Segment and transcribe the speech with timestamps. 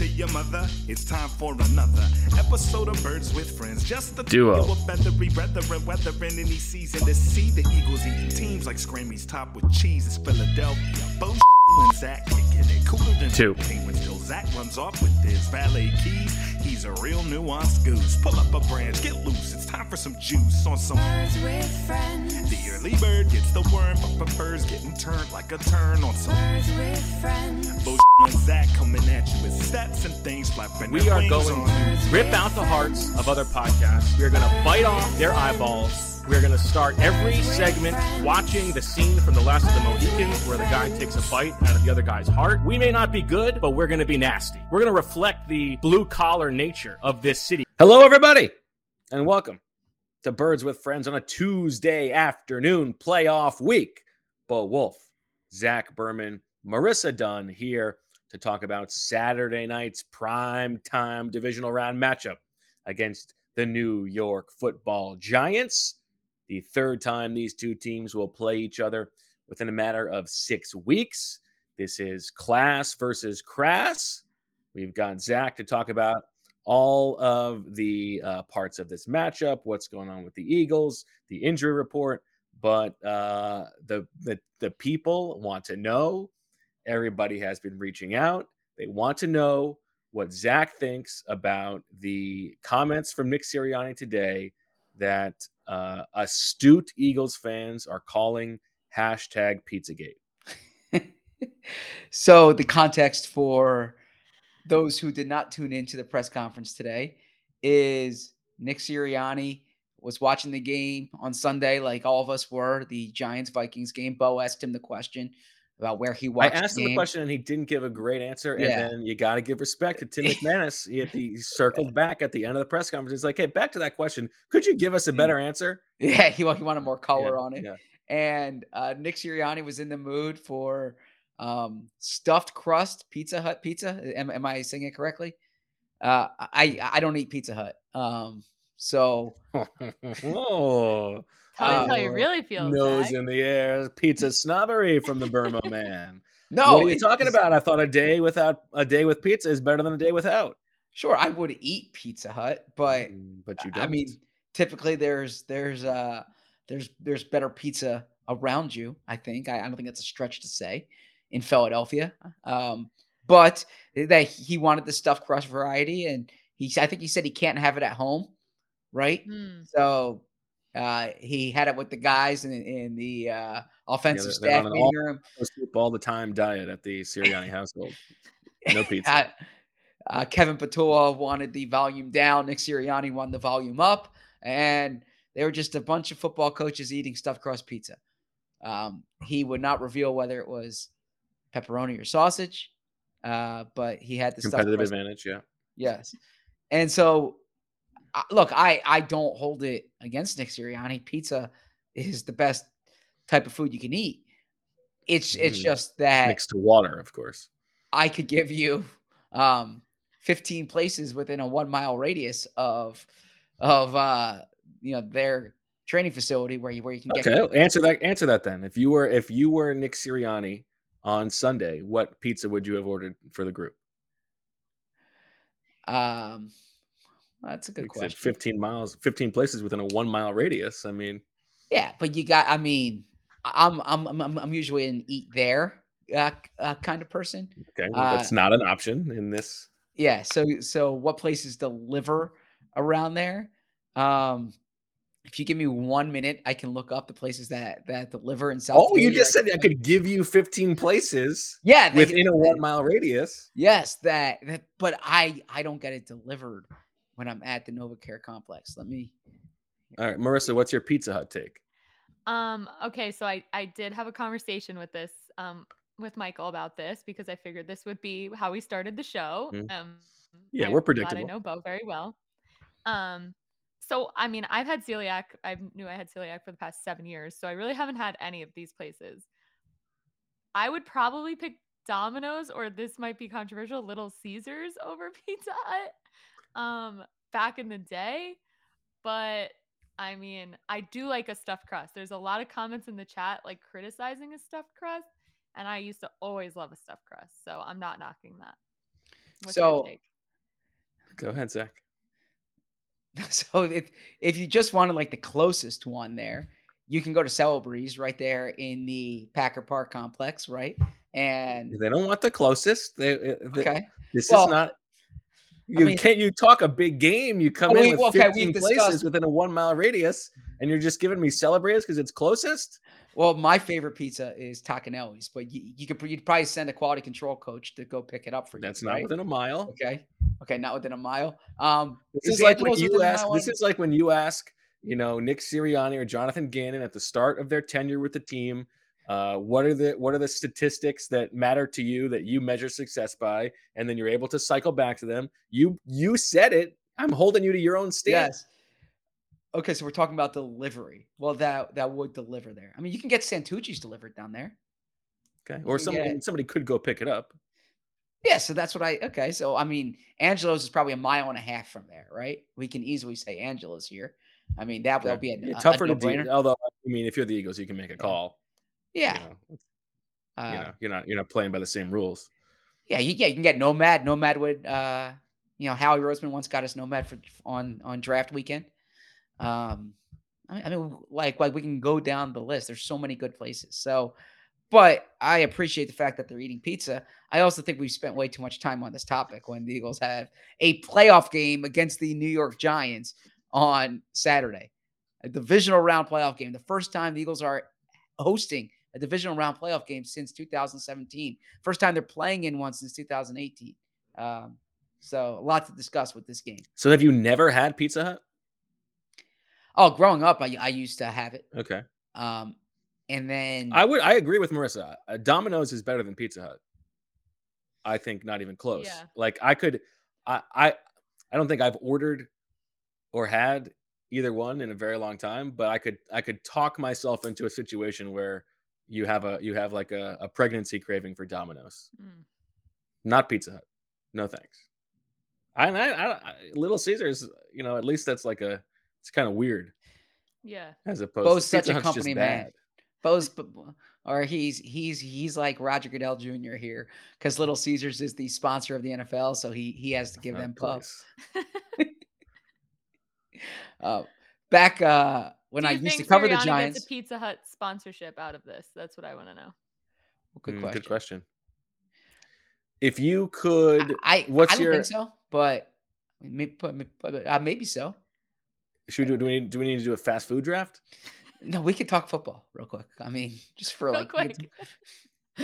[0.00, 2.02] To your mother, it's time for another
[2.38, 3.84] episode of Birds with Friends.
[3.84, 4.72] Just the Duo.
[4.72, 9.54] Of feathery brethren, weathering any season to see the Eagles eating teams like Scrammy's top
[9.54, 10.06] with cheese.
[10.06, 11.49] It's Philadelphia.
[11.78, 13.54] And Zach kicking it cooler than Two.
[13.54, 16.32] Penguins Zach runs off with his valet keys.
[16.62, 18.16] He's a real nuanced goose.
[18.22, 19.52] Pull up a branch, get loose.
[19.52, 20.98] It's time for some juice on some.
[20.98, 22.48] Birds with friends.
[22.48, 26.32] The early bird gets the worm, but prefers getting turned like a turn on some.
[26.32, 27.84] Birds with friends.
[27.84, 30.92] Bo and Zach coming at you with stats and things flapping.
[30.92, 34.16] We their are wings going to rip out the hearts of other podcasts.
[34.16, 36.19] We are going to bite off their eyeballs.
[36.30, 40.46] We're going to start every segment watching the scene from The Last of the Mohicans
[40.46, 42.64] where the guy takes a bite out of the other guy's heart.
[42.64, 44.60] We may not be good, but we're going to be nasty.
[44.70, 47.64] We're going to reflect the blue collar nature of this city.
[47.80, 48.48] Hello, everybody,
[49.10, 49.58] and welcome
[50.22, 54.02] to Birds with Friends on a Tuesday afternoon playoff week.
[54.48, 54.98] Bo Wulf,
[55.52, 57.96] Zach Berman, Marissa Dunn here
[58.30, 62.36] to talk about Saturday night's prime time divisional round matchup
[62.86, 65.96] against the New York football giants.
[66.50, 69.12] The third time these two teams will play each other
[69.48, 71.38] within a matter of six weeks.
[71.78, 74.24] This is class versus crass.
[74.74, 76.24] We've got Zach to talk about
[76.64, 81.36] all of the uh, parts of this matchup, what's going on with the Eagles, the
[81.36, 82.24] injury report.
[82.60, 86.30] But uh, the, the the people want to know.
[86.84, 88.48] Everybody has been reaching out.
[88.76, 89.78] They want to know
[90.10, 94.52] what Zach thinks about the comments from Nick Sirianni today
[95.00, 95.34] that
[95.66, 98.58] uh, astute Eagles fans are calling
[98.96, 100.16] hashtag Pizzagate.
[102.10, 103.96] so the context for
[104.66, 107.16] those who did not tune into the press conference today
[107.62, 109.62] is Nick Sirianni
[110.00, 114.14] was watching the game on Sunday, like all of us were, the Giants Vikings game.
[114.14, 115.30] Bo asked him the question
[115.80, 116.50] about where he was.
[116.52, 116.96] I asked the him game.
[116.96, 118.54] question and he didn't give a great answer.
[118.54, 120.86] And then you got to give respect to Tim McManus.
[120.88, 123.12] He, he circled back at the end of the press conference.
[123.12, 124.28] He's like, hey, back to that question.
[124.50, 125.80] Could you give us a better answer?
[125.98, 127.64] Yeah, he, he wanted more color Yeah, on it.
[127.64, 127.76] yeah.
[128.08, 130.96] And uh, Nick Sirianni was in the mood for
[131.38, 134.00] um, stuffed crust Pizza Hut pizza.
[134.16, 135.34] Am, am I saying it correctly?
[136.00, 137.76] Uh, I I don't eat Pizza Hut.
[137.94, 138.42] Um,
[138.76, 139.34] so
[140.24, 141.24] oh,
[141.60, 142.68] Tell us how you Uh, really feel.
[142.70, 143.14] nose Zach.
[143.14, 146.20] in the air, pizza snobbery from the Burma man.
[146.50, 147.52] no, what are you talking about?
[147.52, 150.56] I thought a day without a day with pizza is better than a day without.
[150.92, 153.84] Sure, I would eat Pizza Hut, but Mm, but you I don't.
[153.84, 154.08] I mean,
[154.54, 156.24] typically there's there's uh
[156.68, 158.96] there's there's better pizza around you.
[159.06, 160.86] I think I, I don't think that's a stretch to say
[161.30, 162.12] in Philadelphia.
[162.44, 162.90] Um,
[163.26, 167.30] but that he wanted the stuffed crust variety, and he I think he said he
[167.30, 168.26] can't have it at home,
[168.92, 169.22] right?
[169.24, 169.62] Hmm.
[169.66, 170.22] So
[170.74, 174.90] uh, he had it with the guys in, in the uh, offensive they're staff meeting
[174.94, 175.20] room.
[175.74, 177.92] All the time diet at the Sirianni household.
[178.72, 179.10] No pizza.
[179.10, 179.24] Uh,
[180.06, 182.46] uh, Kevin Patullo wanted the volume down.
[182.46, 185.04] Nick Sirianni wanted the volume up, and
[185.34, 187.96] they were just a bunch of football coaches eating stuffed crust pizza.
[188.62, 190.88] Um, he would not reveal whether it was
[191.54, 192.72] pepperoni or sausage,
[193.24, 194.92] uh, but he had the Competitive crust.
[194.92, 195.40] advantage, yeah.
[195.76, 196.14] Yes,
[196.70, 197.36] and so
[198.30, 201.04] look, I I don't hold it against Nick Sirianni.
[201.04, 201.50] Pizza
[201.94, 202.64] is the best
[203.28, 204.22] type of food you can eat.
[205.06, 205.62] It's it's Mm.
[205.62, 207.48] just that Mixed to water, of course.
[207.92, 208.84] I could give you
[209.32, 209.82] um
[210.20, 213.04] 15 places within a one mile radius of
[213.58, 214.40] of uh
[214.80, 215.54] you know their
[215.86, 218.02] training facility where you where you can get Okay, answer that.
[218.02, 218.62] Answer that then.
[218.64, 220.64] If you were if you were Nick Sirianni
[221.02, 223.74] on Sunday, what pizza would you have ordered for the group?
[225.88, 226.52] Um,
[227.42, 228.10] that's a good question.
[228.18, 230.84] 15 miles, 15 places within a one mile radius.
[230.84, 231.20] I mean,
[231.70, 232.46] Yeah, but you got.
[232.48, 233.04] I mean,
[233.44, 235.82] I'm I'm I'm I'm- usually an eat there
[236.14, 237.48] uh, uh, kind of person.
[237.70, 239.68] okay, well, Uh, that's not an option in this.
[239.94, 240.22] Yeah.
[240.22, 242.34] So so what places deliver
[242.76, 243.50] around there?
[243.96, 244.52] Um,
[245.24, 248.50] if you give me one minute, I can look up the places that that deliver
[248.50, 248.78] in South.
[248.90, 252.58] Oh, you just said I could give you 15 places yeah they- within a one
[252.60, 253.50] mile radius.
[253.54, 256.66] Yes, that, that but I I don't get it delivered
[257.20, 258.78] when I'm at the NovaCare complex.
[258.78, 259.10] Let me
[259.98, 261.60] All right, Marissa, what's your Pizza Hut take?
[262.26, 265.66] Um, okay, so I I did have a conversation with this um
[265.98, 269.50] with Michael about this because I figured this would be how we started the show.
[269.52, 269.70] Mm.
[269.70, 269.96] Um
[270.50, 271.20] Yeah, I'm we're glad predictable.
[271.20, 272.16] I know Bo very well.
[272.86, 273.34] Um
[273.80, 275.24] so I mean I've had celiac.
[275.44, 278.16] I knew I had celiac for the past 7 years, so I really haven't had
[278.18, 279.26] any of these places.
[280.54, 281.56] I would probably pick
[281.86, 285.92] Domino's or this might be controversial, Little Caesars over Pizza Hut.
[286.54, 288.34] Um back in the day,
[289.04, 289.50] but
[289.98, 291.94] I mean, I do like a stuffed crust.
[291.94, 295.06] There's a lot of comments in the chat like criticizing a stuffed crust,
[295.56, 298.54] and I used to always love a stuffed crust, so I'm not knocking that.
[299.42, 299.86] What's So-
[301.16, 301.74] Go ahead, Zach.
[303.30, 306.48] so if if you just wanted like the closest one there,
[306.88, 310.76] you can go to Celebre's right there in the Packer Park complex, right?
[311.12, 312.96] And They don't want the closest.
[312.96, 314.72] They, uh, the- okay, This Well, is not.
[315.78, 316.18] You mean- can't.
[316.18, 317.40] You talk a big game.
[317.40, 319.74] You come Oh, in we- with okay, we've 15 discussed- places within a one mile
[319.74, 320.30] radius,
[320.60, 322.80] and you're just giving me Celebre's because it's closest.
[323.16, 327.02] well, my favorite pizza is Tacconelli's, but you, you could you'd probably send a quality
[327.02, 328.62] control coach to go pick it up for you.
[328.62, 329.02] That's not right?
[329.02, 329.62] within a mile.
[329.70, 330.06] Okay,
[330.42, 331.36] okay, not within a mile.
[331.58, 333.26] Um, This is, like when you ask.
[333.32, 334.50] This is like when you ask,
[334.82, 338.20] you know, Nick Sirianni or Jonathan Gannon at the start of their tenure with the
[338.20, 338.66] team.
[339.10, 342.68] Uh, what are the what are the statistics that matter to you that you measure
[342.68, 345.28] success by, and then you're able to cycle back to them.
[345.50, 346.78] You you said it.
[346.96, 348.36] I'm holding you to your own stance.
[348.36, 348.46] Yes.
[349.52, 351.08] Okay, so we're talking about delivery.
[351.18, 352.72] Well, that that would deliver there.
[352.78, 354.56] I mean, you can get Santucci's delivered down there.
[355.50, 355.60] Okay.
[355.64, 357.34] Or somebody get- somebody could go pick it up.
[358.24, 359.32] Yeah, so that's what I okay.
[359.32, 362.44] So I mean, Angelo's is probably a mile and a half from there, right?
[362.54, 364.14] We can easily say Angelo's here.
[364.56, 365.20] I mean, that will Okay.
[365.20, 366.28] be a, Yeah, a- a tougher to do.
[366.30, 368.39] Although I mean, if you're the Eagles, you can make a call.
[368.94, 369.58] Yeah, You know,
[370.36, 372.28] uh, you know, you're not you're not playing by the same rules.
[372.88, 373.26] yeah, you, yeah.
[373.28, 374.04] You can get Nomad.
[374.04, 375.12] Nomad would, uh,
[375.58, 378.64] you know, Howie Roseman once got us Nomad for on on draft weekend.
[379.38, 379.94] Um,
[380.48, 382.66] I, I mean, like like we can go down the list.
[382.66, 383.76] There's so many good places.
[383.76, 384.14] So,
[384.70, 387.04] but I appreciate the fact that they're eating pizza.
[387.32, 390.00] I also think we've spent way too much time on this topic when the Eagles
[390.00, 393.14] have a playoff game against the New York Giants
[393.52, 394.70] on Saturday,
[395.22, 396.52] a divisional round playoff game.
[396.52, 397.64] The first time the Eagles are
[398.18, 401.36] hosting a divisional round playoff game since 2017.
[401.62, 403.74] First time they're playing in one since 2018.
[404.18, 404.56] Um,
[405.00, 406.58] so a lot to discuss with this game.
[406.74, 408.22] So have you never had Pizza Hut?
[409.76, 411.46] Oh, growing up, I, I used to have it.
[411.56, 411.82] Okay.
[412.14, 412.56] Um,
[413.08, 414.94] and then I would I agree with Marissa.
[415.08, 416.58] Uh, Domino's is better than Pizza Hut.
[417.84, 418.86] I think not even close.
[418.86, 419.02] Yeah.
[419.16, 419.80] Like I could
[420.26, 420.74] I I
[421.32, 422.28] I don't think I've ordered
[423.12, 423.72] or had
[424.12, 427.46] either one in a very long time, but I could I could talk myself into
[427.46, 428.44] a situation where
[428.90, 431.88] you have a you have like a, a pregnancy craving for Domino's.
[432.02, 432.24] Mm.
[433.04, 433.64] Not Pizza Hut.
[434.12, 434.58] No thanks.
[435.56, 438.62] I, I, I, I Little Caesars, you know, at least that's like a
[439.00, 439.72] it's kind of weird
[440.42, 440.72] Yeah.
[440.86, 442.44] as opposed Bo's to such Pizza a Hut's company man.
[442.44, 442.52] bad.
[443.02, 443.30] Bo's,
[444.04, 446.56] or he's he's he's like Roger Goodell Jr.
[446.56, 450.20] here because Little Caesars is the sponsor of the NFL, so he he has to
[450.20, 451.04] give them puffs.
[453.80, 454.02] Uh,
[454.50, 456.78] back uh, when I used to think cover the Giants.
[456.78, 458.68] Gets a Pizza Hut sponsorship out of this.
[458.74, 459.50] That's what I want to know.
[460.42, 460.80] Good Mm, question.
[460.80, 461.22] Good question.
[462.80, 464.72] If you could, I what's I don't your?
[464.74, 465.72] think so, but
[466.20, 466.56] maybe,
[467.04, 467.94] uh, maybe so.
[468.88, 469.18] Should we do?
[469.18, 470.80] Do we, need, do we need to do a fast food draft?
[471.42, 472.86] No, we could talk football real quick.
[473.00, 474.36] I mean, just for Real like quick.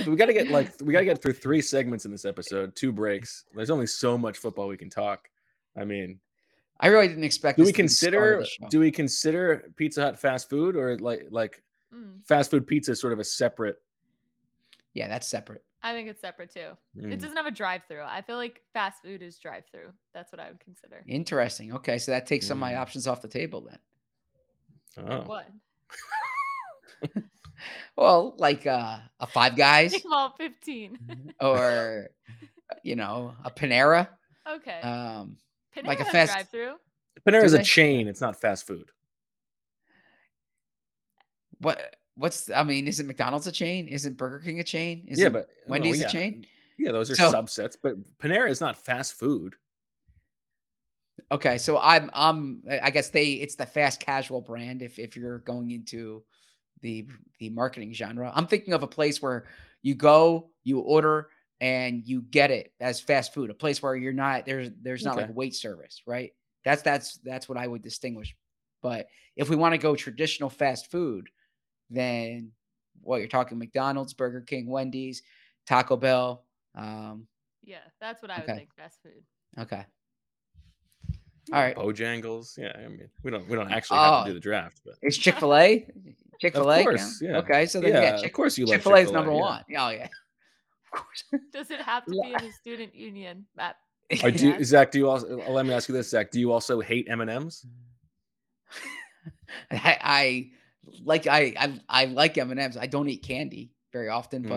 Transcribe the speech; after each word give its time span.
We 0.06 0.14
got 0.16 0.26
to 0.26 0.34
get 0.34 0.50
like 0.50 0.72
we 0.82 0.92
got 0.92 0.98
to 0.98 1.04
get 1.06 1.22
through 1.22 1.34
three 1.34 1.62
segments 1.62 2.04
in 2.04 2.10
this 2.10 2.26
episode, 2.26 2.76
two 2.76 2.92
breaks. 2.92 3.44
There's 3.54 3.70
only 3.70 3.86
so 3.86 4.18
much 4.18 4.36
football 4.36 4.68
we 4.68 4.76
can 4.76 4.90
talk. 4.90 5.30
I 5.74 5.84
mean, 5.84 6.18
I 6.80 6.88
really 6.88 7.08
didn't 7.08 7.24
expect. 7.24 7.56
do 7.58 7.62
this 7.64 7.68
we 7.68 7.72
to 7.72 7.76
be 7.82 7.82
the 7.84 7.88
start 7.88 8.14
of 8.14 8.38
consider 8.40 8.68
do 8.70 8.80
we 8.80 8.90
consider 8.90 9.72
Pizza 9.76 10.02
Hut 10.02 10.18
fast 10.18 10.50
food 10.50 10.76
or 10.76 10.98
like 10.98 11.26
like 11.30 11.62
Mm, 11.94 12.26
fast 12.26 12.50
food 12.50 12.66
pizza 12.66 12.90
is 12.92 13.00
sort 13.00 13.12
of 13.12 13.20
a 13.20 13.24
separate? 13.24 13.76
Yeah, 14.92 15.06
that's 15.08 15.26
separate. 15.28 15.62
I 15.82 15.92
think 15.92 16.08
it's 16.08 16.20
separate 16.20 16.52
too. 16.52 16.70
It 16.96 17.04
Mm. 17.04 17.20
doesn't 17.20 17.36
have 17.36 17.46
a 17.46 17.50
drive-through. 17.52 18.02
I 18.02 18.22
feel 18.22 18.36
like 18.36 18.60
fast 18.72 19.02
food 19.04 19.22
is 19.22 19.38
drive-through. 19.38 19.92
That's 20.12 20.32
what 20.32 20.40
I 20.40 20.48
would 20.48 20.58
consider. 20.58 21.04
Interesting. 21.06 21.72
Okay, 21.74 21.98
so 21.98 22.10
that 22.10 22.26
takes 22.26 22.46
some 22.48 22.58
of 22.58 22.60
my 22.60 22.72
Mm. 22.72 22.78
options 22.80 23.06
off 23.06 23.22
the 23.22 23.28
table 23.28 23.68
then. 23.70 23.78
Oh. 25.08 25.22
What? 25.26 25.46
Well, 27.96 28.34
like 28.36 28.66
uh, 28.66 28.98
a 29.18 29.26
Five 29.26 29.56
Guys 29.56 29.92
Name 29.92 30.12
all 30.12 30.34
15. 30.36 31.32
or 31.40 32.08
you 32.82 32.94
know 32.96 33.34
a 33.44 33.50
Panera. 33.50 34.08
okay. 34.48 34.80
Um, 34.80 35.38
Panera 35.76 35.86
like 35.86 36.00
a 36.00 36.04
fast- 36.04 36.32
drive-through. 36.32 36.74
Panera 37.26 37.44
is 37.44 37.52
a 37.54 37.62
chain. 37.62 38.08
It's 38.08 38.20
not 38.20 38.40
fast 38.40 38.66
food. 38.66 38.90
What 41.58 41.96
what's 42.16 42.50
I 42.50 42.62
mean, 42.62 42.86
isn't 42.88 43.06
McDonald's 43.06 43.46
a 43.46 43.52
chain? 43.52 43.88
Isn't 43.88 44.16
Burger 44.16 44.40
King 44.40 44.60
a 44.60 44.64
chain? 44.64 45.04
Isn't 45.08 45.22
yeah, 45.22 45.28
but 45.28 45.48
well, 45.66 45.80
Wendy's 45.80 46.00
yeah. 46.00 46.06
a 46.06 46.10
chain? 46.10 46.46
Yeah, 46.78 46.92
those 46.92 47.10
are 47.10 47.14
So- 47.16 47.32
subsets, 47.32 47.76
but 47.82 47.96
Panera 48.18 48.50
is 48.50 48.60
not 48.60 48.76
fast 48.76 49.14
food. 49.14 49.54
Okay, 51.32 51.58
so 51.58 51.78
I'm 51.78 52.10
I'm 52.12 52.62
I 52.70 52.80
I 52.84 52.90
guess 52.90 53.08
they 53.08 53.32
it's 53.32 53.54
the 53.56 53.66
fast 53.66 54.00
casual 54.00 54.40
brand 54.40 54.82
if 54.82 54.98
if 54.98 55.16
you're 55.16 55.38
going 55.40 55.70
into 55.70 56.22
the 56.82 57.06
the 57.40 57.48
marketing 57.50 57.92
genre. 57.94 58.30
I'm 58.34 58.46
thinking 58.46 58.74
of 58.74 58.82
a 58.82 58.86
place 58.86 59.20
where 59.22 59.46
you 59.82 59.94
go, 59.94 60.50
you 60.62 60.80
order 60.80 61.30
and 61.60 62.02
you 62.06 62.22
get 62.22 62.50
it 62.50 62.72
as 62.80 63.00
fast 63.00 63.32
food, 63.32 63.50
a 63.50 63.54
place 63.54 63.82
where 63.82 63.96
you're 63.96 64.12
not 64.12 64.44
there's 64.46 64.70
there's 64.82 65.04
not 65.04 65.16
Okay. 65.16 65.26
like 65.26 65.36
wait 65.36 65.54
service, 65.54 66.02
right? 66.06 66.32
That's 66.64 66.82
that's 66.82 67.18
that's 67.18 67.48
what 67.48 67.56
I 67.58 67.66
would 67.66 67.82
distinguish. 67.82 68.34
But 68.82 69.06
if 69.36 69.48
we 69.48 69.56
want 69.56 69.72
to 69.72 69.78
go 69.78 69.96
traditional 69.96 70.50
fast 70.50 70.90
food, 70.90 71.28
then 71.90 72.52
what 73.00 73.18
you're 73.18 73.28
talking 73.28 73.58
McDonald's, 73.58 74.14
Burger 74.14 74.40
King, 74.40 74.68
Wendy's, 74.68 75.22
Taco 75.66 75.96
Bell, 75.96 76.44
um 76.74 77.26
Yeah, 77.62 77.78
that's 78.00 78.20
what 78.22 78.30
I 78.30 78.38
would 78.38 78.46
think 78.46 78.74
fast 78.74 79.00
food. 79.02 79.22
okay. 79.58 79.84
All 81.52 81.60
right. 81.60 81.76
Bojangles. 81.76 82.58
Yeah, 82.58 82.72
I 82.76 82.88
mean, 82.88 83.08
we 83.22 83.30
don't 83.30 83.48
we 83.48 83.54
don't 83.56 83.70
actually 83.70 83.98
have 83.98 84.12
Oh, 84.14 84.24
to 84.24 84.30
do 84.30 84.34
the 84.34 84.40
draft, 84.40 84.80
but 84.84 84.94
It's 85.02 85.16
Chick 85.16 85.38
Fil 85.38 85.54
A. 85.54 85.86
Chick 86.40 86.54
Fil 86.54 86.70
A. 86.72 86.82
course, 86.82 87.20
yeah. 87.22 87.36
Okay, 87.38 87.66
so 87.66 87.80
then 87.80 87.92
yeah, 87.94 88.18
yeah, 88.18 88.26
of 88.26 88.32
course 88.32 88.58
you 88.58 88.66
love 88.66 88.74
Chick 88.74 88.82
Fil 88.82 88.92
A 88.92 88.96
is 88.96 89.00
Chick-fil-A, 89.04 89.16
number 89.16 89.32
yeah. 89.32 89.40
one. 89.40 89.64
Oh 89.70 89.88
yeah, 89.90 90.04
of 90.04 90.10
course. 90.10 90.10
Does 91.52 91.70
it 91.70 91.80
have 91.80 92.04
to 92.06 92.10
be 92.12 92.32
in 92.32 92.44
the 92.44 92.52
student 92.52 92.94
union? 92.94 93.46
Matt? 93.56 93.76
Or 94.22 94.30
do 94.30 94.48
Yes. 94.50 94.66
Zach? 94.68 94.92
Do 94.92 94.98
you 94.98 95.08
also? 95.10 95.36
Let 95.50 95.66
me 95.66 95.72
ask 95.74 95.88
you 95.88 95.94
this, 95.94 96.10
Zach. 96.10 96.30
Do 96.30 96.38
you 96.38 96.52
also 96.52 96.80
hate 96.80 97.06
M 97.10 97.20
and 97.20 97.30
M's? 97.30 97.66
I, 99.70 99.98
I 100.00 100.50
like 101.02 101.26
I, 101.26 101.54
I 101.58 101.80
I 101.88 102.04
like 102.06 102.38
M 102.38 102.50
and 102.50 102.60
M's. 102.60 102.76
I 102.76 102.86
don't 102.86 103.08
eat 103.08 103.22
candy 103.24 103.72
very 103.92 104.08
often, 104.08 104.44
Mm. 104.44 104.48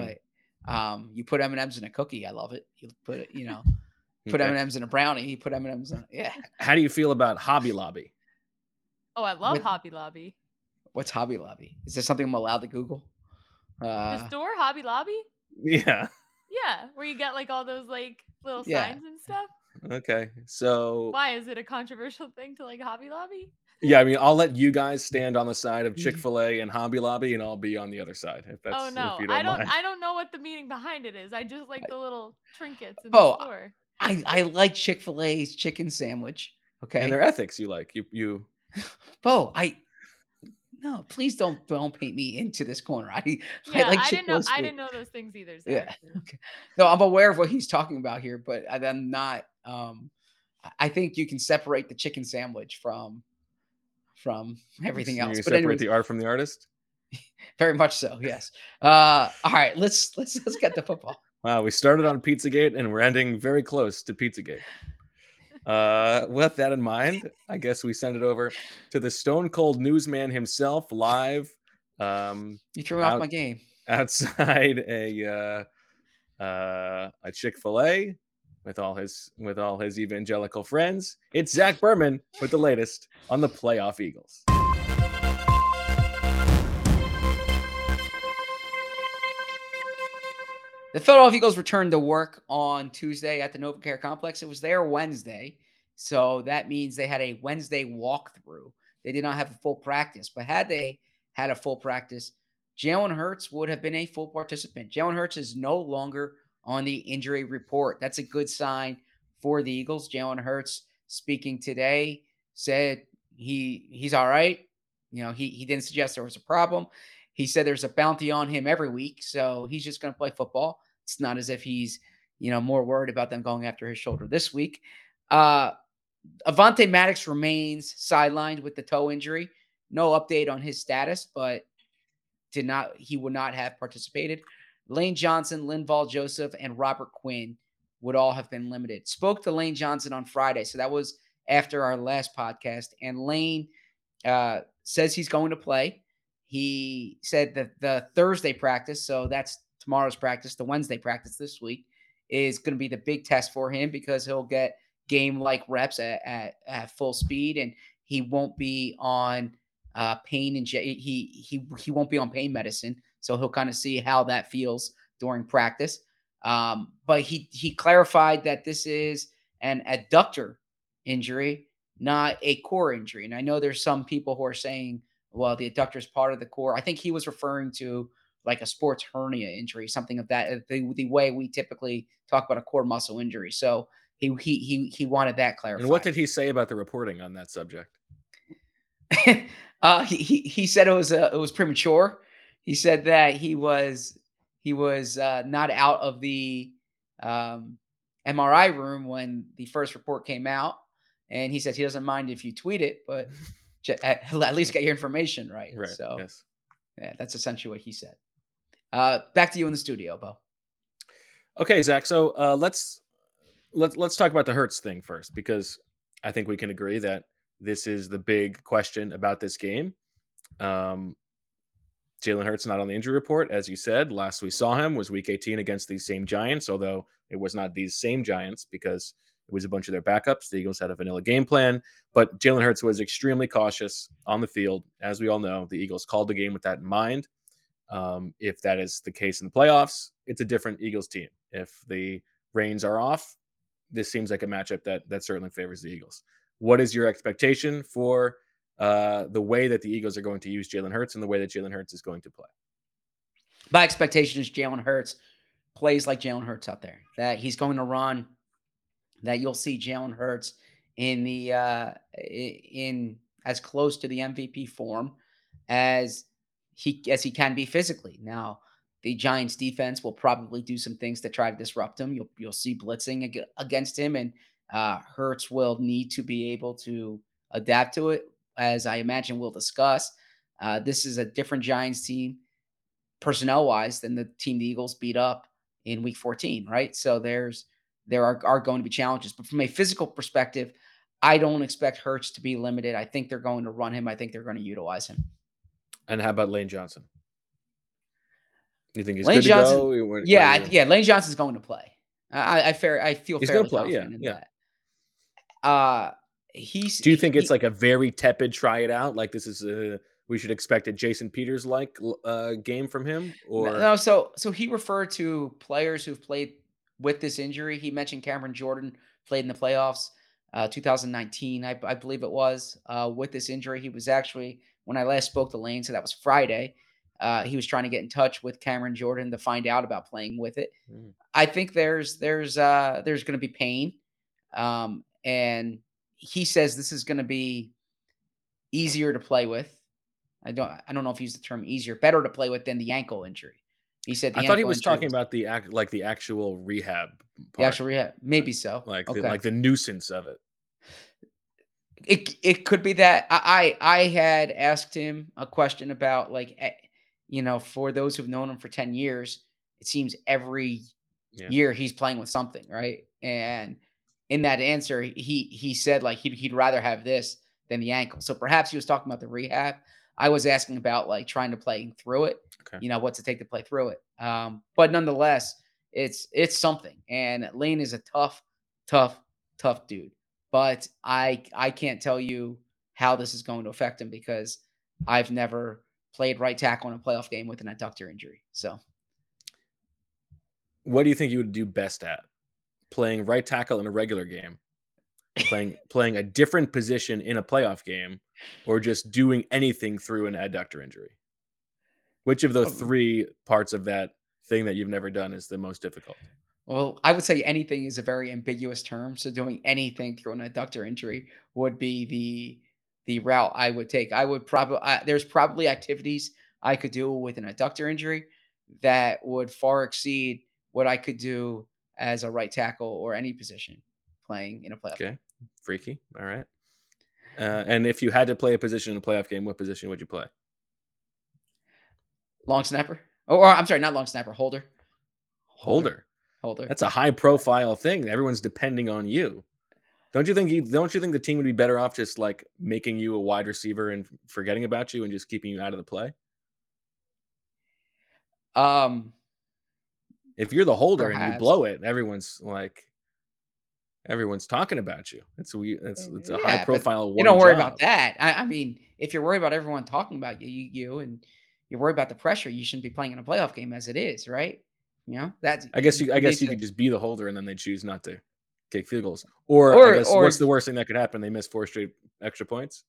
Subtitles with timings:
[0.67, 2.67] but um, you put M and M's in a cookie, I love it.
[2.77, 3.63] You put it, you know,
[4.29, 5.24] put M and M's in a brownie.
[5.24, 6.34] You put M and M's in, yeah.
[6.60, 8.13] How do you feel about Hobby Lobby?
[9.15, 10.36] Oh, I love With- Hobby Lobby.
[10.93, 11.77] What's Hobby Lobby?
[11.86, 13.03] Is there something I'm allowed to Google?
[13.79, 15.17] The Uh, store Hobby Lobby?
[15.63, 16.08] Yeah.
[16.50, 18.88] Yeah, where you get like all those like little Yeah.
[18.88, 19.46] signs and stuff.
[19.91, 20.29] Okay.
[20.46, 23.51] So Why is it a controversial thing to like Hobby Lobby?
[23.82, 25.88] yeah, I mean, I'll let you guys stand on the side Mm-hmm.
[25.88, 28.44] of Chick Fil A and Hobby Lobby, and I'll be on the other side.
[28.48, 29.58] If that's oh if no, you don't I don't.
[29.58, 29.70] mind.
[29.70, 31.34] I don't know what the meaning behind it is.
[31.34, 33.74] I just like the little trinkets in Oh, the store.
[34.00, 36.53] I I like Chick Fil A's chicken sandwich.
[36.84, 38.46] Okay, And their ethics, you like you you.
[39.24, 39.77] Bo, I
[40.81, 43.09] no, please don't don't paint me into this corner.
[43.13, 43.21] I
[43.74, 44.38] Yeah, I like I didn't know.
[44.38, 45.57] Chick-fil-A's I didn't know those things either.
[45.65, 45.93] Yeah.
[46.17, 46.38] Okay.
[46.77, 49.45] No, I'm aware of what he's talking about here, but I- I'm not.
[49.65, 50.09] Um,
[50.63, 53.24] I- I think you can separate the chicken sandwich from
[54.15, 55.38] from everything you else.
[55.38, 56.67] But separate anyways, the art from the artist.
[57.59, 58.19] very much so.
[58.21, 58.51] Yes.
[58.81, 59.77] Uh, all right.
[59.77, 61.21] Let's let's let's get to football.
[61.43, 64.59] Wow, we started on Pizzagate and we're ending very close to Pizzagate.
[65.69, 68.51] Uh, with that in mind, I guess we send it over
[68.89, 71.53] to the Stone Cold Newsman himself, live
[71.99, 73.59] um, You threw Out- off my game.
[73.88, 75.65] outside a
[76.39, 78.15] uh, uh, a Chick Fil A
[78.65, 81.17] with all his with all his evangelical friends.
[81.33, 84.43] It's Zach Berman with the latest on the playoff Eagles.
[90.91, 94.41] The Philadelphia Eagles returned to work on Tuesday at the NovaCare Complex.
[94.41, 95.55] It was there Wednesday.
[95.96, 98.72] So that means they had a Wednesday walkthrough.
[99.03, 101.00] They did not have a full practice, but had they
[101.34, 102.31] had a full practice,
[102.75, 104.89] Jalen Hurts would have been a full participant.
[104.89, 108.00] Jalen Hurts is no longer on the injury report.
[108.00, 108.98] That's a good sign
[109.41, 110.10] for the Eagles.
[110.10, 112.24] Jalen Hurts speaking today
[112.55, 113.03] said
[113.36, 114.65] he he's all right.
[115.12, 116.88] You know, he he didn't suggest there was a problem.
[117.39, 120.29] He said there's a bounty on him every week, so he's just going to play
[120.29, 120.81] football.
[121.05, 122.01] It's not as if he's,
[122.38, 124.81] you know, more worried about them going after his shoulder this week.
[125.31, 125.72] Uh
[126.46, 129.50] Avonte Maddox remains sidelined with the toe injury.
[129.89, 131.65] No update on his status, but
[132.51, 134.41] did not he would not have participated.
[134.89, 137.55] Lane Johnson, Linval Joseph, and Robert Quinn
[138.01, 139.08] would all have been limited.
[139.08, 143.69] Spoke to Lane Johnson on Friday, so that was after our last podcast, and Lane
[144.25, 146.01] uh, says he's going to play.
[146.50, 151.86] He said that the Thursday practice, so that's tomorrow's practice, the Wednesday practice this week,
[152.27, 154.77] is going to be the big test for him because he'll get
[155.08, 157.72] game like reps at, at, at full speed and
[158.06, 159.56] he won't be on
[159.94, 163.75] uh, pain and he he he won't be on pain medicine, so he'll kind of
[163.75, 166.00] see how that feels during practice.
[166.44, 169.27] Um, but he he clarified that this is
[169.62, 170.56] an adductor
[171.06, 171.68] injury,
[172.00, 173.25] not a core injury.
[173.25, 176.39] And I know there's some people who are saying, well, the adductor is part of
[176.39, 176.75] the core.
[176.75, 178.09] I think he was referring to
[178.45, 182.57] like a sports hernia injury, something of that, the, the way we typically talk about
[182.57, 183.51] a core muscle injury.
[183.51, 185.81] So he he he he wanted that clarified.
[185.81, 187.89] And what did he say about the reporting on that subject?
[189.81, 192.19] uh, he, he he said it was uh, it was premature.
[192.63, 194.17] He said that he was
[194.62, 196.71] he was uh, not out of the
[197.24, 197.77] um,
[198.27, 200.75] MRI room when the first report came out,
[201.29, 203.29] and he said he doesn't mind if you tweet it, but
[203.88, 205.74] at, at least get your information right.
[205.75, 205.89] Right.
[205.89, 206.43] So Yes.
[207.00, 208.15] yeah, that's essentially what he said.
[208.91, 210.38] Uh, back to you in the studio, Bo.
[211.59, 212.05] Okay, Zach.
[212.05, 213.01] So uh, let's
[213.74, 215.79] let's let's talk about the Hurts thing first because
[216.24, 217.25] I think we can agree that
[217.62, 219.93] this is the big question about this game.
[220.59, 221.15] Um,
[222.24, 224.12] Jalen Hurts not on the injury report, as you said.
[224.12, 227.74] Last we saw him was Week 18 against these same Giants, although it was not
[227.74, 229.13] these same Giants because
[229.50, 230.50] It was a bunch of their backups.
[230.50, 231.82] The Eagles had a vanilla game plan,
[232.13, 234.84] but Jalen Hurts was extremely cautious on the field.
[235.01, 237.27] As we all know, the Eagles called the game with that in mind.
[237.89, 241.29] Um, if that is the case in the playoffs, it's a different Eagles team.
[241.51, 242.22] If the
[242.53, 243.38] reins are off,
[243.91, 246.22] this seems like a matchup that that certainly favors the Eagles.
[246.60, 248.38] What is your expectation for
[248.77, 251.39] uh, the way that the Eagles are going to use Jalen Hurts and the way
[251.39, 252.46] that Jalen Hurts is going to play?
[253.72, 255.15] My expectation is Jalen Hurts
[255.75, 257.01] plays like Jalen Hurts out there.
[257.18, 258.27] That he's going to run.
[259.23, 260.53] That you'll see Jalen Hurts
[260.97, 265.13] in the uh, in as close to the MVP form
[265.67, 266.25] as
[266.75, 268.19] he as he can be physically.
[268.21, 268.59] Now,
[269.03, 272.13] the Giants defense will probably do some things to try to disrupt him.
[272.13, 274.33] You'll you'll see blitzing ag- against him, and
[274.73, 277.19] uh, Hurts will need to be able to
[277.51, 280.11] adapt to it, as I imagine we'll discuss.
[280.61, 282.38] Uh, this is a different Giants team
[283.19, 285.47] personnel wise than the team the Eagles beat up
[285.85, 286.95] in Week 14, right?
[286.95, 287.65] So there's
[288.09, 290.73] there are are going to be challenges, but from a physical perspective,
[291.21, 292.95] I don't expect Hurts to be limited.
[292.95, 294.07] I think they're going to run him.
[294.07, 295.23] I think they're going to utilize him.
[296.07, 297.03] And how about Lane Johnson?
[298.95, 300.05] You think he's Lane good Johnson- to go?
[300.05, 300.83] What- Yeah, I, yeah.
[300.85, 301.91] Lane Johnson's going to play.
[302.31, 303.01] I, I fair.
[303.03, 304.39] I feel He's fairly gonna play, yeah, in yeah.
[305.63, 305.67] that.
[305.67, 306.11] Uh,
[306.53, 306.99] he's.
[306.99, 309.15] Do you think he- it's like a very tepid try it out?
[309.15, 313.33] Like this is a we should expect a Jason Peters like uh, game from him,
[313.47, 313.95] or no?
[313.95, 316.53] So so he referred to players who've played
[317.00, 317.79] with this injury.
[317.79, 318.96] He mentioned Cameron Jordan
[319.27, 320.10] played in the playoffs,
[320.53, 322.77] uh, 2019, I, I believe it was.
[322.88, 326.01] Uh, with this injury, he was actually when I last spoke to Lane, so that
[326.01, 326.74] was Friday.
[327.20, 330.10] Uh, he was trying to get in touch with Cameron Jordan to find out about
[330.10, 330.72] playing with it.
[330.91, 331.12] Mm.
[331.34, 333.94] I think there's there's uh, there's going to be pain,
[334.56, 335.79] um, and
[336.15, 337.72] he says this is going to be
[338.72, 339.75] easier to play with.
[340.44, 342.65] I don't I don't know if he used the term easier, better to play with
[342.65, 343.62] than the ankle injury.
[344.09, 347.09] He said I thought he was talking about the act like the actual rehab,
[347.55, 348.13] the actual rehab.
[348.23, 348.81] Maybe so.
[348.87, 349.21] like okay.
[349.21, 350.39] the, like the nuisance of it.
[352.07, 356.71] it it could be that I I had asked him a question about like eh,
[357.27, 359.43] you know for those who've known him for 10 years
[359.79, 360.81] it seems every
[361.33, 361.49] Yeah.
[361.49, 363.75] year he's playing with something right and
[364.29, 367.37] in that answer he he said like he'd, he'd rather have this
[367.69, 369.75] than the ankle so perhaps he was talking about the rehab
[370.20, 372.77] I was asking about like trying to play through it Okay.
[372.82, 375.55] you know what's it take to play through it um but nonetheless
[375.94, 378.44] it's it's something and Lane is a tough
[378.86, 379.20] tough
[379.58, 380.12] tough dude
[380.51, 382.58] but I I can't tell you
[382.94, 384.58] how this is going to affect him because
[385.08, 388.42] I've never played right tackle in a playoff game with an adductor injury.
[388.51, 388.79] So
[390.84, 392.20] What do you think you would do best at?
[392.92, 394.58] Playing right tackle in a regular game,
[395.38, 398.20] playing playing a different position in a playoff game,
[398.65, 401.11] or just doing anything through an adductor injury?
[402.23, 404.11] Which of the Um, three parts of that
[404.47, 406.17] thing that you've never done is the most difficult?
[406.65, 409.17] well, I would say anything is a very ambiguous term.
[409.17, 412.59] So doing anything through an adductor injury would be the
[413.07, 414.11] the route I would take.
[414.13, 418.25] I would probably there's probably activities I could do with an adductor injury
[418.81, 423.81] that would far exceed what I could do as a right tackle or any position
[424.27, 424.93] playing in a playoff.
[424.93, 425.17] Okay,
[425.63, 425.99] freaky.
[426.19, 426.45] All right.
[427.39, 429.89] Uh, and if you had to play a position in a playoff game, what position
[429.89, 430.25] would you play?
[432.45, 432.99] Long snapper.
[433.29, 434.65] Oh, or I'm sorry, not long snapper, holder.
[435.45, 436.05] Holder.
[436.43, 436.65] Holder.
[436.65, 438.09] That's a high profile thing.
[438.09, 439.43] Everyone's depending on you.
[440.11, 442.43] Don't you think you don't you think the team would be better off just like
[442.59, 445.77] making you a wide receiver and forgetting about you and just keeping you out of
[445.77, 446.13] the play?
[448.55, 449.13] um
[450.35, 452.88] If you're the holder and you blow it, everyone's like
[454.07, 455.22] everyone's talking about you.
[455.38, 458.16] It's we it's it's a Yeah, high profile you don't worry about that.
[458.20, 461.25] I, I mean, if you're worried about everyone talking about you, you, you and
[461.70, 463.96] you're worried about the pressure, you shouldn't be playing in a playoff game as it
[463.96, 464.59] is, right?
[465.07, 467.35] You know, that's I guess you I guess you could just be the holder and
[467.38, 468.20] then they choose not to
[468.72, 469.25] kick field goals.
[469.48, 471.22] Or, Or- guess or- what's the worst thing that could happen?
[471.22, 472.83] They miss four straight extra points.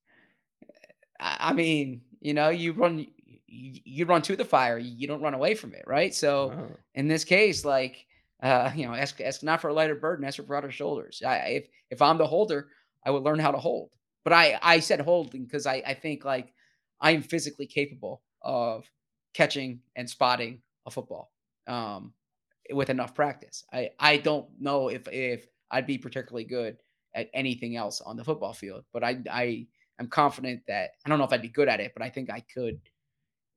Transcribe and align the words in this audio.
I 1.18 1.36
I 1.40 1.52
mean, 1.52 2.02
you 2.20 2.34
know, 2.34 2.50
you 2.50 2.72
run 2.72 2.98
you, 2.98 3.80
you 3.84 4.04
run 4.04 4.22
to 4.22 4.36
the 4.36 4.44
fire, 4.44 4.78
you 4.78 5.06
don't 5.08 5.20
run 5.22 5.34
away 5.34 5.54
from 5.54 5.74
it, 5.74 5.84
right? 5.86 6.14
So 6.14 6.52
Oh. 6.56 6.76
in 6.94 7.08
this 7.08 7.24
case, 7.24 7.64
like 7.64 8.06
uh, 8.42 8.70
you 8.76 8.86
know, 8.86 8.94
ask 8.94 9.20
ask 9.20 9.42
not 9.42 9.60
for 9.60 9.68
a 9.68 9.74
lighter 9.74 9.94
burden, 9.94 10.24
ask 10.24 10.36
for 10.36 10.42
broader 10.42 10.70
shoulders. 10.70 11.22
I, 11.24 11.36
if 11.48 11.68
if 11.90 12.02
I'm 12.02 12.18
the 12.18 12.26
holder, 12.26 12.68
I 13.04 13.10
would 13.10 13.22
learn 13.22 13.38
how 13.38 13.50
to 13.50 13.58
hold. 13.58 13.90
But 14.24 14.32
I 14.32 14.58
I 14.62 14.80
said 14.80 15.00
holding 15.00 15.44
because 15.44 15.66
I 15.66 15.82
I 15.86 15.94
think 15.94 16.24
like 16.24 16.52
I 17.00 17.12
am 17.12 17.22
physically 17.22 17.66
capable 17.66 18.22
of 18.42 18.90
catching 19.34 19.80
and 19.96 20.08
spotting 20.08 20.60
a 20.86 20.90
football 20.90 21.30
um, 21.66 22.12
with 22.72 22.90
enough 22.90 23.14
practice. 23.14 23.64
I 23.72 23.90
I 23.98 24.16
don't 24.18 24.48
know 24.60 24.88
if 24.88 25.08
if 25.08 25.46
I'd 25.70 25.86
be 25.86 25.98
particularly 25.98 26.44
good 26.44 26.78
at 27.14 27.28
anything 27.34 27.76
else 27.76 28.00
on 28.00 28.16
the 28.16 28.24
football 28.24 28.52
field, 28.52 28.84
but 28.92 29.04
I 29.04 29.18
I 29.30 29.66
am 29.98 30.08
confident 30.08 30.62
that 30.68 30.90
I 31.04 31.08
don't 31.08 31.18
know 31.18 31.24
if 31.24 31.32
I'd 31.32 31.42
be 31.42 31.48
good 31.48 31.68
at 31.68 31.80
it, 31.80 31.92
but 31.94 32.02
I 32.02 32.10
think 32.10 32.30
I 32.30 32.40
could. 32.52 32.80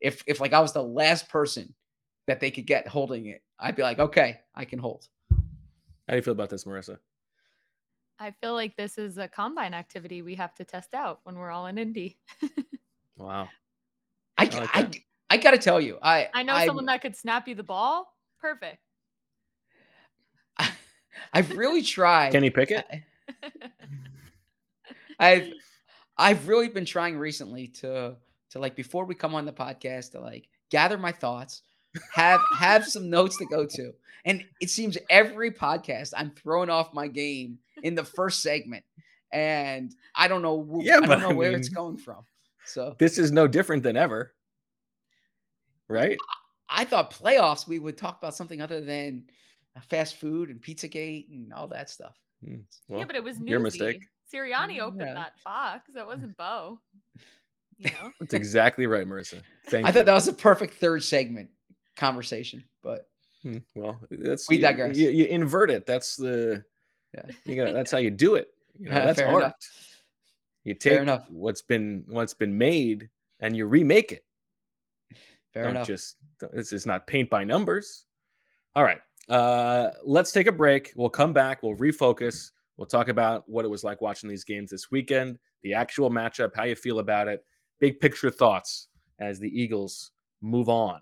If 0.02 0.24
if 0.28 0.40
like 0.40 0.54
I 0.54 0.60
was 0.60 0.74
the 0.74 0.84
last 0.84 1.30
person 1.30 1.74
that 2.28 2.40
they 2.40 2.52
could 2.52 2.66
get 2.66 2.88
holding 2.88 3.28
it, 3.28 3.42
I'd 3.60 3.76
be 3.76 3.82
like, 3.84 4.00
okay, 4.00 4.40
I 4.56 4.66
can 4.66 4.80
hold. 4.80 5.08
How 5.30 5.38
do 6.12 6.16
you 6.16 6.22
feel 6.22 6.34
about 6.34 6.50
this, 6.50 6.64
Marissa? 6.66 6.98
I 8.20 8.32
feel 8.42 8.54
like 8.54 8.76
this 8.78 8.98
is 8.98 9.18
a 9.18 9.28
combine 9.28 9.74
activity 9.74 10.22
we 10.22 10.36
have 10.36 10.54
to 10.56 10.64
test 10.64 10.94
out 10.94 11.20
when 11.24 11.36
we're 11.38 11.52
all 11.52 11.66
in 11.68 11.78
Indy. 11.78 12.18
Wow. 13.16 13.48
I 14.40 14.46
I 14.46 14.46
I, 14.46 14.60
like 14.60 14.70
I, 14.74 15.36
that. 15.38 15.44
got 15.44 15.52
to 15.52 15.58
tell 15.60 15.80
you, 15.80 16.00
I 16.02 16.30
I 16.34 16.42
know 16.44 16.54
I'm- 16.54 16.66
someone 16.66 16.86
that 16.88 17.02
could 17.02 17.16
snap 17.16 17.48
you 17.48 17.54
the 17.56 17.64
ball. 17.64 18.12
Perfect. 18.42 18.80
I've 21.34 21.52
really 21.56 21.84
tried. 21.84 22.32
Kenny 22.32 22.50
Pickett. 22.50 22.86
I've 25.20 25.54
I've 26.18 26.48
really 26.48 26.70
been 26.70 26.86
trying 26.86 27.18
recently 27.18 27.68
to 27.68 28.16
to 28.50 28.60
like 28.60 28.76
before 28.76 29.06
we 29.06 29.14
come 29.16 29.36
on 29.36 29.46
the 29.46 29.54
podcast 29.54 30.12
to 30.12 30.20
like 30.20 30.50
gather 30.72 30.98
my 30.98 31.12
thoughts, 31.12 31.62
have 32.14 32.42
have 32.58 32.88
some 32.88 33.10
notes 33.10 33.38
to 33.38 33.46
go 33.46 33.66
to. 33.66 33.94
And 34.26 34.44
it 34.62 34.70
seems 34.70 34.98
every 35.10 35.52
podcast 35.52 36.14
I'm 36.16 36.32
throwing 36.32 36.70
off 36.70 36.94
my 36.94 37.08
game 37.08 37.60
in 37.84 37.94
the 37.96 38.04
first 38.06 38.42
segment. 38.42 38.84
And 39.32 39.94
I 40.16 40.28
don't 40.28 40.42
know 40.42 40.64
wh- 40.64 40.84
Yeah, 40.86 41.00
I 41.02 41.06
don't 41.06 41.22
know 41.22 41.30
I 41.32 41.34
where 41.34 41.52
it's 41.52 41.70
going 41.70 41.98
from. 41.98 42.24
So 42.66 42.96
This 43.00 43.18
is 43.18 43.32
no 43.32 43.48
different 43.48 43.84
than 43.84 43.98
ever, 43.98 44.34
right? 45.90 46.18
I 46.70 46.86
thought 46.86 47.12
playoffs 47.12 47.68
we 47.68 47.80
would 47.80 47.98
talk 47.98 48.18
about 48.18 48.36
something 48.36 48.62
other 48.62 48.82
than 48.82 49.24
fast 49.90 50.16
food 50.18 50.50
and 50.50 50.62
Pizzagate 50.62 51.30
and 51.30 51.54
all 51.54 51.68
that 51.68 51.90
stuff. 51.90 52.16
Hmm, 52.44 52.58
Well, 52.88 53.00
yeah, 53.00 53.06
but 53.06 53.16
it 53.16 53.24
was 53.24 53.40
your 53.40 53.60
mistake. 53.60 54.04
Sirianni 54.34 54.80
opened 54.80 55.02
Yeah. 55.02 55.14
that 55.14 55.34
box. 55.44 55.90
That 55.94 56.08
wasn't 56.08 56.38
Bo. 56.38 56.80
You 57.78 57.90
know? 57.92 58.12
That's 58.20 58.34
exactly 58.34 58.86
right, 58.88 59.06
Marissa. 59.08 59.42
Thank 59.68 59.86
I 59.86 59.90
you. 59.90 59.94
thought 59.94 60.06
that 60.06 60.14
was 60.14 60.28
a 60.28 60.34
perfect 60.34 60.76
third 60.76 61.04
segment 61.04 61.50
conversation, 61.96 62.64
but 62.82 63.08
Hmm, 63.44 63.58
Well, 63.76 64.00
that's 64.10 64.48
We 64.48 64.56
you- 64.56 64.62
digress. 64.62 64.96
You, 64.98 65.10
you 65.10 65.26
invert 65.26 65.70
it. 65.70 65.86
That's 65.86 66.16
the 66.16 66.64
Yeah. 67.14 67.26
you 67.44 67.56
got. 67.58 67.74
That's 67.74 67.92
how 67.92 67.98
you 67.98 68.10
do 68.10 68.36
it. 68.36 68.48
You 68.80 68.88
know, 68.90 68.96
Yeah, 68.96 69.06
that's 69.06 69.20
fair 69.20 69.28
art. 69.28 69.44
enough. 69.44 69.56
You 70.64 70.74
take 70.76 71.02
enough. 71.02 71.30
what's 71.30 71.62
been 71.62 72.06
what's 72.08 72.34
been 72.34 72.58
made 72.58 73.10
and 73.42 73.54
you 73.58 73.66
remake 73.66 74.14
it. 74.14 74.24
fair 75.54 75.64
don't 75.64 75.72
enough. 75.76 75.88
just 75.88 76.16
this 76.54 76.72
is 76.72 76.86
not 76.86 77.06
paint 77.06 77.30
by 77.30 77.44
numbers. 77.44 78.06
All 78.76 78.84
right. 78.86 79.02
Uh 79.28 79.92
let's 80.06 80.32
take 80.32 80.48
a 80.48 80.52
break. 80.54 80.94
We'll 80.96 81.10
come 81.10 81.34
back, 81.34 81.64
we'll 81.64 81.76
refocus. 81.76 82.52
We'll 82.78 82.88
talk 82.88 83.10
about 83.10 83.48
what 83.50 83.66
it 83.66 83.68
was 83.68 83.84
like 83.84 84.00
watching 84.02 84.30
these 84.30 84.44
games 84.46 84.72
this 84.72 84.90
weekend, 84.90 85.38
the 85.64 85.74
actual 85.74 86.10
matchup, 86.10 86.56
how 86.56 86.64
you 86.64 86.76
feel 86.76 87.00
about 87.00 87.28
it, 87.28 87.46
big 87.80 88.00
picture 88.00 88.32
thoughts 88.32 88.88
as 89.20 89.38
the 89.38 89.50
Eagles 89.50 90.12
move 90.42 90.70
on 90.70 91.02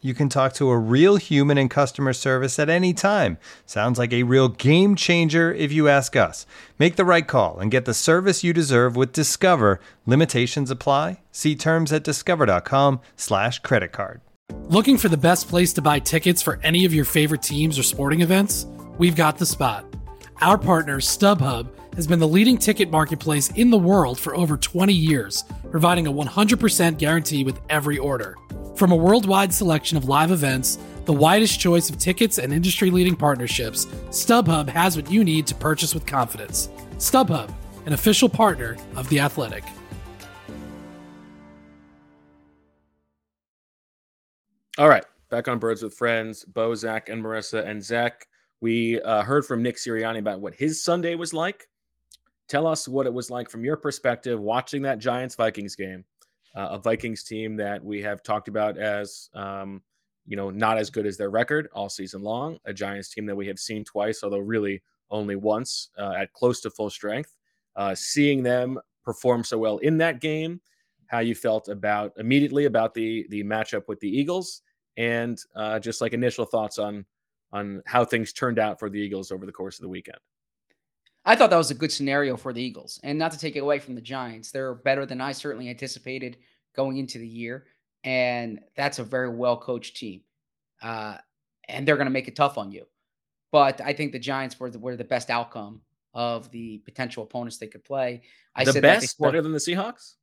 You 0.00 0.14
can 0.14 0.28
talk 0.28 0.52
to 0.54 0.70
a 0.70 0.78
real 0.78 1.16
human 1.16 1.58
in 1.58 1.68
customer 1.68 2.12
service 2.12 2.58
at 2.58 2.70
any 2.70 2.94
time. 2.94 3.36
Sounds 3.66 3.98
like 3.98 4.12
a 4.12 4.22
real 4.22 4.48
game 4.48 4.94
changer 4.94 5.52
if 5.52 5.72
you 5.72 5.88
ask 5.88 6.14
us. 6.14 6.46
Make 6.78 6.94
the 6.94 7.04
right 7.04 7.26
call 7.26 7.58
and 7.58 7.70
get 7.70 7.84
the 7.84 7.94
service 7.94 8.44
you 8.44 8.52
deserve 8.52 8.94
with 8.94 9.12
Discover. 9.12 9.80
Limitations 10.06 10.70
apply. 10.70 11.20
See 11.32 11.56
terms 11.56 11.92
at 11.92 12.04
discover.com/slash 12.04 13.58
credit 13.60 13.90
card. 13.90 14.20
Looking 14.68 14.98
for 14.98 15.08
the 15.08 15.16
best 15.16 15.48
place 15.48 15.72
to 15.74 15.82
buy 15.82 15.98
tickets 15.98 16.42
for 16.42 16.60
any 16.62 16.84
of 16.84 16.94
your 16.94 17.04
favorite 17.04 17.42
teams 17.42 17.78
or 17.78 17.82
sporting 17.82 18.20
events? 18.20 18.66
We've 18.98 19.16
got 19.16 19.38
the 19.38 19.46
spot. 19.46 19.84
Our 20.40 20.58
partner, 20.58 21.00
StubHub, 21.00 21.68
has 21.96 22.06
been 22.06 22.20
the 22.20 22.28
leading 22.28 22.56
ticket 22.56 22.90
marketplace 22.90 23.50
in 23.52 23.70
the 23.70 23.78
world 23.78 24.20
for 24.20 24.36
over 24.36 24.56
20 24.56 24.92
years, 24.92 25.42
providing 25.72 26.06
a 26.06 26.12
100% 26.12 26.98
guarantee 26.98 27.42
with 27.42 27.60
every 27.68 27.98
order. 27.98 28.36
From 28.78 28.92
a 28.92 28.96
worldwide 28.96 29.52
selection 29.52 29.98
of 29.98 30.04
live 30.04 30.30
events, 30.30 30.78
the 31.04 31.12
widest 31.12 31.58
choice 31.58 31.90
of 31.90 31.98
tickets, 31.98 32.38
and 32.38 32.52
industry 32.52 32.92
leading 32.92 33.16
partnerships, 33.16 33.86
StubHub 34.10 34.68
has 34.68 34.94
what 34.94 35.10
you 35.10 35.24
need 35.24 35.48
to 35.48 35.54
purchase 35.56 35.94
with 35.94 36.06
confidence. 36.06 36.68
StubHub, 36.92 37.52
an 37.86 37.92
official 37.92 38.28
partner 38.28 38.76
of 38.94 39.08
The 39.08 39.18
Athletic. 39.18 39.64
All 44.78 44.88
right, 44.88 45.04
back 45.28 45.48
on 45.48 45.58
Birds 45.58 45.82
with 45.82 45.94
Friends, 45.94 46.44
Bo, 46.44 46.76
Zach, 46.76 47.08
and 47.08 47.20
Marissa. 47.20 47.66
And 47.66 47.82
Zach, 47.82 48.28
we 48.60 49.00
uh, 49.00 49.24
heard 49.24 49.44
from 49.44 49.60
Nick 49.60 49.78
Sirianni 49.78 50.20
about 50.20 50.40
what 50.40 50.54
his 50.54 50.84
Sunday 50.84 51.16
was 51.16 51.34
like. 51.34 51.66
Tell 52.46 52.64
us 52.64 52.86
what 52.86 53.06
it 53.06 53.12
was 53.12 53.28
like 53.28 53.50
from 53.50 53.64
your 53.64 53.76
perspective 53.76 54.38
watching 54.38 54.82
that 54.82 55.00
Giants 55.00 55.34
Vikings 55.34 55.74
game, 55.74 56.04
uh, 56.54 56.68
a 56.72 56.78
Vikings 56.78 57.22
team 57.24 57.56
that 57.56 57.84
we 57.84 58.02
have 58.02 58.22
talked 58.22 58.48
about 58.48 58.78
as, 58.78 59.30
um, 59.34 59.82
you 60.26 60.36
know, 60.36 60.50
not 60.50 60.78
as 60.78 60.90
good 60.90 61.06
as 61.06 61.16
their 61.16 61.30
record 61.30 61.68
all 61.72 61.88
season 61.88 62.22
long. 62.22 62.58
A 62.64 62.72
Giants 62.72 63.10
team 63.10 63.26
that 63.26 63.36
we 63.36 63.46
have 63.46 63.58
seen 63.58 63.84
twice, 63.84 64.22
although 64.22 64.38
really 64.38 64.82
only 65.10 65.36
once 65.36 65.90
uh, 65.98 66.14
at 66.16 66.32
close 66.32 66.60
to 66.62 66.70
full 66.70 66.90
strength. 66.90 67.34
Uh, 67.76 67.94
seeing 67.94 68.42
them 68.42 68.78
perform 69.04 69.44
so 69.44 69.56
well 69.56 69.78
in 69.78 69.96
that 69.98 70.20
game, 70.20 70.60
how 71.06 71.20
you 71.20 71.34
felt 71.34 71.68
about 71.68 72.12
immediately 72.18 72.64
about 72.64 72.92
the 72.92 73.26
the 73.30 73.42
matchup 73.44 73.88
with 73.88 74.00
the 74.00 74.08
Eagles, 74.08 74.62
and 74.96 75.38
uh, 75.54 75.78
just 75.78 76.00
like 76.00 76.12
initial 76.12 76.44
thoughts 76.44 76.78
on 76.78 77.04
on 77.52 77.82
how 77.86 78.04
things 78.04 78.32
turned 78.32 78.58
out 78.58 78.78
for 78.78 78.90
the 78.90 78.98
Eagles 78.98 79.30
over 79.30 79.46
the 79.46 79.52
course 79.52 79.78
of 79.78 79.82
the 79.82 79.88
weekend. 79.88 80.18
I 81.24 81.36
thought 81.36 81.50
that 81.50 81.56
was 81.56 81.70
a 81.70 81.74
good 81.74 81.92
scenario 81.92 82.36
for 82.36 82.52
the 82.52 82.62
Eagles. 82.62 82.98
And 83.02 83.18
not 83.18 83.32
to 83.32 83.38
take 83.38 83.56
it 83.56 83.60
away 83.60 83.78
from 83.78 83.94
the 83.94 84.00
Giants, 84.00 84.50
they're 84.50 84.74
better 84.74 85.04
than 85.04 85.20
I 85.20 85.32
certainly 85.32 85.68
anticipated 85.68 86.38
going 86.74 86.96
into 86.96 87.18
the 87.18 87.26
year. 87.28 87.66
And 88.04 88.60
that's 88.76 88.98
a 88.98 89.04
very 89.04 89.28
well 89.28 89.56
coached 89.56 89.96
team. 89.96 90.22
Uh, 90.80 91.16
and 91.68 91.86
they're 91.86 91.96
going 91.96 92.06
to 92.06 92.10
make 92.12 92.28
it 92.28 92.36
tough 92.36 92.56
on 92.56 92.70
you. 92.70 92.86
But 93.52 93.80
I 93.80 93.92
think 93.92 94.12
the 94.12 94.18
Giants 94.18 94.58
were 94.58 94.70
the, 94.70 94.78
were 94.78 94.96
the 94.96 95.04
best 95.04 95.28
outcome 95.30 95.82
of 96.14 96.50
the 96.50 96.78
potential 96.84 97.22
opponents 97.24 97.58
they 97.58 97.66
could 97.66 97.84
play. 97.84 98.22
I 98.54 98.64
the 98.64 98.72
said 98.72 98.82
that 98.84 99.00
best, 99.00 99.18
before- 99.18 99.28
better 99.28 99.42
than 99.42 99.52
the 99.52 99.58
Seahawks. 99.58 100.14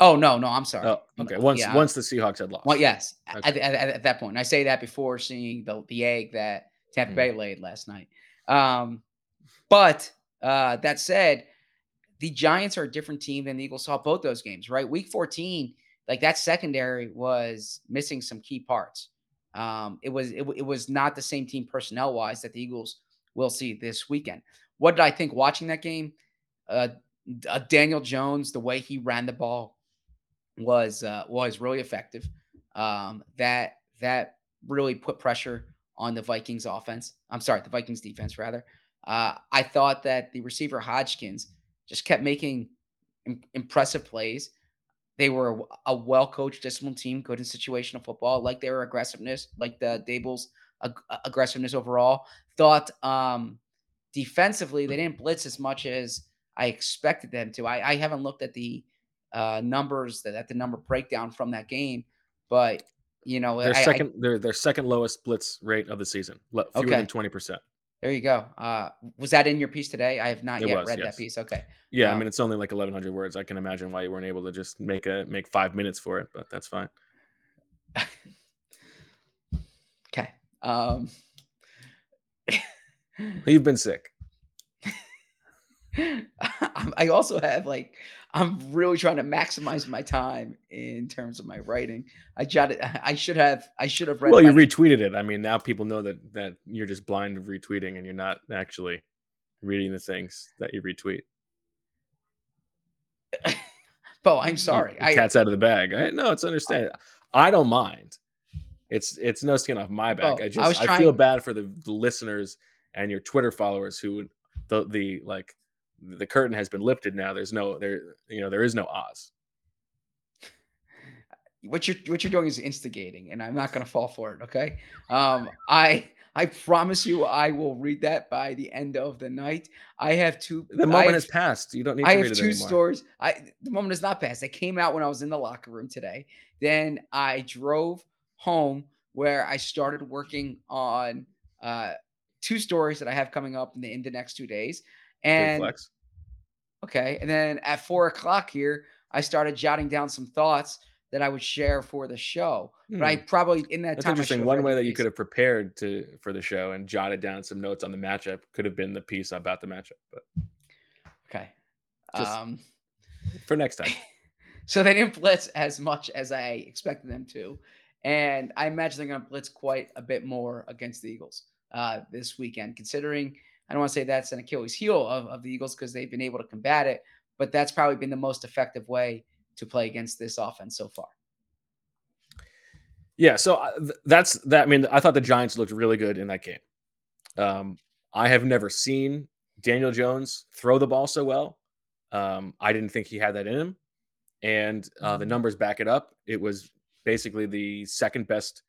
Oh, 0.00 0.16
no, 0.16 0.36
no, 0.38 0.48
I'm 0.48 0.64
sorry. 0.64 0.88
Oh, 0.88 1.02
okay. 1.20 1.36
Once 1.36 1.60
yeah, 1.60 1.72
once 1.74 1.92
the 1.92 2.00
Seahawks 2.00 2.38
had 2.38 2.50
lost. 2.50 2.66
Well, 2.66 2.76
yes, 2.76 3.14
at, 3.28 3.36
Okay. 3.46 3.60
at, 3.60 3.74
at- 3.74 3.88
at 3.90 4.02
that 4.02 4.18
point. 4.18 4.36
I 4.36 4.42
say 4.42 4.64
that 4.64 4.80
before 4.80 5.18
seeing 5.20 5.62
the 5.64 5.84
the 5.86 6.04
egg 6.04 6.32
that 6.32 6.70
Tampa 6.92 7.12
Mm. 7.12 7.16
Bay 7.16 7.32
laid 7.32 7.60
last 7.60 7.86
night. 7.86 8.08
Um, 8.48 9.02
but 9.74 10.12
uh, 10.40 10.76
that 10.76 11.00
said, 11.00 11.46
the 12.20 12.30
Giants 12.30 12.78
are 12.78 12.84
a 12.84 12.90
different 12.90 13.20
team 13.20 13.44
than 13.44 13.56
the 13.56 13.64
Eagles 13.64 13.84
saw 13.84 13.98
both 13.98 14.22
those 14.22 14.40
games. 14.40 14.70
Right, 14.70 14.88
Week 14.88 15.08
14, 15.08 15.74
like 16.06 16.20
that 16.20 16.38
secondary 16.38 17.10
was 17.12 17.80
missing 17.88 18.22
some 18.22 18.40
key 18.40 18.60
parts. 18.60 19.08
Um, 19.52 19.98
it 20.02 20.10
was 20.10 20.30
it, 20.30 20.46
it 20.54 20.64
was 20.64 20.88
not 20.88 21.16
the 21.16 21.22
same 21.22 21.44
team 21.44 21.66
personnel 21.66 22.14
wise 22.14 22.40
that 22.42 22.52
the 22.52 22.62
Eagles 22.62 22.98
will 23.34 23.50
see 23.50 23.74
this 23.74 24.08
weekend. 24.08 24.42
What 24.78 24.92
did 24.94 25.02
I 25.02 25.10
think 25.10 25.32
watching 25.32 25.66
that 25.66 25.82
game? 25.82 26.12
Uh, 26.68 26.88
uh, 27.48 27.58
Daniel 27.68 28.00
Jones, 28.00 28.52
the 28.52 28.60
way 28.60 28.78
he 28.78 28.98
ran 28.98 29.26
the 29.26 29.32
ball 29.32 29.76
was 30.56 31.02
uh, 31.02 31.24
was 31.28 31.60
really 31.60 31.80
effective. 31.80 32.28
Um, 32.76 33.24
that 33.38 33.78
that 34.00 34.36
really 34.68 34.94
put 34.94 35.18
pressure 35.18 35.64
on 35.98 36.14
the 36.14 36.22
Vikings 36.22 36.64
offense. 36.64 37.14
I'm 37.28 37.40
sorry, 37.40 37.60
the 37.62 37.70
Vikings 37.70 38.00
defense 38.00 38.38
rather. 38.38 38.64
Uh, 39.06 39.34
I 39.52 39.62
thought 39.62 40.02
that 40.04 40.32
the 40.32 40.40
receiver 40.40 40.80
Hodgins 40.80 41.46
just 41.88 42.04
kept 42.04 42.22
making 42.22 42.68
im- 43.26 43.42
impressive 43.54 44.04
plays. 44.04 44.50
They 45.18 45.28
were 45.28 45.60
a, 45.86 45.92
a 45.92 45.94
well 45.96 46.26
coached, 46.26 46.62
disciplined 46.62 46.98
team, 46.98 47.20
good 47.22 47.38
in 47.38 47.44
situational 47.44 48.04
football, 48.04 48.40
like 48.42 48.60
their 48.60 48.82
aggressiveness, 48.82 49.48
like 49.58 49.78
the 49.78 50.02
Daboll's 50.08 50.48
ag- 50.82 50.92
aggressiveness 51.24 51.74
overall. 51.74 52.26
Thought 52.56 52.90
um, 53.02 53.58
defensively 54.12 54.86
they 54.86 54.96
didn't 54.96 55.18
blitz 55.18 55.46
as 55.46 55.58
much 55.58 55.86
as 55.86 56.22
I 56.56 56.66
expected 56.66 57.30
them 57.30 57.52
to. 57.52 57.66
I, 57.66 57.90
I 57.90 57.96
haven't 57.96 58.22
looked 58.22 58.42
at 58.42 58.54
the 58.54 58.84
uh, 59.32 59.60
numbers 59.64 60.22
that 60.22 60.34
at 60.34 60.48
the 60.48 60.54
number 60.54 60.76
breakdown 60.78 61.30
from 61.30 61.50
that 61.50 61.68
game, 61.68 62.04
but 62.48 62.82
you 63.24 63.40
know, 63.40 63.60
Their 63.60 63.74
I- 63.74 63.80
I- 63.80 63.84
second, 63.84 64.12
their 64.18 64.38
their 64.38 64.52
second 64.52 64.86
lowest 64.86 65.24
blitz 65.24 65.58
rate 65.62 65.88
of 65.88 65.98
the 65.98 66.06
season, 66.06 66.38
fewer 66.52 66.64
Okay. 66.74 66.90
than 66.90 67.06
twenty 67.06 67.28
percent. 67.28 67.60
There 68.04 68.12
you 68.12 68.20
go. 68.20 68.44
Uh, 68.58 68.90
was 69.16 69.30
that 69.30 69.46
in 69.46 69.58
your 69.58 69.68
piece 69.68 69.88
today? 69.88 70.20
I 70.20 70.28
have 70.28 70.44
not 70.44 70.60
It 70.60 70.68
yet 70.68 70.76
was, 70.76 70.88
read 70.88 70.98
yes. 70.98 71.16
that 71.16 71.18
piece. 71.18 71.38
Okay. 71.38 71.64
Yeah, 71.90 72.10
I 72.10 72.12
Um, 72.12 72.18
mean 72.18 72.28
it's 72.28 72.38
only 72.38 72.54
like 72.54 72.70
eleven 72.70 72.92
hundred 72.92 73.12
words. 73.12 73.34
I 73.34 73.44
can 73.44 73.56
imagine 73.56 73.90
why 73.90 74.02
you 74.02 74.10
weren't 74.10 74.26
able 74.26 74.44
to 74.44 74.52
just 74.52 74.78
make 74.78 75.06
a 75.06 75.24
make 75.26 75.48
five 75.48 75.74
minutes 75.74 75.98
for 75.98 76.18
it, 76.18 76.28
but 76.34 76.50
that's 76.50 76.66
fine. 76.68 76.88
Okay. 80.16 80.28
Um, 80.62 81.08
You've 83.46 83.64
been 83.64 83.76
sick. 83.76 84.10
I 85.96 87.08
also 87.08 87.40
have 87.40 87.66
like 87.66 87.94
I'm 88.36 88.58
really 88.72 88.98
trying 88.98 89.16
to 89.16 89.22
maximize 89.22 89.86
my 89.86 90.02
time 90.02 90.56
in 90.70 91.06
terms 91.06 91.38
of 91.38 91.46
my 91.46 91.60
writing. 91.60 92.04
I 92.36 92.44
jotted. 92.44 92.80
I 93.02 93.14
should 93.14 93.36
have. 93.36 93.68
I 93.78 93.86
should 93.86 94.08
have 94.08 94.20
read. 94.20 94.32
Well, 94.32 94.42
you 94.42 94.50
retweeted 94.50 95.00
it. 95.00 95.14
I 95.14 95.22
mean, 95.22 95.40
now 95.40 95.56
people 95.56 95.84
know 95.84 96.02
that 96.02 96.18
that 96.34 96.56
you're 96.66 96.86
just 96.86 97.06
blind 97.06 97.38
of 97.38 97.44
retweeting 97.44 97.96
and 97.96 98.04
you're 98.04 98.12
not 98.12 98.38
actually 98.52 99.02
reading 99.62 99.92
the 99.92 100.00
things 100.00 100.52
that 100.58 100.74
you 100.74 100.82
retweet. 100.82 101.22
Bo, 103.44 103.52
oh, 104.32 104.38
I'm 104.40 104.56
sorry. 104.56 104.94
the 104.94 105.04
I 105.04 105.14
cat's 105.14 105.36
out 105.36 105.46
of 105.46 105.52
the 105.52 105.56
bag. 105.56 105.94
I, 105.94 106.10
no, 106.10 106.32
it's 106.32 106.44
understandable. 106.44 106.98
I 107.32 107.50
don't 107.50 107.68
mind 107.68 108.18
It's 108.90 109.16
it's 109.18 109.44
no 109.44 109.56
skin 109.56 109.78
off 109.78 109.90
my 109.90 110.12
back. 110.12 110.38
Oh, 110.40 110.42
I 110.42 110.46
I 110.46 110.48
just 110.48 110.82
I, 110.82 110.98
feel 110.98 111.12
bad 111.12 111.42
for 111.44 111.52
the, 111.52 111.70
the 111.84 111.92
listeners 111.92 112.56
and 112.94 113.10
your 113.10 113.20
Twitter 113.20 113.52
followers 113.52 113.98
who 113.98 114.28
the 114.68 114.86
the 114.86 115.22
like 115.24 115.54
the 116.06 116.26
curtain 116.26 116.56
has 116.56 116.68
been 116.68 116.80
lifted 116.80 117.14
now. 117.14 117.32
There's 117.32 117.52
no 117.52 117.78
there 117.78 118.14
you 118.28 118.40
know 118.40 118.50
there 118.50 118.62
is 118.62 118.74
no 118.74 118.84
Oz. 118.84 119.32
what 121.62 121.88
you're 121.88 121.96
what 122.06 122.24
you're 122.24 122.30
doing 122.30 122.46
is 122.46 122.58
instigating, 122.58 123.32
and 123.32 123.42
I'm 123.42 123.54
not 123.54 123.72
going 123.72 123.84
to 123.84 123.90
fall 123.90 124.08
for 124.08 124.34
it. 124.34 124.42
Okay, 124.42 124.78
um, 125.10 125.48
I 125.68 126.08
I 126.36 126.46
promise 126.46 127.06
you, 127.06 127.24
I 127.24 127.50
will 127.50 127.76
read 127.76 128.00
that 128.02 128.28
by 128.28 128.54
the 128.54 128.72
end 128.72 128.96
of 128.96 129.18
the 129.18 129.30
night. 129.30 129.68
I 129.98 130.14
have 130.14 130.40
two. 130.40 130.66
The 130.70 130.86
moment 130.86 131.06
have 131.06 131.14
has 131.14 131.26
passed. 131.26 131.74
You 131.74 131.84
don't 131.84 131.96
need 131.96 132.06
I 132.06 132.12
have 132.12 132.22
read 132.22 132.32
it 132.32 132.38
two 132.38 132.52
stories. 132.52 133.04
I 133.20 133.52
the 133.62 133.70
moment 133.70 133.92
is 133.92 134.02
not 134.02 134.20
passed. 134.20 134.40
They 134.40 134.48
came 134.48 134.78
out 134.78 134.94
when 134.94 135.02
I 135.02 135.08
was 135.08 135.22
in 135.22 135.30
the 135.30 135.38
locker 135.38 135.70
room 135.70 135.88
today. 135.88 136.26
Then 136.60 137.00
I 137.12 137.42
drove 137.42 138.04
home 138.36 138.84
where 139.12 139.46
I 139.46 139.56
started 139.56 140.02
working 140.02 140.58
on 140.68 141.24
uh, 141.62 141.92
two 142.40 142.58
stories 142.58 142.98
that 142.98 143.06
I 143.06 143.12
have 143.12 143.30
coming 143.30 143.56
up 143.56 143.74
in 143.76 143.80
the, 143.80 143.92
in 143.92 144.02
the 144.02 144.10
next 144.10 144.34
two 144.34 144.46
days. 144.46 144.82
And 145.22 145.60
flex. 145.60 145.90
Okay, 146.84 147.18
and 147.20 147.28
then 147.28 147.58
at 147.62 147.84
four 147.84 148.06
o'clock 148.06 148.48
here, 148.50 148.84
I 149.10 149.20
started 149.20 149.56
jotting 149.56 149.88
down 149.88 150.08
some 150.08 150.26
thoughts 150.26 150.78
that 151.12 151.22
I 151.22 151.28
would 151.28 151.42
share 151.42 151.82
for 151.82 152.08
the 152.08 152.16
show. 152.16 152.72
But 152.90 153.02
I 153.02 153.16
probably 153.16 153.64
in 153.70 153.82
that 153.82 153.88
Hmm. 153.88 153.94
That's 153.94 154.04
time 154.04 154.10
interesting. 154.12 154.44
One 154.44 154.62
way 154.62 154.74
that 154.74 154.84
you 154.84 154.92
could 154.92 155.04
have 155.06 155.14
prepared 155.16 155.76
to 155.78 156.06
for 156.20 156.32
the 156.32 156.42
show 156.42 156.72
and 156.72 156.86
jotted 156.88 157.20
down 157.20 157.42
some 157.42 157.60
notes 157.60 157.82
on 157.84 157.90
the 157.90 157.96
matchup 157.96 158.40
could 158.52 158.64
have 158.64 158.76
been 158.76 158.92
the 158.92 159.00
piece 159.00 159.32
about 159.32 159.60
the 159.60 159.66
matchup. 159.66 159.92
But 160.12 160.22
Okay. 161.30 161.50
Just- 162.16 162.30
um, 162.32 162.58
for 163.46 163.56
next 163.56 163.76
time, 163.76 163.92
So 164.66 164.82
they 164.82 164.94
didn't 164.94 165.20
blitz 165.20 165.48
as 165.48 165.78
much 165.78 166.10
as 166.10 166.32
I 166.32 166.64
expected 166.66 167.10
them 167.10 167.26
to. 167.32 167.58
And 168.02 168.52
I 168.56 168.66
imagine 168.66 168.98
they're 168.98 169.06
going 169.06 169.20
to 169.22 169.28
blitz 169.28 169.48
quite 169.48 169.88
a 169.96 170.02
bit 170.02 170.24
more 170.24 170.64
against 170.68 171.02
the 171.02 171.10
Eagles 171.10 171.44
uh, 171.72 172.00
this 172.10 172.38
weekend, 172.38 172.76
considering 172.76 173.36
I 173.68 173.72
don't 173.72 173.80
want 173.80 173.90
to 173.90 173.94
say 173.94 174.04
that's 174.04 174.32
an 174.32 174.40
Achilles 174.40 174.74
heel 174.74 175.06
of, 175.06 175.26
of 175.26 175.42
the 175.42 175.50
Eagles 175.50 175.74
because 175.74 175.92
they've 175.92 176.10
been 176.10 176.20
able 176.20 176.38
to 176.38 176.44
combat 176.44 176.86
it, 176.86 177.02
but 177.38 177.50
that's 177.50 177.72
probably 177.72 177.96
been 177.96 178.10
the 178.10 178.16
most 178.16 178.44
effective 178.44 178.86
way 178.88 179.24
to 179.56 179.66
play 179.66 179.86
against 179.86 180.18
this 180.18 180.38
offense 180.38 180.76
so 180.76 180.88
far. 180.88 181.06
yeah. 183.16 183.36
So 183.36 183.56
uh, 183.56 183.70
that's 184.04 184.34
that. 184.40 184.62
I 184.62 184.66
mean, 184.66 184.86
I 184.90 185.00
thought 185.00 185.14
the 185.14 185.20
Giants 185.20 185.56
looked 185.56 185.72
really 185.72 185.96
good 185.96 186.18
in 186.18 186.26
that 186.28 186.42
game. 186.42 186.58
Um, 187.38 187.78
I 188.12 188.28
have 188.28 188.44
never 188.44 188.68
seen 188.68 189.28
Daniel 189.60 189.90
Jones 189.90 190.46
throw 190.54 190.78
the 190.78 190.86
ball 190.86 191.06
so 191.06 191.24
well. 191.24 191.58
Um, 192.12 192.54
I 192.60 192.72
didn't 192.72 192.90
think 192.90 193.06
he 193.06 193.18
had 193.18 193.34
that 193.34 193.46
in 193.46 193.58
him, 193.58 193.76
and 194.42 194.88
uh, 195.00 195.16
the 195.16 195.26
numbers 195.26 195.56
back 195.56 195.80
it 195.80 195.88
up. 195.88 196.14
It 196.26 196.40
was 196.40 196.70
basically 197.04 197.46
the 197.46 197.84
second 197.86 198.26
best 198.26 198.62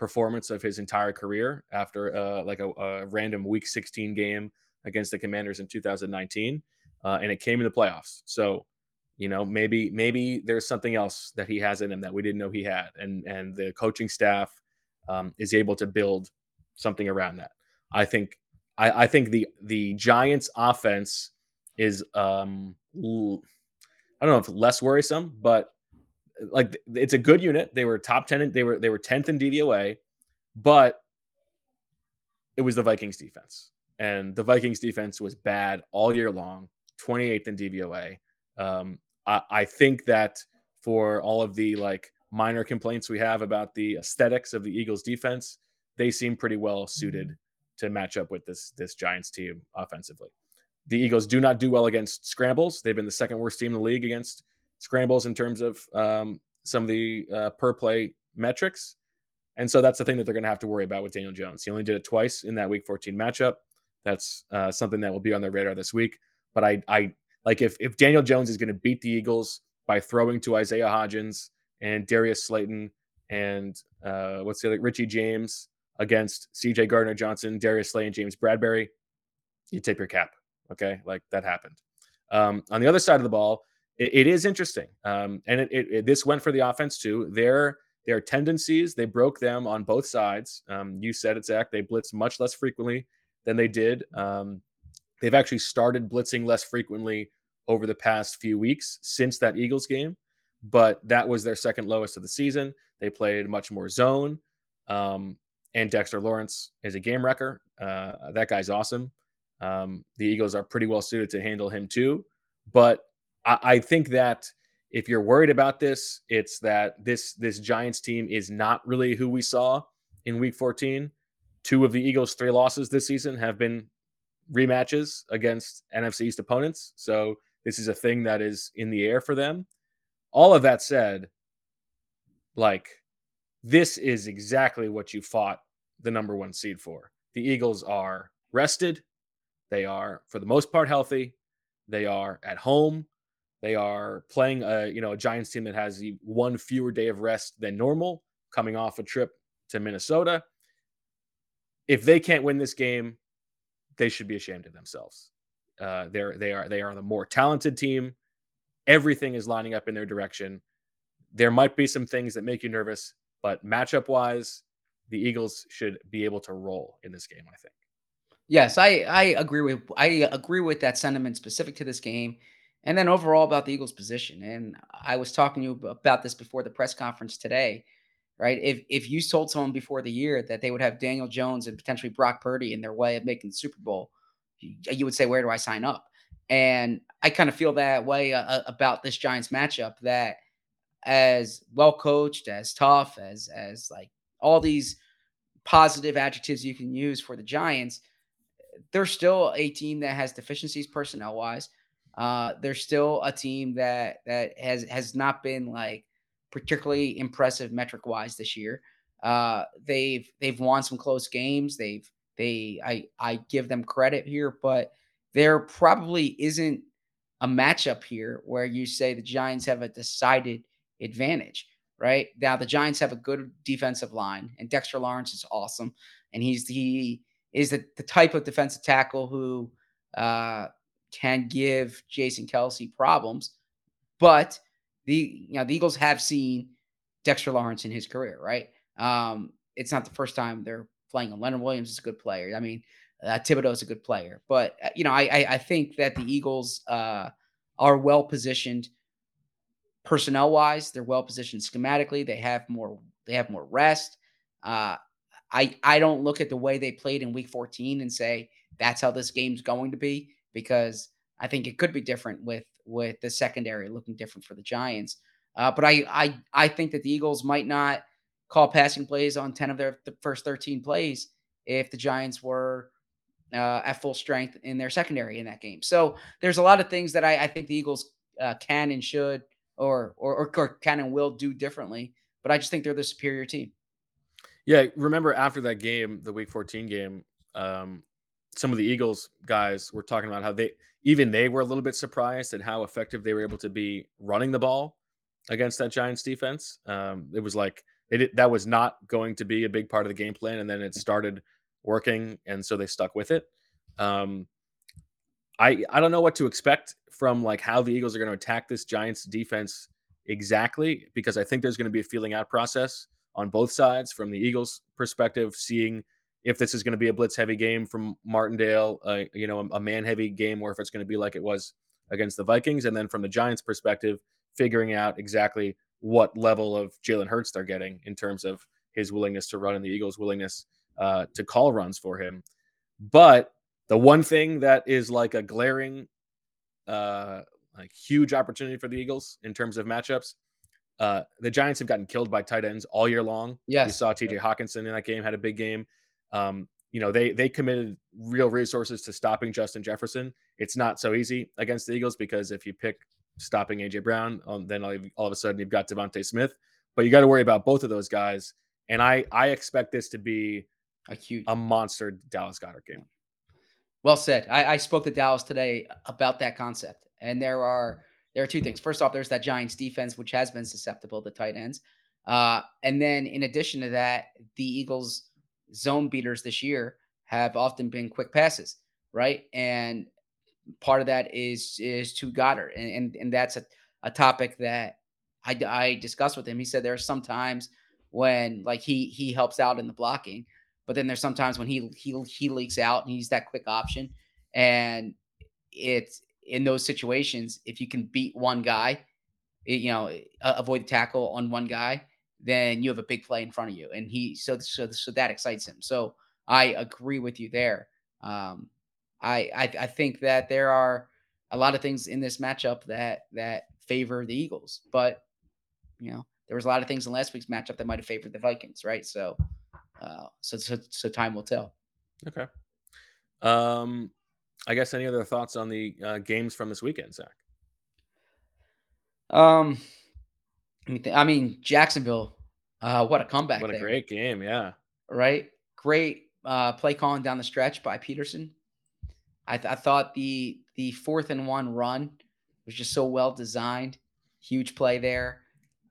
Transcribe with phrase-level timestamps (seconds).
[0.00, 4.50] performance of his entire career after uh, like a, a random Week 16 game
[4.84, 6.62] against the Commanders in 2019,
[7.04, 8.22] uh, and it came in the playoffs.
[8.24, 8.66] So,
[9.18, 12.38] you know, maybe maybe there's something else that he has in him that we didn't
[12.38, 14.50] know he had, and and the coaching staff
[15.08, 16.30] um, is able to build
[16.74, 17.52] something around that.
[17.92, 18.38] I think
[18.78, 21.30] I, I think the the Giants offense
[21.76, 25.72] is um I don't know if less worrisome, but
[26.50, 27.74] like it's a good unit.
[27.74, 29.96] They were top 10 they were they were 10th in DVOA,
[30.56, 31.02] but
[32.56, 33.70] it was the Vikings defense.
[33.98, 36.68] And the Vikings defense was bad all year long,
[37.06, 38.16] 28th in DVOA.
[38.56, 40.38] Um, I, I think that
[40.80, 45.02] for all of the like minor complaints we have about the aesthetics of the Eagles
[45.02, 45.58] defense,
[45.96, 47.36] they seem pretty well suited
[47.78, 50.28] to match up with this this Giants team offensively.
[50.86, 52.80] The Eagles do not do well against scrambles.
[52.82, 54.44] They've been the second worst team in the league against
[54.80, 58.96] scrambles in terms of um, some of the uh, per play metrics.
[59.56, 61.32] And so that's the thing that they're going to have to worry about with Daniel
[61.32, 61.62] Jones.
[61.62, 63.54] He only did it twice in that Week 14 matchup.
[64.04, 66.18] That's uh, something that will be on their radar this week.
[66.54, 67.12] But I, I
[67.44, 70.88] like if if Daniel Jones is going to beat the Eagles by throwing to Isaiah
[70.88, 72.90] Hodgins and Darius Slayton
[73.28, 76.86] and uh, what's the other Richie James against C.J.
[76.86, 78.88] Gardner Johnson, Darius Slay, and James Bradberry,
[79.70, 80.30] you tip your cap.
[80.72, 81.76] Okay, like that happened.
[82.32, 83.64] Um, on the other side of the ball,
[84.00, 87.28] it, it is interesting, um, and it, it, this went for the offense too.
[87.30, 90.62] Their their tendencies they broke them on both sides.
[90.68, 91.70] Um, you said it, Zach.
[91.70, 93.06] They blitz much less frequently
[93.44, 94.04] than they did.
[94.14, 94.62] Um,
[95.20, 97.30] they've actually started blitzing less frequently
[97.68, 100.16] over the past few weeks since that Eagles game,
[100.64, 102.74] but that was their second lowest of the season.
[103.00, 104.38] They played much more zone.
[104.88, 105.36] Um,
[105.74, 107.60] and Dexter Lawrence is a game wrecker.
[107.80, 109.12] Uh, that guy's awesome.
[109.60, 112.24] Um, the Eagles are pretty well suited to handle him too.
[112.72, 113.04] But
[113.44, 114.46] I, I think that
[114.90, 119.28] if you're worried about this, it's that this this Giants team is not really who
[119.28, 119.82] we saw
[120.26, 121.10] in Week 14.
[121.62, 123.86] Two of the Eagles' three losses this season have been
[124.52, 126.92] rematches against NFC East opponents.
[126.96, 129.66] So this is a thing that is in the air for them.
[130.32, 131.28] All of that said,
[132.56, 132.88] like
[133.62, 135.60] this is exactly what you fought
[136.02, 137.12] the number one seed for.
[137.34, 139.02] The Eagles are rested.
[139.70, 141.34] They are, for the most part, healthy.
[141.88, 143.06] They are at home.
[143.62, 147.20] They are playing a you know a Giants team that has one fewer day of
[147.20, 148.22] rest than normal,
[148.54, 149.32] coming off a trip
[149.70, 150.42] to Minnesota.
[151.88, 153.16] If they can't win this game,
[153.96, 155.30] they should be ashamed of themselves.
[155.80, 158.14] Uh, they're they are they are the more talented team.
[158.86, 160.60] Everything is lining up in their direction.
[161.32, 164.62] There might be some things that make you nervous, but matchup wise,
[165.10, 167.44] the Eagles should be able to roll in this game.
[167.46, 167.74] I think.
[168.48, 172.36] Yes, I I agree with I agree with that sentiment specific to this game,
[172.84, 174.42] and then overall about the Eagles' position.
[174.42, 177.84] And I was talking to you about this before the press conference today,
[178.38, 178.58] right?
[178.62, 181.76] If if you told someone before the year that they would have Daniel Jones and
[181.76, 184.10] potentially Brock Purdy in their way of making the Super Bowl,
[184.60, 186.06] you, would say, "Where do I sign up?"
[186.48, 189.94] And I kind of feel that way uh, about this Giants matchup.
[190.02, 190.36] That
[191.04, 194.96] as well coached, as tough, as as like all these
[195.64, 198.00] positive adjectives you can use for the Giants
[198.92, 201.68] they're still a team that has deficiencies personnel wise.
[202.16, 206.04] Uh, they're still a team that that has has not been like
[206.50, 208.82] particularly impressive metric wise this year.
[209.22, 211.76] Uh, they've they've won some close games.
[211.76, 214.92] They've they I I give them credit here, but
[215.34, 216.82] there probably isn't
[217.40, 220.64] a matchup here where you say the Giants have a decided
[221.00, 221.68] advantage.
[221.98, 225.94] Right now, the Giants have a good defensive line, and Dexter Lawrence is awesome,
[226.32, 227.20] and he's he
[227.52, 229.70] is the, the type of defensive tackle who
[230.16, 230.68] uh,
[231.10, 233.52] can give Jason Kelce problems.
[234.18, 234.58] But
[235.06, 236.68] the you know the Eagles have seen
[237.24, 238.68] Dexter Lawrence in his career, right?
[238.98, 241.40] Um, it's not the first time they're playing him.
[241.40, 242.54] Leonard Williams is a good player.
[242.56, 242.82] I mean,
[243.24, 246.14] uh, Thibodeaux is a good player, but uh, you know, I, I I think that
[246.14, 247.30] the Eagles uh,
[247.78, 248.88] are well positioned
[250.04, 250.90] personnel wise.
[250.90, 252.26] They're well positioned schematically.
[252.26, 252.98] They have more.
[253.26, 254.18] They have more rest.
[254.62, 254.96] Uh,
[255.52, 259.00] I I don't look at the way they played in Week 14 and say that's
[259.00, 261.08] how this game's going to be because
[261.38, 265.16] I think it could be different with with the secondary looking different for the Giants.
[265.56, 268.02] Uh, but I I I think that the Eagles might not
[268.48, 271.28] call passing plays on 10 of their th- first 13 plays
[271.66, 272.90] if the Giants were
[273.52, 275.82] uh, at full strength in their secondary in that game.
[275.82, 278.10] So there's a lot of things that I, I think the Eagles
[278.40, 279.42] uh, can and should
[279.76, 282.12] or, or or can and will do differently.
[282.42, 283.72] But I just think they're the superior team.
[284.66, 288.02] Yeah, remember after that game, the Week 14 game, um,
[288.56, 290.72] some of the Eagles guys were talking about how they
[291.04, 294.06] even they were a little bit surprised at how effective they were able to be
[294.18, 294.96] running the ball
[295.48, 296.78] against that Giants defense.
[296.86, 300.04] Um, it was like they did, that was not going to be a big part
[300.04, 301.42] of the game plan, and then it started
[301.82, 303.48] working, and so they stuck with it.
[303.98, 304.46] Um,
[305.58, 308.34] I I don't know what to expect from like how the Eagles are going to
[308.34, 309.88] attack this Giants defense
[310.26, 314.12] exactly because I think there's going to be a feeling out process on both sides
[314.12, 316.02] from the Eagles' perspective, seeing
[316.44, 319.60] if this is going to be a blitz heavy game from Martindale, uh, you know,
[319.60, 321.74] a, a man heavy game, or if it's going to be like it was
[322.10, 324.18] against the Vikings, and then from the Giants' perspective,
[324.56, 329.48] figuring out exactly what level of Jalen Hurts they're getting in terms of his willingness
[329.48, 330.66] to run and the Eagles' willingness
[330.98, 332.42] uh, to call runs for him.
[332.98, 333.52] But
[333.88, 336.08] the one thing that is like a glaring,
[336.86, 337.42] uh,
[337.76, 340.34] like huge opportunity for the Eagles in terms of matchups,
[340.98, 343.58] uh, the Giants have gotten killed by tight ends all year long.
[343.66, 343.88] Yes.
[343.88, 345.86] You saw TJ Hockenson in that game, had a big game.
[346.32, 350.34] Um, you know, they they committed real resources to stopping Justin Jefferson.
[350.58, 353.00] It's not so easy against the Eagles because if you pick
[353.38, 356.54] stopping AJ Brown, um, then all, all of a sudden you've got DeVonta Smith.
[356.96, 358.54] But you got to worry about both of those guys.
[358.88, 360.66] And I I expect this to be
[361.08, 363.04] A huge a monster Dallas Goedert game.
[364.02, 364.46] Well said.
[364.50, 368.02] I, I spoke to Dallas today about that concept, and there are
[368.34, 368.80] there are two things.
[368.80, 371.80] First off, there's that Giants defense, which has been susceptible to tight ends,
[372.26, 375.29] uh, and then in addition to that, the Eagles'
[375.74, 378.76] zone beaters this year have often been quick passes,
[379.12, 379.44] right?
[379.52, 380.06] And
[380.80, 383.64] part of that is is to Goedert, and and, and that's a,
[384.02, 384.98] a topic that
[385.44, 386.58] I I discussed with him.
[386.58, 387.70] He said there are some times
[388.10, 390.46] when like he he helps out in the blocking,
[390.86, 394.10] but then there's sometimes when he he he leaks out and he's that quick option,
[394.54, 395.14] and
[395.72, 399.00] it's in those situations if you can beat one guy,
[399.66, 400.10] it- you know,
[400.42, 402.02] avoid the tackle on one guy,
[402.42, 405.10] then you have a big play in front of you, and he so so so
[405.12, 405.76] that excites him.
[405.80, 406.14] So
[406.48, 407.88] I agree with you there.
[408.22, 408.68] Um,
[409.22, 411.08] I, I I think that there are
[411.50, 415.24] a lot of things in this matchup that that favor the Eagles, but
[415.98, 418.06] you know there was a lot of things in last week's matchup that might have
[418.06, 419.06] favored the Vikings, right?
[419.06, 419.36] So,
[420.00, 421.74] uh, so so so time will tell.
[422.26, 422.46] Okay.
[423.42, 424.10] Um,
[424.66, 427.32] I guess any other thoughts on the uh, games from this weekend, Zach?
[429.30, 429.99] Um, let me think.
[430.88, 432.36] I mean Jacksonville,
[432.82, 433.60] uh, what a comeback!
[433.60, 434.72] What a there, great game, yeah.
[435.08, 435.50] right?
[435.76, 438.50] Great uh, play calling down the stretch by Pederson.
[439.46, 442.10] I, th- I thought the the fourth and one run
[442.66, 443.98] was just so well designed.
[444.40, 445.40] Huge play there.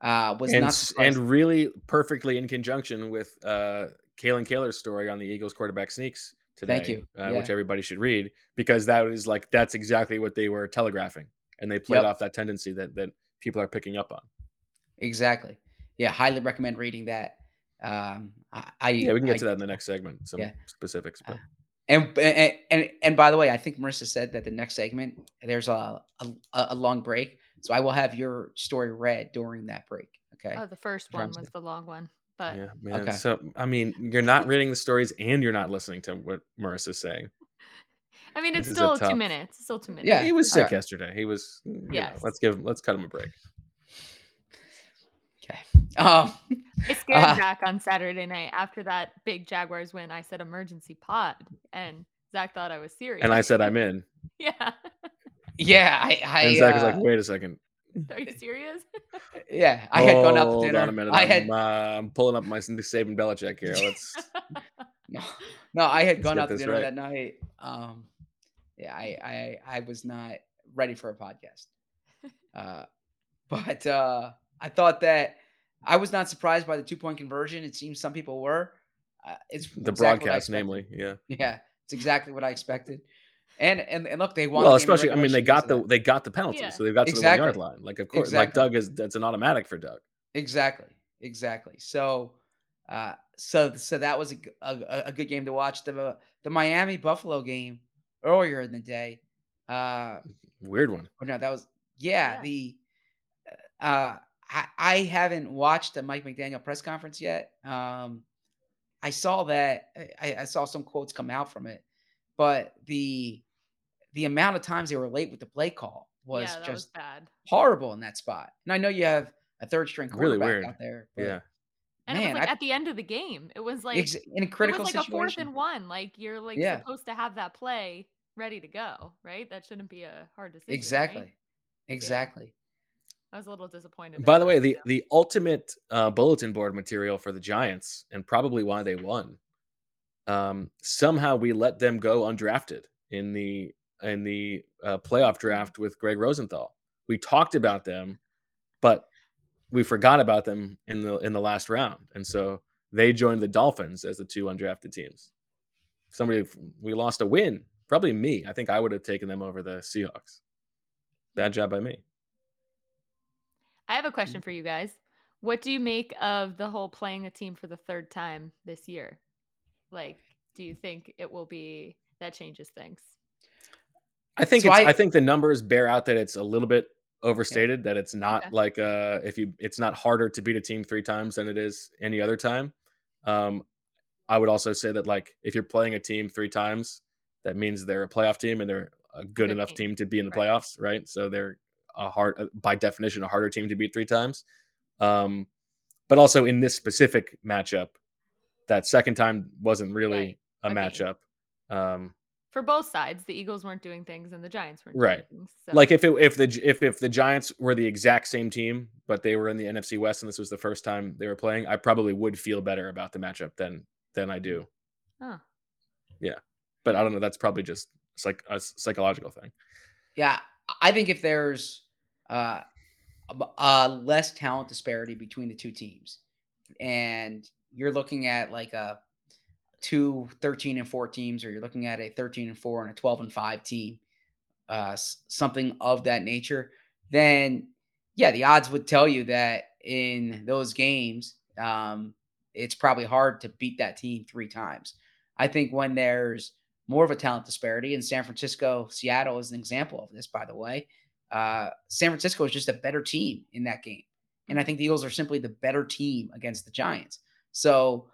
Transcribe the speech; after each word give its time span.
Uh, 0.00 0.34
was 0.40 0.52
and 0.52 0.64
not 0.64 0.92
and 0.98 1.16
really 1.16 1.68
perfectly 1.86 2.38
in 2.38 2.48
conjunction 2.48 3.10
with 3.10 3.36
uh 3.44 3.86
Kalyn 4.20 4.46
Kahler's 4.46 4.78
story 4.78 5.08
on 5.08 5.18
the 5.18 5.26
Eagles 5.26 5.52
quarterback 5.52 5.90
sneaks 5.90 6.34
today. 6.56 6.76
Thank 6.76 6.88
you. 6.88 7.06
Uh, 7.18 7.30
Yeah. 7.30 7.38
Which 7.38 7.50
everybody 7.50 7.82
should 7.82 7.98
read 7.98 8.30
because 8.56 8.86
that 8.86 9.06
is 9.06 9.26
like 9.26 9.50
that's 9.50 9.74
exactly 9.74 10.18
what 10.18 10.34
they 10.34 10.48
were 10.48 10.66
telegraphing, 10.66 11.26
and 11.60 11.70
they 11.70 11.78
played 11.78 11.98
Yep. 11.98 12.04
off 12.06 12.18
that 12.20 12.32
tendency 12.32 12.72
that 12.72 12.94
that 12.94 13.10
people 13.40 13.60
are 13.60 13.68
picking 13.68 13.96
up 13.96 14.10
on. 14.10 14.20
Exactly. 15.00 15.56
Yeah, 15.98 16.10
highly 16.10 16.40
recommend 16.40 16.78
reading 16.78 17.06
that. 17.06 17.36
Um, 17.82 18.32
I, 18.52 18.64
I 18.80 18.90
Yeah, 18.90 19.12
we 19.12 19.20
can 19.20 19.26
get 19.26 19.34
I- 19.36 19.38
to 19.38 19.44
that 19.46 19.52
in 19.54 19.58
the 19.58 19.66
next 19.66 19.86
segment. 19.86 20.28
Some 20.28 20.40
Yeah. 20.40 20.52
specifics, 20.66 21.22
but 21.26 21.38
And, 21.88 22.16
and 22.18 22.52
and 22.70 22.90
and 23.02 23.16
by 23.16 23.30
the 23.30 23.36
way, 23.36 23.50
I 23.50 23.56
think 23.56 23.78
Marissa 23.80 24.06
said 24.06 24.32
that 24.32 24.44
the 24.44 24.50
next 24.50 24.74
segment 24.74 25.20
there's 25.42 25.68
a 25.68 26.00
a, 26.20 26.26
a 26.52 26.74
long 26.74 27.00
break, 27.00 27.38
so 27.62 27.74
I 27.74 27.80
will 27.80 27.90
have 27.92 28.14
your 28.14 28.52
story 28.54 28.92
read 28.92 29.30
during 29.32 29.66
that 29.66 29.88
break. 29.88 30.08
Okay. 30.34 30.54
Oh, 30.56 30.66
the 30.66 30.76
first 30.76 31.08
one 31.12 31.24
Sounds 31.24 31.38
was 31.38 31.46
good. 31.48 31.52
the 31.60 31.64
long 31.64 31.86
one, 31.86 32.08
but 32.38 32.56
yeah, 32.56 32.66
man. 32.80 33.00
okay. 33.00 33.12
So 33.12 33.40
I 33.56 33.66
mean, 33.66 33.94
you're 33.98 34.22
not 34.22 34.46
reading 34.46 34.70
the 34.70 34.76
stories 34.76 35.12
and 35.18 35.42
you're 35.42 35.52
not 35.52 35.68
listening 35.70 36.00
to 36.02 36.14
what 36.14 36.40
Marissa's 36.60 37.00
saying. 37.00 37.28
I 38.36 38.40
mean, 38.40 38.54
it's 38.54 38.68
This 38.68 38.72
is 38.72 38.76
still 38.76 38.96
tough- 38.96 39.10
two 39.10 39.16
minutes. 39.16 39.56
It's 39.56 39.64
still 39.64 39.80
two 39.80 39.92
minutes. 39.92 40.06
Yeah. 40.08 40.22
he 40.22 40.30
was 40.32 40.52
sick 40.52 40.64
right. 40.64 40.72
yesterday. 40.72 41.12
He 41.16 41.24
was. 41.24 41.60
Yeah. 41.90 42.12
let's 42.22 42.38
give. 42.38 42.62
Let's 42.62 42.80
cut 42.80 42.94
him 42.94 43.04
a 43.04 43.08
break. 43.08 43.30
Okay. 45.98 46.08
Um, 46.08 46.32
I 46.88 46.94
scared 46.94 47.24
Uh, 47.24 47.36
Zach 47.36 47.60
on 47.64 47.80
Saturday 47.80 48.26
night 48.26 48.50
after 48.52 48.82
that 48.84 49.12
big 49.24 49.46
Jaguars 49.46 49.92
win. 49.92 50.10
I 50.10 50.22
said 50.22 50.40
emergency 50.40 50.94
pod, 50.94 51.36
and 51.72 52.04
Zach 52.32 52.54
thought 52.54 52.70
I 52.70 52.78
was 52.78 52.92
serious. 52.92 53.24
And 53.24 53.32
I 53.32 53.40
said, 53.40 53.60
I'm 53.60 53.76
in. 53.76 54.04
yeah. 54.38 54.72
yeah, 55.58 55.98
I, 56.02 56.20
I 56.24 56.42
And 56.42 56.56
Zach 56.58 56.74
was 56.74 56.82
uh, 56.82 56.86
like, 56.86 56.96
wait 56.96 57.18
a 57.18 57.24
second. 57.24 57.58
Are 58.12 58.20
you 58.20 58.32
serious? 58.32 58.82
Yeah, 59.52 59.88
I 59.90 60.02
had 60.02 60.14
gone 60.14 60.38
out 60.38 60.60
to 60.60 60.66
dinner. 60.66 60.78
on 60.78 60.88
a 60.88 60.92
minute. 60.92 61.12
I 61.12 61.22
I'm, 61.22 61.28
had 61.28 61.50
uh, 61.50 61.98
I'm 61.98 62.10
pulling 62.10 62.36
up 62.36 62.44
my 62.44 62.58
Saban 62.58 63.16
Belichick 63.16 63.58
here. 63.58 63.74
Let's. 63.84 64.14
no, 65.08 65.20
no, 65.74 65.86
I 65.86 66.04
had 66.04 66.18
Let's 66.18 66.24
gone 66.24 66.36
get 66.36 66.42
out 66.42 66.48
to 66.50 66.56
dinner 66.56 66.72
right. 66.72 66.82
that 66.82 66.94
night. 66.94 67.34
Um, 67.58 68.04
yeah, 68.76 68.94
I, 68.94 69.18
I, 69.24 69.58
I 69.66 69.80
was 69.80 70.04
not 70.04 70.34
ready 70.74 70.94
for 70.94 71.10
a 71.10 71.14
podcast. 71.14 71.66
Uh, 72.54 72.84
but 73.48 73.84
uh, 73.86 74.30
I 74.60 74.68
thought 74.68 75.00
that 75.00 75.36
I 75.84 75.96
was 75.96 76.12
not 76.12 76.28
surprised 76.28 76.66
by 76.66 76.76
the 76.76 76.82
two 76.82 76.96
point 76.96 77.18
conversion. 77.18 77.64
It 77.64 77.74
seems 77.74 78.00
some 78.00 78.12
people 78.12 78.40
were. 78.40 78.72
Uh, 79.26 79.34
it's 79.50 79.68
the 79.74 79.90
exactly 79.90 80.26
broadcast, 80.26 80.50
namely, 80.50 80.86
yeah. 80.90 81.14
Yeah, 81.28 81.58
it's 81.84 81.92
exactly 81.92 82.32
what 82.32 82.44
I 82.44 82.50
expected. 82.50 83.00
And 83.58 83.80
and, 83.80 84.06
and 84.06 84.18
look, 84.18 84.34
they 84.34 84.46
won. 84.46 84.62
Well, 84.62 84.72
the 84.72 84.76
especially, 84.78 85.10
I 85.10 85.14
mean, 85.16 85.32
they 85.32 85.42
got 85.42 85.68
the 85.68 85.78
of 85.78 85.88
they 85.88 85.98
got 85.98 86.24
the 86.24 86.30
penalty, 86.30 86.60
Yeah. 86.60 86.70
so 86.70 86.84
they've 86.84 86.94
got 86.94 87.06
to 87.06 87.12
the 87.12 87.20
one 87.20 87.36
yard 87.38 87.56
line. 87.56 87.78
Like, 87.82 87.98
of 87.98 88.08
course, 88.08 88.32
like 88.32 88.54
Doug 88.54 88.74
is 88.74 88.90
that's 88.94 89.16
an 89.16 89.24
automatic 89.24 89.66
for 89.68 89.76
Doug. 89.76 89.98
Exactly, 90.34 90.86
exactly. 91.20 91.74
So, 91.78 92.32
uh, 92.88 93.14
so 93.36 93.74
so 93.74 93.98
that 93.98 94.18
was 94.18 94.32
a 94.62 95.02
a 95.06 95.12
good 95.12 95.26
game 95.28 95.44
to 95.44 95.52
watch. 95.52 95.84
The 95.84 96.16
the 96.42 96.50
Miami 96.50 96.96
Buffalo 96.96 97.42
game 97.42 97.80
earlier 98.24 98.62
in 98.62 98.72
the 98.72 98.80
day. 98.80 99.20
Uh, 99.68 100.18
Weird 100.62 100.90
one. 100.90 101.08
no, 101.22 101.36
that 101.36 101.50
was 101.50 101.66
yeah, 101.98 102.34
Yeah. 102.36 102.42
the 102.42 102.76
uh 103.80 104.16
I, 104.50 104.66
I 104.78 104.96
haven't 105.04 105.50
watched 105.50 105.94
the 105.94 106.02
Mike 106.02 106.24
McDaniel 106.24 106.62
press 106.62 106.82
conference 106.82 107.20
yet. 107.20 107.52
Um 107.64 108.22
I 109.02 109.10
saw 109.10 109.44
that 109.44 109.88
I, 110.20 110.36
I 110.40 110.44
saw 110.44 110.64
some 110.66 110.82
quotes 110.82 111.12
come 111.12 111.30
out 111.30 111.50
from 111.52 111.66
it, 111.66 111.82
but 112.36 112.74
the 112.86 113.42
the 114.12 114.24
amount 114.26 114.56
of 114.56 114.62
times 114.62 114.90
they 114.90 114.96
were 114.96 115.08
late 115.08 115.30
with 115.30 115.40
the 115.40 115.46
play 115.46 115.70
call 115.70 116.10
was 116.26 116.50
yeah, 116.50 116.60
that 116.60 116.70
was 116.72 116.82
just 116.84 116.92
bad. 116.94 117.26
horrible 117.46 117.92
in 117.94 118.00
that 118.00 118.16
spot. 118.18 118.50
And 118.66 118.72
I 118.72 118.78
know 118.78 118.88
you 118.88 119.04
have 119.04 119.32
a 119.60 119.66
third 119.66 119.88
string 119.88 120.10
Really 120.12 120.36
quarterback 120.38 120.46
weird. 120.48 120.64
out 120.66 120.78
there. 120.78 121.08
But 121.16 121.22
Yeah. 121.24 121.40
And 122.08 122.18
it 122.18 122.24
was 122.26 122.34
like 122.34 122.48
I- 122.48 122.52
at 122.52 122.60
the 122.60 122.72
end 122.72 122.88
of 122.88 122.96
the 122.96 123.02
game. 123.04 123.50
It 123.54 123.60
was 123.60 123.84
like 123.84 123.98
ex- 123.98 124.16
in 124.16 124.42
a 124.42 124.46
it 124.46 124.52
critical 124.52 124.84
was 124.84 124.94
like 124.94 125.06
a 125.06 125.10
fourth 125.10 125.36
and 125.38 125.54
one. 125.54 125.88
Like 125.88 126.12
you're 126.16 126.40
like 126.40 126.58
Yeah. 126.58 126.78
supposed 126.80 127.06
to 127.06 127.14
have 127.14 127.36
that 127.36 127.54
play 127.54 128.08
ready 128.36 128.60
to 128.60 128.68
go, 128.68 129.12
right? 129.22 129.48
That 129.48 129.64
shouldn't 129.64 129.88
be 129.88 130.02
a 130.02 130.28
hard 130.36 130.52
decision. 130.52 130.70
right? 130.70 131.32
exactly. 131.88 132.52
I 133.32 133.36
was 133.36 133.46
a 133.46 133.50
little 133.50 133.68
disappointed. 133.68 134.24
By 134.24 134.34
by 134.34 134.38
the 134.40 134.46
way, 134.46 134.58
the 134.58 134.78
the 134.86 135.04
ultimate 135.12 135.74
uh, 135.90 136.10
bulletin 136.10 136.52
board 136.52 136.74
material 136.74 137.16
for 137.16 137.32
the 137.32 137.40
Giants, 137.40 138.04
and 138.10 138.26
probably 138.26 138.62
why 138.62 138.82
they 138.82 138.96
won. 138.96 139.36
Um, 140.26 140.70
somehow 140.82 141.36
we 141.36 141.52
let 141.52 141.78
them 141.78 141.98
go 141.98 142.22
undrafted 142.22 142.82
in 143.10 143.32
the 143.32 143.72
in 144.02 144.24
the 144.24 144.64
uh, 144.82 144.98
playoff 144.98 145.38
draft 145.38 145.78
with 145.78 145.98
Gregg 145.98 146.18
Rosenthal. 146.18 146.74
We 147.08 147.18
talked 147.18 147.54
about 147.54 147.84
them, 147.84 148.18
but 148.80 149.04
we 149.70 149.82
forgot 149.82 150.20
about 150.20 150.44
them 150.44 150.78
in 150.88 151.00
the 151.00 151.18
in 151.18 151.32
the 151.32 151.40
last 151.40 151.68
round, 151.68 152.00
and 152.14 152.26
so 152.26 152.60
they 152.92 153.12
joined 153.12 153.40
the 153.40 153.48
Dolphins 153.48 154.04
as 154.04 154.16
the 154.16 154.24
two 154.24 154.46
undrafted 154.46 154.92
teams. 154.92 155.30
Somebody 156.10 156.44
we 156.80 156.94
lost 156.94 157.20
a 157.20 157.26
win, 157.26 157.62
probably 157.86 158.12
me. 158.12 158.44
I 158.48 158.52
think 158.52 158.70
I 158.70 158.80
would 158.80 158.90
have 158.90 159.04
taken 159.04 159.28
them 159.28 159.42
over 159.42 159.62
the 159.62 159.78
Seahawks. 159.78 160.40
Bad 161.36 161.52
job 161.52 161.70
by 161.70 161.78
me. 161.78 161.98
I 163.90 163.94
have 163.96 164.04
a 164.04 164.12
question 164.12 164.40
for 164.40 164.52
you 164.52 164.62
guys. 164.62 164.90
What 165.40 165.60
do 165.62 165.72
you 165.72 165.80
make 165.80 166.14
of 166.22 166.56
the 166.56 166.70
whole 166.70 166.88
playing 166.88 167.26
a 167.26 167.30
team 167.30 167.56
for 167.56 167.66
the 167.66 167.76
third 167.76 168.08
time 168.08 168.52
this 168.64 168.88
year? 168.88 169.18
Like, 169.90 170.20
do 170.54 170.62
you 170.62 170.74
think 170.74 171.12
it 171.18 171.30
will 171.30 171.44
be 171.44 171.96
that 172.20 172.32
changes 172.32 172.68
things? 172.68 173.00
I 174.36 174.44
think 174.44 174.62
So 174.62 174.68
it's, 174.70 174.78
I- 174.78 174.84
I, 174.84 174.92
think 174.92 175.12
the 175.12 175.20
numbers 175.20 175.60
bear 175.60 175.88
out 175.88 176.04
that 176.06 176.16
it's 176.16 176.36
a 176.36 176.42
little 176.42 176.68
bit 176.68 176.86
overstated. 177.24 177.82
That 177.82 177.96
it's 177.96 178.14
not 178.14 178.44
Okay. 178.44 178.48
like 178.52 178.78
uh 178.78 179.18
if 179.24 179.36
you 179.36 179.52
it's 179.58 179.78
not 179.80 179.94
harder 179.94 180.28
to 180.28 180.40
beat 180.40 180.54
a 180.56 180.60
team 180.60 180.84
three 180.84 181.02
times 181.02 181.34
than 181.34 181.48
it 181.48 181.58
is 181.58 181.90
any 182.00 182.20
other 182.20 182.36
time. 182.36 182.72
Um, 183.24 183.64
I 184.28 184.38
would 184.38 184.48
also 184.48 184.72
say 184.72 184.92
that 184.92 185.08
like 185.08 185.34
if 185.42 185.54
you're 185.54 185.64
playing 185.64 185.94
a 185.94 186.00
team 186.00 186.28
three 186.28 186.48
times, 186.48 187.02
that 187.44 187.56
means 187.56 187.84
they're 187.84 188.04
a 188.04 188.08
playoff 188.08 188.38
team 188.38 188.60
and 188.60 188.70
they're 188.70 188.90
a 189.14 189.24
good 189.24 189.34
Good 189.34 189.50
enough 189.50 189.70
team. 189.70 189.76
team 189.88 189.96
to 189.96 190.06
be 190.06 190.20
in 190.20 190.26
the 190.26 190.30
Right. 190.30 190.48
playoffs, 190.48 190.80
right? 190.80 191.08
So 191.08 191.28
they're 191.28 191.58
a 192.00 192.10
hard 192.10 192.34
uh, 192.38 192.46
by 192.54 192.74
definition 192.74 193.22
a 193.22 193.28
harder 193.28 193.48
team 193.50 193.68
to 193.68 193.76
beat 193.76 193.92
three 193.92 194.06
times. 194.06 194.44
Um, 194.98 195.46
but 196.08 196.18
also 196.18 196.44
in 196.46 196.58
this 196.60 196.74
specific 196.74 197.38
matchup, 197.46 197.88
that 198.68 198.86
second 198.86 199.14
time 199.14 199.50
wasn't 199.62 199.94
really 199.94 200.18
Right. 200.18 200.38
a 200.64 200.66
I 200.66 200.68
mean, 200.70 200.76
matchup. 200.76 201.16
Um, 201.68 202.14
For 202.50 202.62
both 202.62 202.86
sides, 202.90 203.24
the 203.24 203.34
Eagles 203.34 203.64
weren't 203.64 203.80
doing 203.82 204.04
things 204.04 204.32
and 204.32 204.42
the 204.42 204.48
Giants 204.48 204.84
weren't 204.84 204.98
Right. 204.98 205.28
doing 205.30 205.42
things. 205.42 205.50
so- 205.66 205.72
like 205.72 205.92
if 205.92 206.02
it, 206.02 206.12
if 206.18 206.36
the 206.36 206.60
if 206.64 206.82
if 206.82 206.98
the 206.98 207.08
Giants 207.08 207.52
were 207.60 207.74
the 207.76 207.86
exact 207.86 208.26
same 208.26 208.50
team, 208.50 208.88
but 209.06 209.22
they 209.22 209.36
were 209.36 209.48
in 209.48 209.56
the 209.56 209.66
NFC 209.66 209.98
West 209.98 210.22
and 210.22 210.28
this 210.28 210.38
was 210.38 210.50
the 210.50 210.58
first 210.58 210.82
time 210.84 211.14
they 211.18 211.28
were 211.28 211.36
playing, 211.36 211.66
I 211.68 211.76
probably 211.76 212.12
would 212.12 212.36
feel 212.38 212.60
better 212.60 212.88
about 212.88 213.12
the 213.12 213.18
matchup 213.20 213.54
than 213.56 213.86
than 214.14 214.30
I 214.30 214.40
do. 214.40 214.66
Huh. 215.22 215.38
Yeah, 216.20 216.38
but 216.84 216.96
I 216.96 217.02
don't 217.02 217.12
know. 217.12 217.20
That's 217.20 217.36
probably 217.36 217.62
just 217.62 217.88
like 218.24 218.42
a 218.50 218.58
psychological 218.58 219.30
thing. 219.30 219.52
Yeah, 220.16 220.40
I 220.82 220.90
think 220.92 221.08
if 221.08 221.22
there's 221.22 221.84
uh, 222.30 223.98
less 224.02 224.32
talent 224.32 224.68
disparity 224.68 225.14
between 225.14 225.48
the 225.48 225.54
two 225.54 225.70
teams, 225.70 226.18
and 226.80 227.48
you're 227.72 227.92
looking 227.92 228.26
at 228.26 228.50
like 228.50 228.72
a 228.72 228.98
two 229.80 230.28
13 230.40 230.78
and 230.78 230.88
4 230.88 231.08
teams, 231.08 231.44
or 231.44 231.50
you're 231.50 231.62
looking 231.62 231.86
at 231.86 232.00
a 232.00 232.10
13 232.10 232.48
and 232.48 232.58
4 232.58 232.82
and 232.82 232.90
a 232.90 232.94
12 232.94 233.20
and 233.20 233.32
5 233.32 233.62
team, 233.62 233.98
uh, 234.68 234.96
something 235.28 235.76
of 235.80 236.04
that 236.04 236.22
nature, 236.22 236.70
then 237.10 237.68
yeah, 238.14 238.30
the 238.30 238.44
odds 238.44 238.70
would 238.70 238.86
tell 238.86 239.08
you 239.08 239.24
that 239.24 239.64
in 239.84 240.44
those 240.46 240.74
games, 240.74 241.36
um, 241.58 242.14
it's 242.54 242.74
probably 242.74 243.04
hard 243.04 243.40
to 243.40 243.48
beat 243.48 243.78
that 243.78 243.96
team 243.96 244.24
three 244.24 244.48
times. 244.48 244.94
I 245.38 245.48
think 245.48 245.72
when 245.72 245.94
there's 245.94 246.52
more 246.88 247.04
of 247.04 247.10
a 247.10 247.16
talent 247.16 247.46
disparity, 247.46 247.94
and 247.94 248.04
San 248.04 248.24
Francisco, 248.24 248.88
Seattle 248.90 249.38
is 249.38 249.52
an 249.52 249.58
example 249.58 250.02
of 250.02 250.10
this, 250.12 250.26
by 250.26 250.44
the 250.44 250.54
way. 250.54 250.86
Uh, 251.30 251.70
San 251.88 252.10
Francisco 252.10 252.44
is 252.44 252.52
just 252.52 252.68
a 252.68 252.74
better 252.74 253.02
team 253.02 253.44
in 253.52 253.64
that 253.64 253.82
game. 253.82 254.02
And 254.48 254.58
I 254.58 254.64
think 254.64 254.78
the 254.78 254.84
Eagles 254.84 255.04
are 255.04 255.10
simply 255.10 255.38
the 255.38 255.48
better 255.48 255.84
team 255.84 256.30
against 256.34 256.64
the 256.64 256.70
Giants. 256.72 257.20
So 257.52 258.08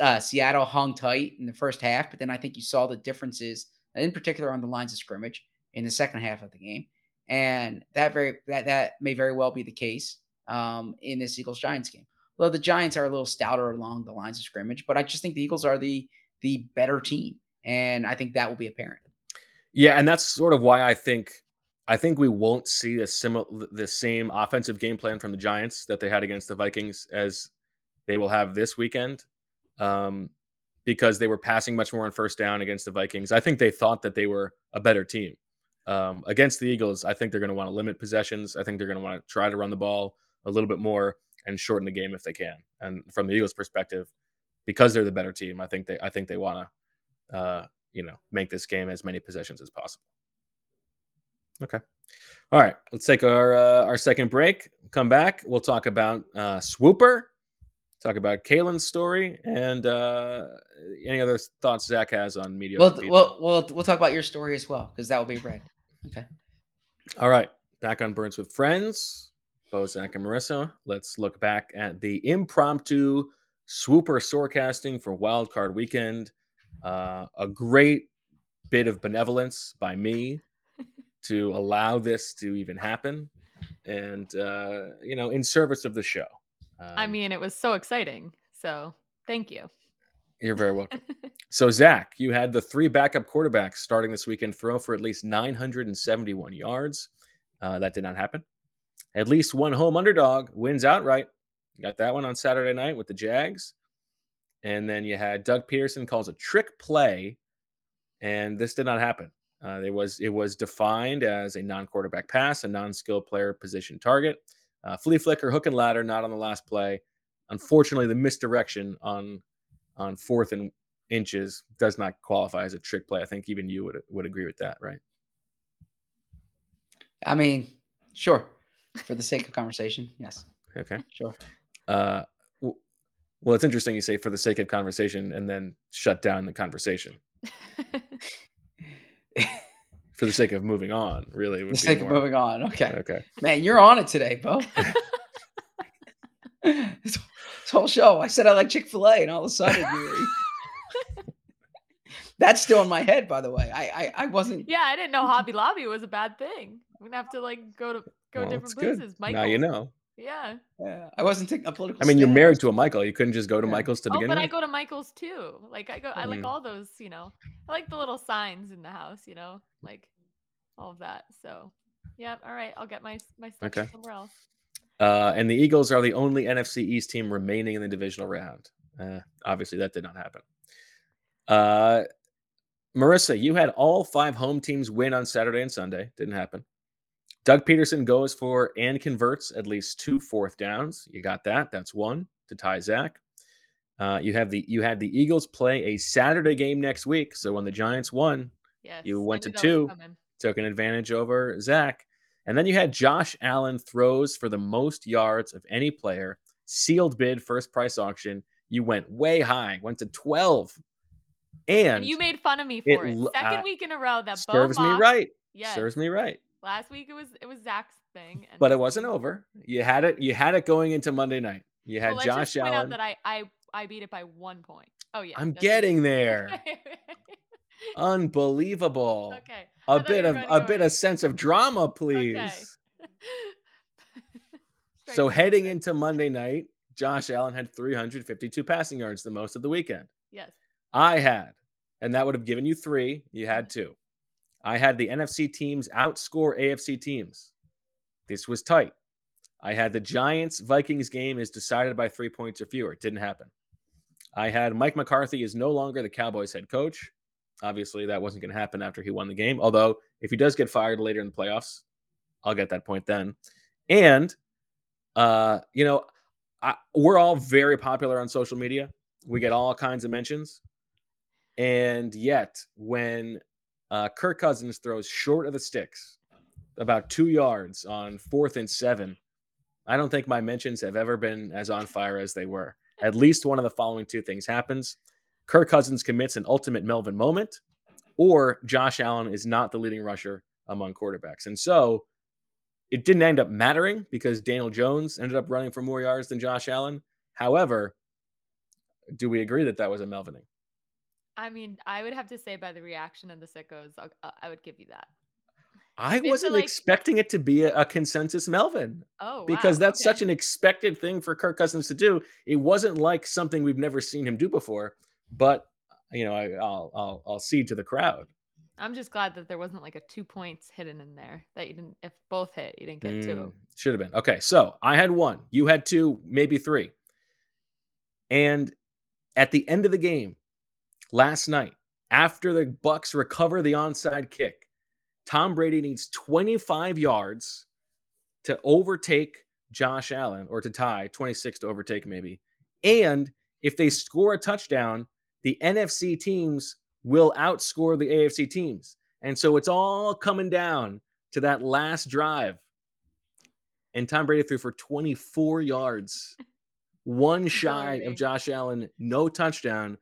uh, 0.00 0.20
Seattle 0.20 0.64
hung 0.64 0.94
tight 0.94 1.34
in 1.38 1.46
the 1.46 1.52
first 1.52 1.80
half, 1.80 2.10
but 2.10 2.18
then 2.18 2.30
I 2.30 2.36
think 2.36 2.56
you 2.56 2.62
saw 2.62 2.86
the 2.86 2.96
differences, 2.96 3.66
in 3.94 4.12
particular 4.12 4.52
on 4.52 4.60
the 4.60 4.66
lines 4.66 4.92
of 4.92 4.98
scrimmage, 4.98 5.44
in 5.74 5.84
the 5.84 5.90
second 5.90 6.20
half 6.20 6.42
of 6.42 6.50
the 6.52 6.58
game. 6.58 6.86
And 7.28 7.84
that 7.94 8.12
very 8.12 8.36
that 8.46 8.66
that 8.66 8.92
may 9.00 9.14
very 9.14 9.32
well 9.32 9.50
be 9.50 9.64
the 9.64 9.72
case 9.72 10.18
um, 10.46 10.94
in 11.02 11.18
this 11.18 11.38
Eagles 11.38 11.58
Giants 11.58 11.90
game. 11.90 12.06
Although 12.38 12.52
the 12.52 12.58
Giants 12.58 12.96
are 12.96 13.06
a 13.06 13.10
little 13.10 13.26
stouter 13.26 13.72
along 13.72 14.04
the 14.04 14.12
lines 14.12 14.38
of 14.38 14.44
scrimmage, 14.44 14.84
but 14.86 14.96
I 14.96 15.02
just 15.02 15.22
think 15.22 15.34
the 15.34 15.42
Eagles 15.42 15.64
are 15.64 15.78
the 15.78 16.08
the 16.42 16.68
better 16.76 17.00
team, 17.00 17.36
and 17.64 18.06
I 18.06 18.14
think 18.14 18.34
that 18.34 18.48
will 18.48 18.56
be 18.56 18.68
apparent. 18.68 19.00
Yeah, 19.72 19.98
and 19.98 20.06
that's 20.06 20.24
sort 20.24 20.52
of 20.52 20.60
why 20.60 20.82
I 20.82 20.94
think 20.94 21.32
I 21.88 21.96
think 21.96 22.18
we 22.18 22.28
won't 22.28 22.66
see 22.66 23.00
a 23.00 23.06
similar 23.06 23.44
the 23.70 23.86
same 23.86 24.30
offensive 24.30 24.78
game 24.78 24.96
plan 24.96 25.18
from 25.18 25.30
the 25.30 25.36
Giants 25.36 25.86
that 25.86 26.00
they 26.00 26.08
had 26.08 26.22
against 26.22 26.48
the 26.48 26.54
Vikings 26.54 27.06
as 27.12 27.50
they 28.06 28.18
will 28.18 28.28
have 28.28 28.54
this 28.54 28.76
weekend. 28.76 29.24
Um, 29.78 30.30
because 30.86 31.18
they 31.18 31.26
were 31.26 31.36
passing 31.36 31.76
much 31.76 31.92
more 31.92 32.06
on 32.06 32.12
first 32.12 32.38
down 32.38 32.62
against 32.62 32.86
the 32.86 32.90
Vikings. 32.90 33.32
I 33.32 33.40
think 33.40 33.58
they 33.58 33.70
thought 33.70 34.00
that 34.02 34.14
they 34.14 34.26
were 34.26 34.54
a 34.72 34.80
better 34.80 35.04
team. 35.04 35.34
Um, 35.86 36.24
against 36.26 36.60
the 36.60 36.66
Eagles, 36.66 37.04
I 37.04 37.12
think 37.12 37.30
they're 37.30 37.40
going 37.40 37.48
to 37.48 37.54
want 37.54 37.68
to 37.68 37.74
limit 37.74 37.98
possessions. 37.98 38.56
I 38.56 38.62
think 38.62 38.78
they're 38.78 38.86
going 38.86 38.98
to 38.98 39.02
want 39.02 39.20
to 39.20 39.32
try 39.32 39.50
to 39.50 39.56
run 39.56 39.70
the 39.70 39.76
ball 39.76 40.16
a 40.46 40.50
little 40.50 40.68
bit 40.68 40.78
more 40.78 41.16
and 41.46 41.58
shorten 41.60 41.84
the 41.84 41.92
game 41.92 42.14
if 42.14 42.22
they 42.22 42.32
can. 42.32 42.56
And 42.80 43.02
from 43.12 43.26
the 43.26 43.34
Eagles' 43.34 43.52
perspective, 43.52 44.12
because 44.64 44.94
they're 44.94 45.04
the 45.04 45.12
better 45.12 45.32
team, 45.32 45.60
I 45.60 45.66
think 45.66 45.86
they 45.86 45.98
I 46.00 46.08
think 46.08 46.28
they 46.28 46.36
want 46.36 46.68
to 47.30 47.36
uh, 47.36 47.66
you 47.92 48.02
know 48.02 48.16
make 48.32 48.50
this 48.50 48.66
game 48.66 48.88
as 48.88 49.04
many 49.04 49.20
possessions 49.20 49.60
as 49.60 49.70
possible. 49.70 50.04
Okay. 51.62 51.78
All 52.52 52.60
right. 52.60 52.74
Let's 52.92 53.06
take 53.06 53.24
our 53.24 53.54
uh, 53.54 53.84
our 53.84 53.96
second 53.96 54.30
break. 54.30 54.68
Come 54.90 55.08
back. 55.08 55.42
We'll 55.46 55.60
talk 55.60 55.86
about 55.86 56.24
uh, 56.34 56.60
Swooper. 56.60 57.30
Talk 58.02 58.16
about 58.16 58.44
Kalyn's 58.44 58.86
story 58.86 59.38
and 59.44 59.84
uh, 59.86 60.46
any 61.06 61.20
other 61.20 61.38
thoughts 61.60 61.86
Zach 61.86 62.10
has 62.10 62.36
on 62.36 62.56
media. 62.56 62.78
Well, 62.78 62.94
we'll 63.02 63.38
we'll 63.40 63.68
we'll 63.72 63.84
talk 63.84 63.98
about 63.98 64.12
your 64.12 64.22
story 64.22 64.54
as 64.54 64.68
well 64.68 64.92
because 64.94 65.08
that 65.08 65.18
will 65.18 65.24
be 65.24 65.38
read. 65.38 65.62
Okay. 66.06 66.24
All 67.18 67.30
right. 67.30 67.50
Back 67.80 68.02
on 68.02 68.12
Birds 68.12 68.38
with 68.38 68.52
Friends. 68.52 69.30
Bo, 69.72 69.86
Zach, 69.86 70.14
and 70.14 70.24
Marissa. 70.24 70.72
Let's 70.84 71.18
look 71.18 71.40
back 71.40 71.70
at 71.74 72.00
the 72.00 72.26
impromptu 72.28 73.24
swooper 73.66 74.20
forecasting 74.20 75.00
for 75.00 75.14
Wild 75.14 75.50
Card 75.50 75.74
Weekend. 75.74 76.30
Uh, 76.82 77.26
a 77.36 77.48
great 77.48 78.04
bit 78.70 78.86
of 78.86 79.00
benevolence 79.00 79.74
by 79.80 79.96
me 79.96 80.40
to 81.28 81.50
allow 81.52 81.98
this 81.98 82.34
to 82.34 82.54
even 82.56 82.76
happen, 82.76 83.28
and 83.84 84.34
uh, 84.36 84.86
you 85.02 85.16
know, 85.16 85.30
in 85.30 85.42
service 85.42 85.84
of 85.84 85.94
the 85.94 86.02
show. 86.02 86.26
I 86.80 87.04
Um, 87.04 87.12
mean, 87.12 87.32
it 87.32 87.40
was 87.40 87.54
so 87.54 87.72
exciting. 87.74 88.32
So 88.52 88.94
thank 89.26 89.50
you. 89.50 89.68
you're 90.40 90.54
very 90.56 90.72
welcome. 90.72 91.00
So, 91.48 91.70
Zach, 91.70 92.12
you 92.18 92.32
had 92.32 92.52
the 92.52 92.60
three 92.60 92.88
backup 92.88 93.26
quarterbacks 93.26 93.76
starting 93.76 94.10
this 94.10 94.26
weekend 94.26 94.54
throw 94.56 94.78
for 94.78 94.94
at 94.94 95.00
least 95.00 95.24
971 95.24 96.52
yards. 96.52 97.08
Uh, 97.62 97.78
that 97.78 97.94
did 97.94 98.02
not 98.02 98.16
happen. 98.16 98.42
at 99.14 99.28
least 99.28 99.54
one 99.54 99.72
home 99.72 99.96
underdog 99.96 100.50
wins 100.52 100.84
outright. 100.84 101.28
You 101.76 101.82
got 101.82 101.96
that 101.98 102.12
one 102.12 102.24
on 102.26 102.34
Saturday 102.34 102.74
night 102.74 102.96
with 102.96 103.06
the 103.06 103.14
Jags. 103.14 103.74
And 104.64 104.90
then 104.90 105.04
you 105.04 105.16
had 105.16 105.44
Doug 105.44 105.66
Pederson 105.68 106.06
calls 106.06 106.28
a 106.28 106.32
trick 106.34 106.78
play, 106.78 107.38
and 108.20 108.58
this 108.58 108.74
did 108.74 108.84
not 108.86 108.98
happen. 109.00 109.30
Uh, 109.64 109.80
it 109.84 109.92
was 109.92 110.20
it 110.20 110.28
was 110.28 110.54
defined 110.54 111.22
as 111.22 111.56
a 111.56 111.62
non-quarterback 111.62 112.28
pass, 112.28 112.64
a 112.64 112.68
non-skilled 112.68 113.26
player 113.26 113.52
position 113.52 113.98
target, 113.98 114.42
uh, 114.84 114.96
flea 114.96 115.18
flicker, 115.18 115.50
hook 115.50 115.66
and 115.66 115.74
ladder, 115.74 116.04
not 116.04 116.24
on 116.24 116.30
the 116.30 116.36
last 116.36 116.66
play. 116.66 117.00
Unfortunately, 117.50 118.06
the 118.06 118.14
misdirection 118.14 118.96
on 119.00 119.42
on 119.96 120.16
fourth 120.16 120.52
and 120.52 120.70
inches 121.08 121.62
does 121.78 121.96
not 121.98 122.20
qualify 122.22 122.64
as 122.64 122.74
a 122.74 122.78
trick 122.78 123.08
play. 123.08 123.22
I 123.22 123.26
think 123.26 123.48
even 123.48 123.68
you 123.68 123.84
would 123.84 123.98
would 124.08 124.26
agree 124.26 124.44
with 124.46 124.58
that, 124.58 124.76
right? 124.80 124.98
I 127.24 127.34
mean, 127.34 127.72
sure. 128.14 128.46
For 128.96 129.14
the 129.14 129.22
sake 129.22 129.46
of 129.46 129.52
conversation, 129.52 130.10
yes, 130.18 130.46
Okay. 130.76 130.98
sure. 131.10 131.34
Uh, 131.86 132.22
well, 133.42 133.54
it's 133.54 133.64
interesting 133.64 133.94
you 133.94 134.00
say 134.00 134.16
for 134.16 134.30
the 134.30 134.38
sake 134.38 134.58
of 134.58 134.68
conversation 134.68 135.32
and 135.32 135.48
then 135.48 135.76
shut 135.90 136.22
down 136.22 136.46
the 136.46 136.52
conversation 136.52 137.14
for 140.16 140.26
the 140.26 140.32
sake 140.32 140.52
of 140.52 140.62
moving 140.64 140.92
on. 140.92 141.26
Really, 141.32 141.60
For 141.60 141.66
the 141.66 141.70
be 141.72 141.76
sake 141.78 142.00
of 142.00 142.08
moving 142.08 142.34
on. 142.34 142.62
Okay. 142.64 142.92
Okay. 142.98 143.24
Man, 143.42 143.62
you're 143.62 143.78
on 143.78 143.98
it 143.98 144.06
today, 144.06 144.36
Bo. 144.42 144.60
this, 146.62 146.84
this 147.04 147.18
whole 147.70 147.86
show, 147.88 148.20
I 148.20 148.26
said 148.28 148.46
I 148.46 148.52
like 148.52 148.68
Chick 148.68 148.88
Fil 148.88 149.06
A, 149.06 149.22
and 149.22 149.30
all 149.30 149.40
of 149.40 149.46
a 149.46 149.50
sudden, 149.50 149.80
you 149.80 150.26
that's 152.38 152.60
still 152.60 152.82
in 152.82 152.88
my 152.88 153.02
head. 153.02 153.28
By 153.28 153.40
the 153.40 153.50
way, 153.50 153.70
I 153.74 153.82
I, 153.84 154.12
I 154.24 154.26
wasn't. 154.26 154.68
yeah, 154.68 154.82
I 154.84 154.96
didn't 154.96 155.12
know 155.12 155.26
Hobby 155.26 155.52
Lobby 155.52 155.86
was 155.86 156.02
a 156.02 156.06
bad 156.08 156.38
thing. 156.38 156.80
We're 157.00 157.08
gonna 157.08 157.16
have 157.16 157.30
to 157.30 157.40
like 157.40 157.76
go 157.76 157.92
to 157.94 158.00
go 158.32 158.40
Well, 158.40 158.44
different 158.44 158.64
it's 158.64 158.74
good. 158.74 158.98
places. 158.98 159.16
Now 159.20 159.44
you 159.44 159.58
know. 159.58 159.90
Yeah. 160.18 160.54
Yeah, 160.80 161.10
I 161.18 161.22
wasn't 161.22 161.50
taking 161.50 161.66
a 161.66 161.72
political. 161.72 162.02
I 162.02 162.08
mean, 162.08 162.16
you're 162.16 162.26
married 162.26 162.58
to 162.60 162.70
a 162.70 162.72
Michael. 162.72 163.04
You 163.04 163.12
couldn't 163.12 163.34
just 163.34 163.50
go 163.50 163.60
to 163.60 163.66
Yeah. 163.66 163.70
Michael's 163.70 164.00
to 164.02 164.08
Oh, 164.10 164.12
begin 164.14 164.28
but 164.28 164.38
with. 164.38 164.44
I 164.44 164.46
go 164.46 164.62
to 164.62 164.66
Michael's 164.66 165.12
too. 165.12 165.60
Like 165.70 165.90
I 165.90 165.98
go, 165.98 166.08
I 166.16 166.24
like 166.24 166.40
Mm. 166.40 166.46
all 166.46 166.62
those. 166.62 166.88
You 166.98 167.10
know, 167.10 167.32
I 167.68 167.72
like 167.72 167.88
the 167.90 167.98
little 167.98 168.16
signs 168.16 168.70
in 168.72 168.80
the 168.80 168.88
house. 168.88 169.20
You 169.26 169.34
know, 169.34 169.60
like 169.86 170.06
all 170.78 170.90
of 170.90 170.98
that. 170.98 171.24
So, 171.42 171.72
yeah. 172.18 172.36
All 172.46 172.52
right, 172.54 172.74
I'll 172.76 172.86
get 172.86 173.02
my 173.02 173.18
my 173.38 173.50
stuff 173.50 173.68
Okay. 173.76 173.88
somewhere 173.92 174.12
else. 174.12 174.32
Uh, 174.98 175.32
and 175.36 175.48
the 175.50 175.54
Eagles 175.54 175.92
are 175.92 176.00
the 176.00 176.14
only 176.14 176.44
NFC 176.44 176.78
East 176.78 177.10
team 177.10 177.32
remaining 177.32 177.74
in 177.74 177.82
the 177.82 177.88
divisional 177.88 178.28
round. 178.28 178.70
Uh, 178.98 179.20
obviously, 179.44 179.78
that 179.78 179.92
did 179.92 180.02
not 180.02 180.16
happen. 180.16 180.40
Uh, 181.48 182.04
Marissa, 182.96 183.38
you 183.38 183.54
had 183.54 183.70
all 183.70 184.04
five 184.04 184.34
home 184.34 184.60
teams 184.60 184.90
win 184.90 185.12
on 185.12 185.26
Saturday 185.26 185.60
and 185.60 185.70
Sunday. 185.70 186.10
Didn't 186.16 186.34
happen. 186.34 186.64
Doug 187.44 187.64
Pederson 187.66 188.04
goes 188.04 188.34
for 188.34 188.72
and 188.76 189.00
converts 189.00 189.52
at 189.54 189.66
least 189.66 190.00
two 190.00 190.18
fourth 190.18 190.56
downs. 190.56 191.06
You 191.12 191.22
got 191.22 191.44
that. 191.44 191.70
That's 191.70 191.94
one 191.94 192.26
to 192.48 192.54
tie 192.54 192.80
Zach. 192.80 193.20
Uh, 193.98 194.18
you 194.22 194.32
have 194.32 194.50
the 194.50 194.64
you 194.66 194.82
had 194.82 194.98
the 194.98 195.18
Eagles 195.18 195.46
play 195.46 195.84
a 195.84 195.96
Saturday 195.96 196.54
game 196.54 196.80
next 196.80 197.06
week. 197.06 197.36
So 197.36 197.52
when 197.52 197.64
the 197.64 197.70
Giants 197.70 198.12
won, 198.12 198.50
Yes. 198.86 199.02
You 199.04 199.20
went 199.20 199.42
to 199.42 199.50
two. 199.50 199.90
took 200.38 200.58
an 200.58 200.64
advantage 200.64 201.12
over 201.12 201.60
Zach. 201.60 202.06
And 202.46 202.56
then 202.56 202.66
you 202.66 202.74
had 202.74 202.92
Josh 202.92 203.36
Allen 203.40 203.78
throws 203.78 204.36
for 204.36 204.48
the 204.48 204.58
most 204.58 205.06
yards 205.06 205.52
of 205.52 205.64
any 205.68 205.90
player, 205.90 206.38
sealed 206.64 207.18
bid, 207.18 207.42
first 207.42 207.72
price 207.72 207.98
auction. 207.98 208.42
You 208.70 208.82
went 208.84 209.10
way 209.10 209.40
high, 209.40 209.80
went 209.82 209.98
to 209.98 210.06
12. 210.06 210.72
And, 211.68 211.88
And 211.88 212.04
you 212.04 212.18
made 212.18 212.38
fun 212.40 212.60
of 212.60 212.66
me 212.66 212.80
for 212.82 213.04
it. 213.06 213.16
lo- 213.16 213.30
Second 213.34 213.58
uh, 213.58 213.62
week 213.64 213.82
in 213.82 213.90
a 213.90 213.98
row 213.98 214.22
that 214.24 214.44
Bo 214.46 214.52
serves 214.52 214.78
me 214.78 214.84
mocked- 214.84 215.00
right. 215.00 215.28
Yes. 215.54 215.74
Serves 215.74 215.96
me 215.96 216.08
right. 216.08 216.38
Last 216.62 216.90
week 216.90 217.08
it 217.08 217.14
was 217.14 217.26
it 217.40 217.46
was 217.46 217.60
Zach's 217.62 217.94
thing. 218.12 218.46
And 218.50 218.58
But 218.60 218.72
it 218.72 218.78
wasn't 218.78 219.06
over. 219.06 219.46
You 219.64 219.82
had 219.82 220.04
it, 220.04 220.20
you 220.20 220.34
had 220.34 220.54
it 220.54 220.66
going 220.66 220.92
into 220.92 221.12
Monday 221.12 221.40
night. 221.40 221.62
You 221.84 222.00
had 222.00 222.14
Well, 222.16 222.24
Josh 222.24 222.52
just 222.52 222.56
point 222.56 222.68
out 222.68 222.74
Allen. 222.74 222.90
that 222.90 223.00
I 223.00 223.16
I 223.24 223.44
I 223.72 223.86
beat 223.86 224.02
it 224.02 224.10
by 224.10 224.22
one 224.24 224.62
point. 224.62 224.88
Oh 225.14 225.22
yeah. 225.22 225.36
I'm 225.38 225.52
getting 225.52 226.02
there. 226.02 226.62
Unbelievable. 227.96 229.34
okay. 229.38 229.64
A 229.88 229.92
I 229.92 229.98
bit 229.98 230.24
of 230.24 230.36
a 230.48 230.60
bit 230.60 230.80
of 230.80 230.90
sense 230.92 231.22
of 231.22 231.36
drama, 231.36 231.88
please. 231.88 232.78
Okay. 235.08 235.14
So 235.14 235.28
heading 235.28 235.66
into 235.66 235.94
Monday 235.94 236.28
night, 236.28 236.66
Josh 236.96 237.30
Allen 237.30 237.54
had 237.54 237.72
352 237.72 238.64
passing 238.64 238.98
yards, 238.98 239.22
the 239.22 239.30
most 239.30 239.54
of 239.54 239.62
the 239.62 239.68
weekend. 239.68 240.08
yes. 240.32 240.50
I 240.92 241.20
had, 241.20 241.52
and 242.00 242.12
that 242.14 242.26
would 242.26 242.34
have 242.34 242.44
given 242.44 242.66
you 242.66 242.74
three. 242.74 243.22
You 243.30 243.46
had 243.46 243.70
two. 243.70 243.94
I 244.64 244.78
had 244.78 244.98
the 244.98 245.06
NFC 245.06 245.52
teams 245.52 245.88
outscore 245.96 246.58
AFC 246.58 247.00
teams. 247.00 247.52
This 248.26 248.48
was 248.48 248.62
tight. 248.62 248.94
I 249.62 249.74
had 249.74 249.92
the 249.92 250.00
Giants 250.00 250.58
Vikings 250.58 251.08
game 251.08 251.38
is 251.38 251.50
decided 251.50 251.96
by 251.96 252.08
three 252.08 252.28
points 252.28 252.60
or 252.60 252.66
fewer. 252.66 252.92
It 252.92 253.00
didn't 253.00 253.20
happen. 253.20 253.46
I 254.34 254.48
had 254.50 254.74
Mike 254.74 254.96
McCarthy 254.96 255.44
is 255.44 255.54
no 255.54 255.70
longer 255.70 256.02
the 256.02 256.08
Cowboys 256.10 256.52
head 256.52 256.68
coach. 256.68 257.12
Obviously, 257.62 258.06
that 258.06 258.20
wasn't 258.20 258.42
going 258.42 258.52
to 258.52 258.58
happen 258.58 258.82
after 258.82 259.02
he 259.02 259.10
won 259.10 259.28
the 259.28 259.34
game. 259.34 259.60
Although, 259.60 259.96
if 260.20 260.30
he 260.30 260.36
does 260.36 260.54
get 260.54 260.70
fired 260.70 261.00
later 261.00 261.20
in 261.20 261.26
the 261.26 261.32
playoffs, 261.32 261.82
I'll 262.44 262.54
get 262.54 262.68
that 262.70 262.84
point 262.84 263.06
then. 263.06 263.34
And, 263.88 264.34
uh, 265.14 265.60
you 265.72 265.84
know, 265.84 266.04
I, 266.62 266.74
we're 266.94 267.18
all 267.18 267.36
very 267.36 267.78
popular 267.78 268.20
on 268.20 268.28
social 268.28 268.58
media. 268.58 268.90
We 269.26 269.40
get 269.40 269.52
all 269.52 269.74
kinds 269.74 270.04
of 270.04 270.10
mentions. 270.10 270.60
And 271.58 272.14
yet, 272.14 272.62
when 272.76 273.40
uh, 273.90 274.10
Kirk 274.10 274.38
Cousins 274.38 274.78
throws 274.78 275.06
short 275.06 275.46
of 275.46 275.52
the 275.52 275.60
sticks, 275.60 276.18
about 276.78 277.08
two 277.08 277.28
yards 277.28 277.86
on 277.86 278.18
fourth 278.18 278.56
and 278.58 278.68
seven, 278.68 279.16
I 279.86 279.96
don't 279.96 280.10
think 280.10 280.28
my 280.28 280.40
mentions 280.40 280.80
have 280.82 280.96
ever 280.96 281.16
been 281.16 281.52
as 281.52 281.70
on 281.70 281.86
fire 281.86 282.18
as 282.18 282.34
they 282.34 282.44
were. 282.44 282.76
At 283.00 283.14
least 283.14 283.46
one 283.46 283.58
of 283.58 283.62
the 283.62 283.70
following 283.70 284.04
two 284.04 284.20
things 284.20 284.46
happens 284.46 284.96
Kirk 285.46 285.68
Cousins 285.68 286.02
commits 286.02 286.36
an 286.36 286.44
ultimate 286.48 286.84
Melvin 286.84 287.16
moment, 287.16 287.60
or 288.16 288.58
Josh 288.64 289.00
Allen 289.00 289.32
is 289.32 289.46
not 289.46 289.70
the 289.72 289.78
leading 289.78 290.02
rusher 290.02 290.42
among 290.68 290.94
quarterbacks. 290.94 291.46
And 291.46 291.58
so 291.58 292.04
it 292.90 293.04
didn't 293.04 293.22
end 293.22 293.38
up 293.40 293.48
mattering 293.48 294.06
because 294.10 294.40
Daniel 294.40 294.70
Jones 294.70 295.18
ended 295.18 295.36
up 295.36 295.46
running 295.48 295.70
for 295.70 295.82
more 295.82 296.00
yards 296.00 296.28
than 296.28 296.40
Josh 296.40 296.68
Allen. 296.68 297.02
However, 297.34 297.94
do 299.16 299.28
we 299.30 299.40
agree 299.40 299.64
that 299.64 299.76
that 299.76 299.90
was 299.90 300.00
a 300.00 300.06
Melvining? 300.06 300.42
I 301.36 301.50
mean, 301.50 301.76
I 301.86 302.02
would 302.02 302.14
have 302.14 302.28
to 302.28 302.38
say 302.38 302.56
by 302.56 302.72
the 302.72 302.80
reaction 302.82 303.30
of 303.30 303.40
the 303.40 303.46
sickos, 303.46 303.92
uh, 303.98 304.30
I 304.42 304.48
would 304.48 304.62
give 304.62 304.80
you 304.80 304.86
that. 304.88 305.06
I 305.98 306.16
It's 306.18 306.28
wasn't 306.28 306.54
like- 306.54 306.64
expecting 306.64 307.18
it 307.18 307.28
to 307.30 307.38
be 307.38 307.64
a, 307.64 307.74
a 307.74 307.84
consensus 307.84 308.48
Melvin 308.48 309.04
Oh, 309.20 309.44
because 309.46 309.76
wow, 309.76 309.86
that's 309.86 310.02
such 310.02 310.22
an 310.22 310.30
expected 310.30 310.98
thing 310.98 311.20
for 311.20 311.34
Kirk 311.34 311.56
Cousins 311.58 311.88
to 311.88 311.94
do. 311.94 312.20
It 312.46 312.56
wasn't 312.56 312.98
like 312.98 313.26
something 313.26 313.62
we've 313.62 313.78
never 313.78 314.00
seen 314.00 314.26
him 314.26 314.36
do 314.36 314.48
before, 314.48 314.94
but 315.30 315.66
you 316.12 316.24
know, 316.24 316.34
I, 316.34 316.50
I'll 316.52 316.90
I'll 316.94 317.22
I'll 317.26 317.38
see 317.38 317.64
to 317.64 317.74
the 317.74 317.84
crowd. 317.84 318.26
I'm 318.78 318.94
just 318.94 319.10
glad 319.10 319.34
that 319.36 319.48
there 319.48 319.58
wasn't 319.58 319.82
like 319.82 319.94
a 319.94 320.02
two 320.08 320.22
points 320.22 320.70
hidden 320.74 321.00
in 321.00 321.14
there 321.14 321.44
that 321.54 321.68
you 321.68 321.74
didn't. 321.74 321.96
If 322.02 322.12
both 322.28 322.54
hit, 322.54 322.74
you 322.78 322.86
didn't 322.86 323.00
get 323.00 323.22
two. 323.22 323.34
Mm, 323.34 323.52
should 323.74 323.98
have 323.98 324.00
been. 324.00 324.18
Okay, 324.18 324.38
so 324.40 324.76
I 324.82 324.96
had 324.96 325.10
one, 325.10 325.40
you 325.50 325.66
had 325.66 325.86
two, 325.86 326.20
maybe 326.26 326.58
three. 326.58 326.90
And 328.30 328.72
at 329.34 329.50
the 329.50 329.66
end 329.68 329.86
of 329.86 329.92
the 329.92 329.98
game 329.98 330.36
last 331.12 331.48
night, 331.48 331.72
after 332.10 332.52
the 332.52 332.66
Bucks 332.66 333.14
recover 333.14 333.62
the 333.62 333.72
onside 333.72 334.30
kick, 334.30 334.68
Tom 335.26 335.54
Brady 335.54 335.80
needs 335.80 336.08
25 336.08 336.98
yards 336.98 337.66
to 338.44 338.58
overtake 338.62 339.38
Josh 339.72 340.12
Allen 340.12 340.46
or 340.48 340.60
to 340.60 340.70
tie 340.70 341.08
26 341.12 341.60
to 341.60 341.66
overtake 341.66 342.06
maybe. 342.06 342.40
And 342.84 343.30
if 343.62 343.76
they 343.76 343.90
score 343.90 344.34
a 344.34 344.38
touchdown, 344.38 345.06
the 345.46 345.56
NFC 345.62 346.18
teams 346.18 346.74
will 347.04 347.32
outscore 347.38 347.96
the 347.96 348.08
AFC 348.08 348.50
teams. 348.50 348.96
And 349.22 349.38
so 349.38 349.56
it's 349.56 349.68
all 349.68 350.12
coming 350.12 350.50
down 350.50 351.00
to 351.30 351.40
that 351.42 351.62
last 351.62 352.08
drive. 352.08 352.58
And 353.94 354.08
Tom 354.08 354.26
Brady 354.26 354.42
threw 354.42 354.58
for 354.58 354.72
24 354.72 355.62
yards, 355.62 356.36
one 357.04 357.46
shy 357.46 358.02
of 358.04 358.16
Josh 358.16 358.48
Allen, 358.48 358.90
no 358.98 359.28
touchdown. 359.28 359.98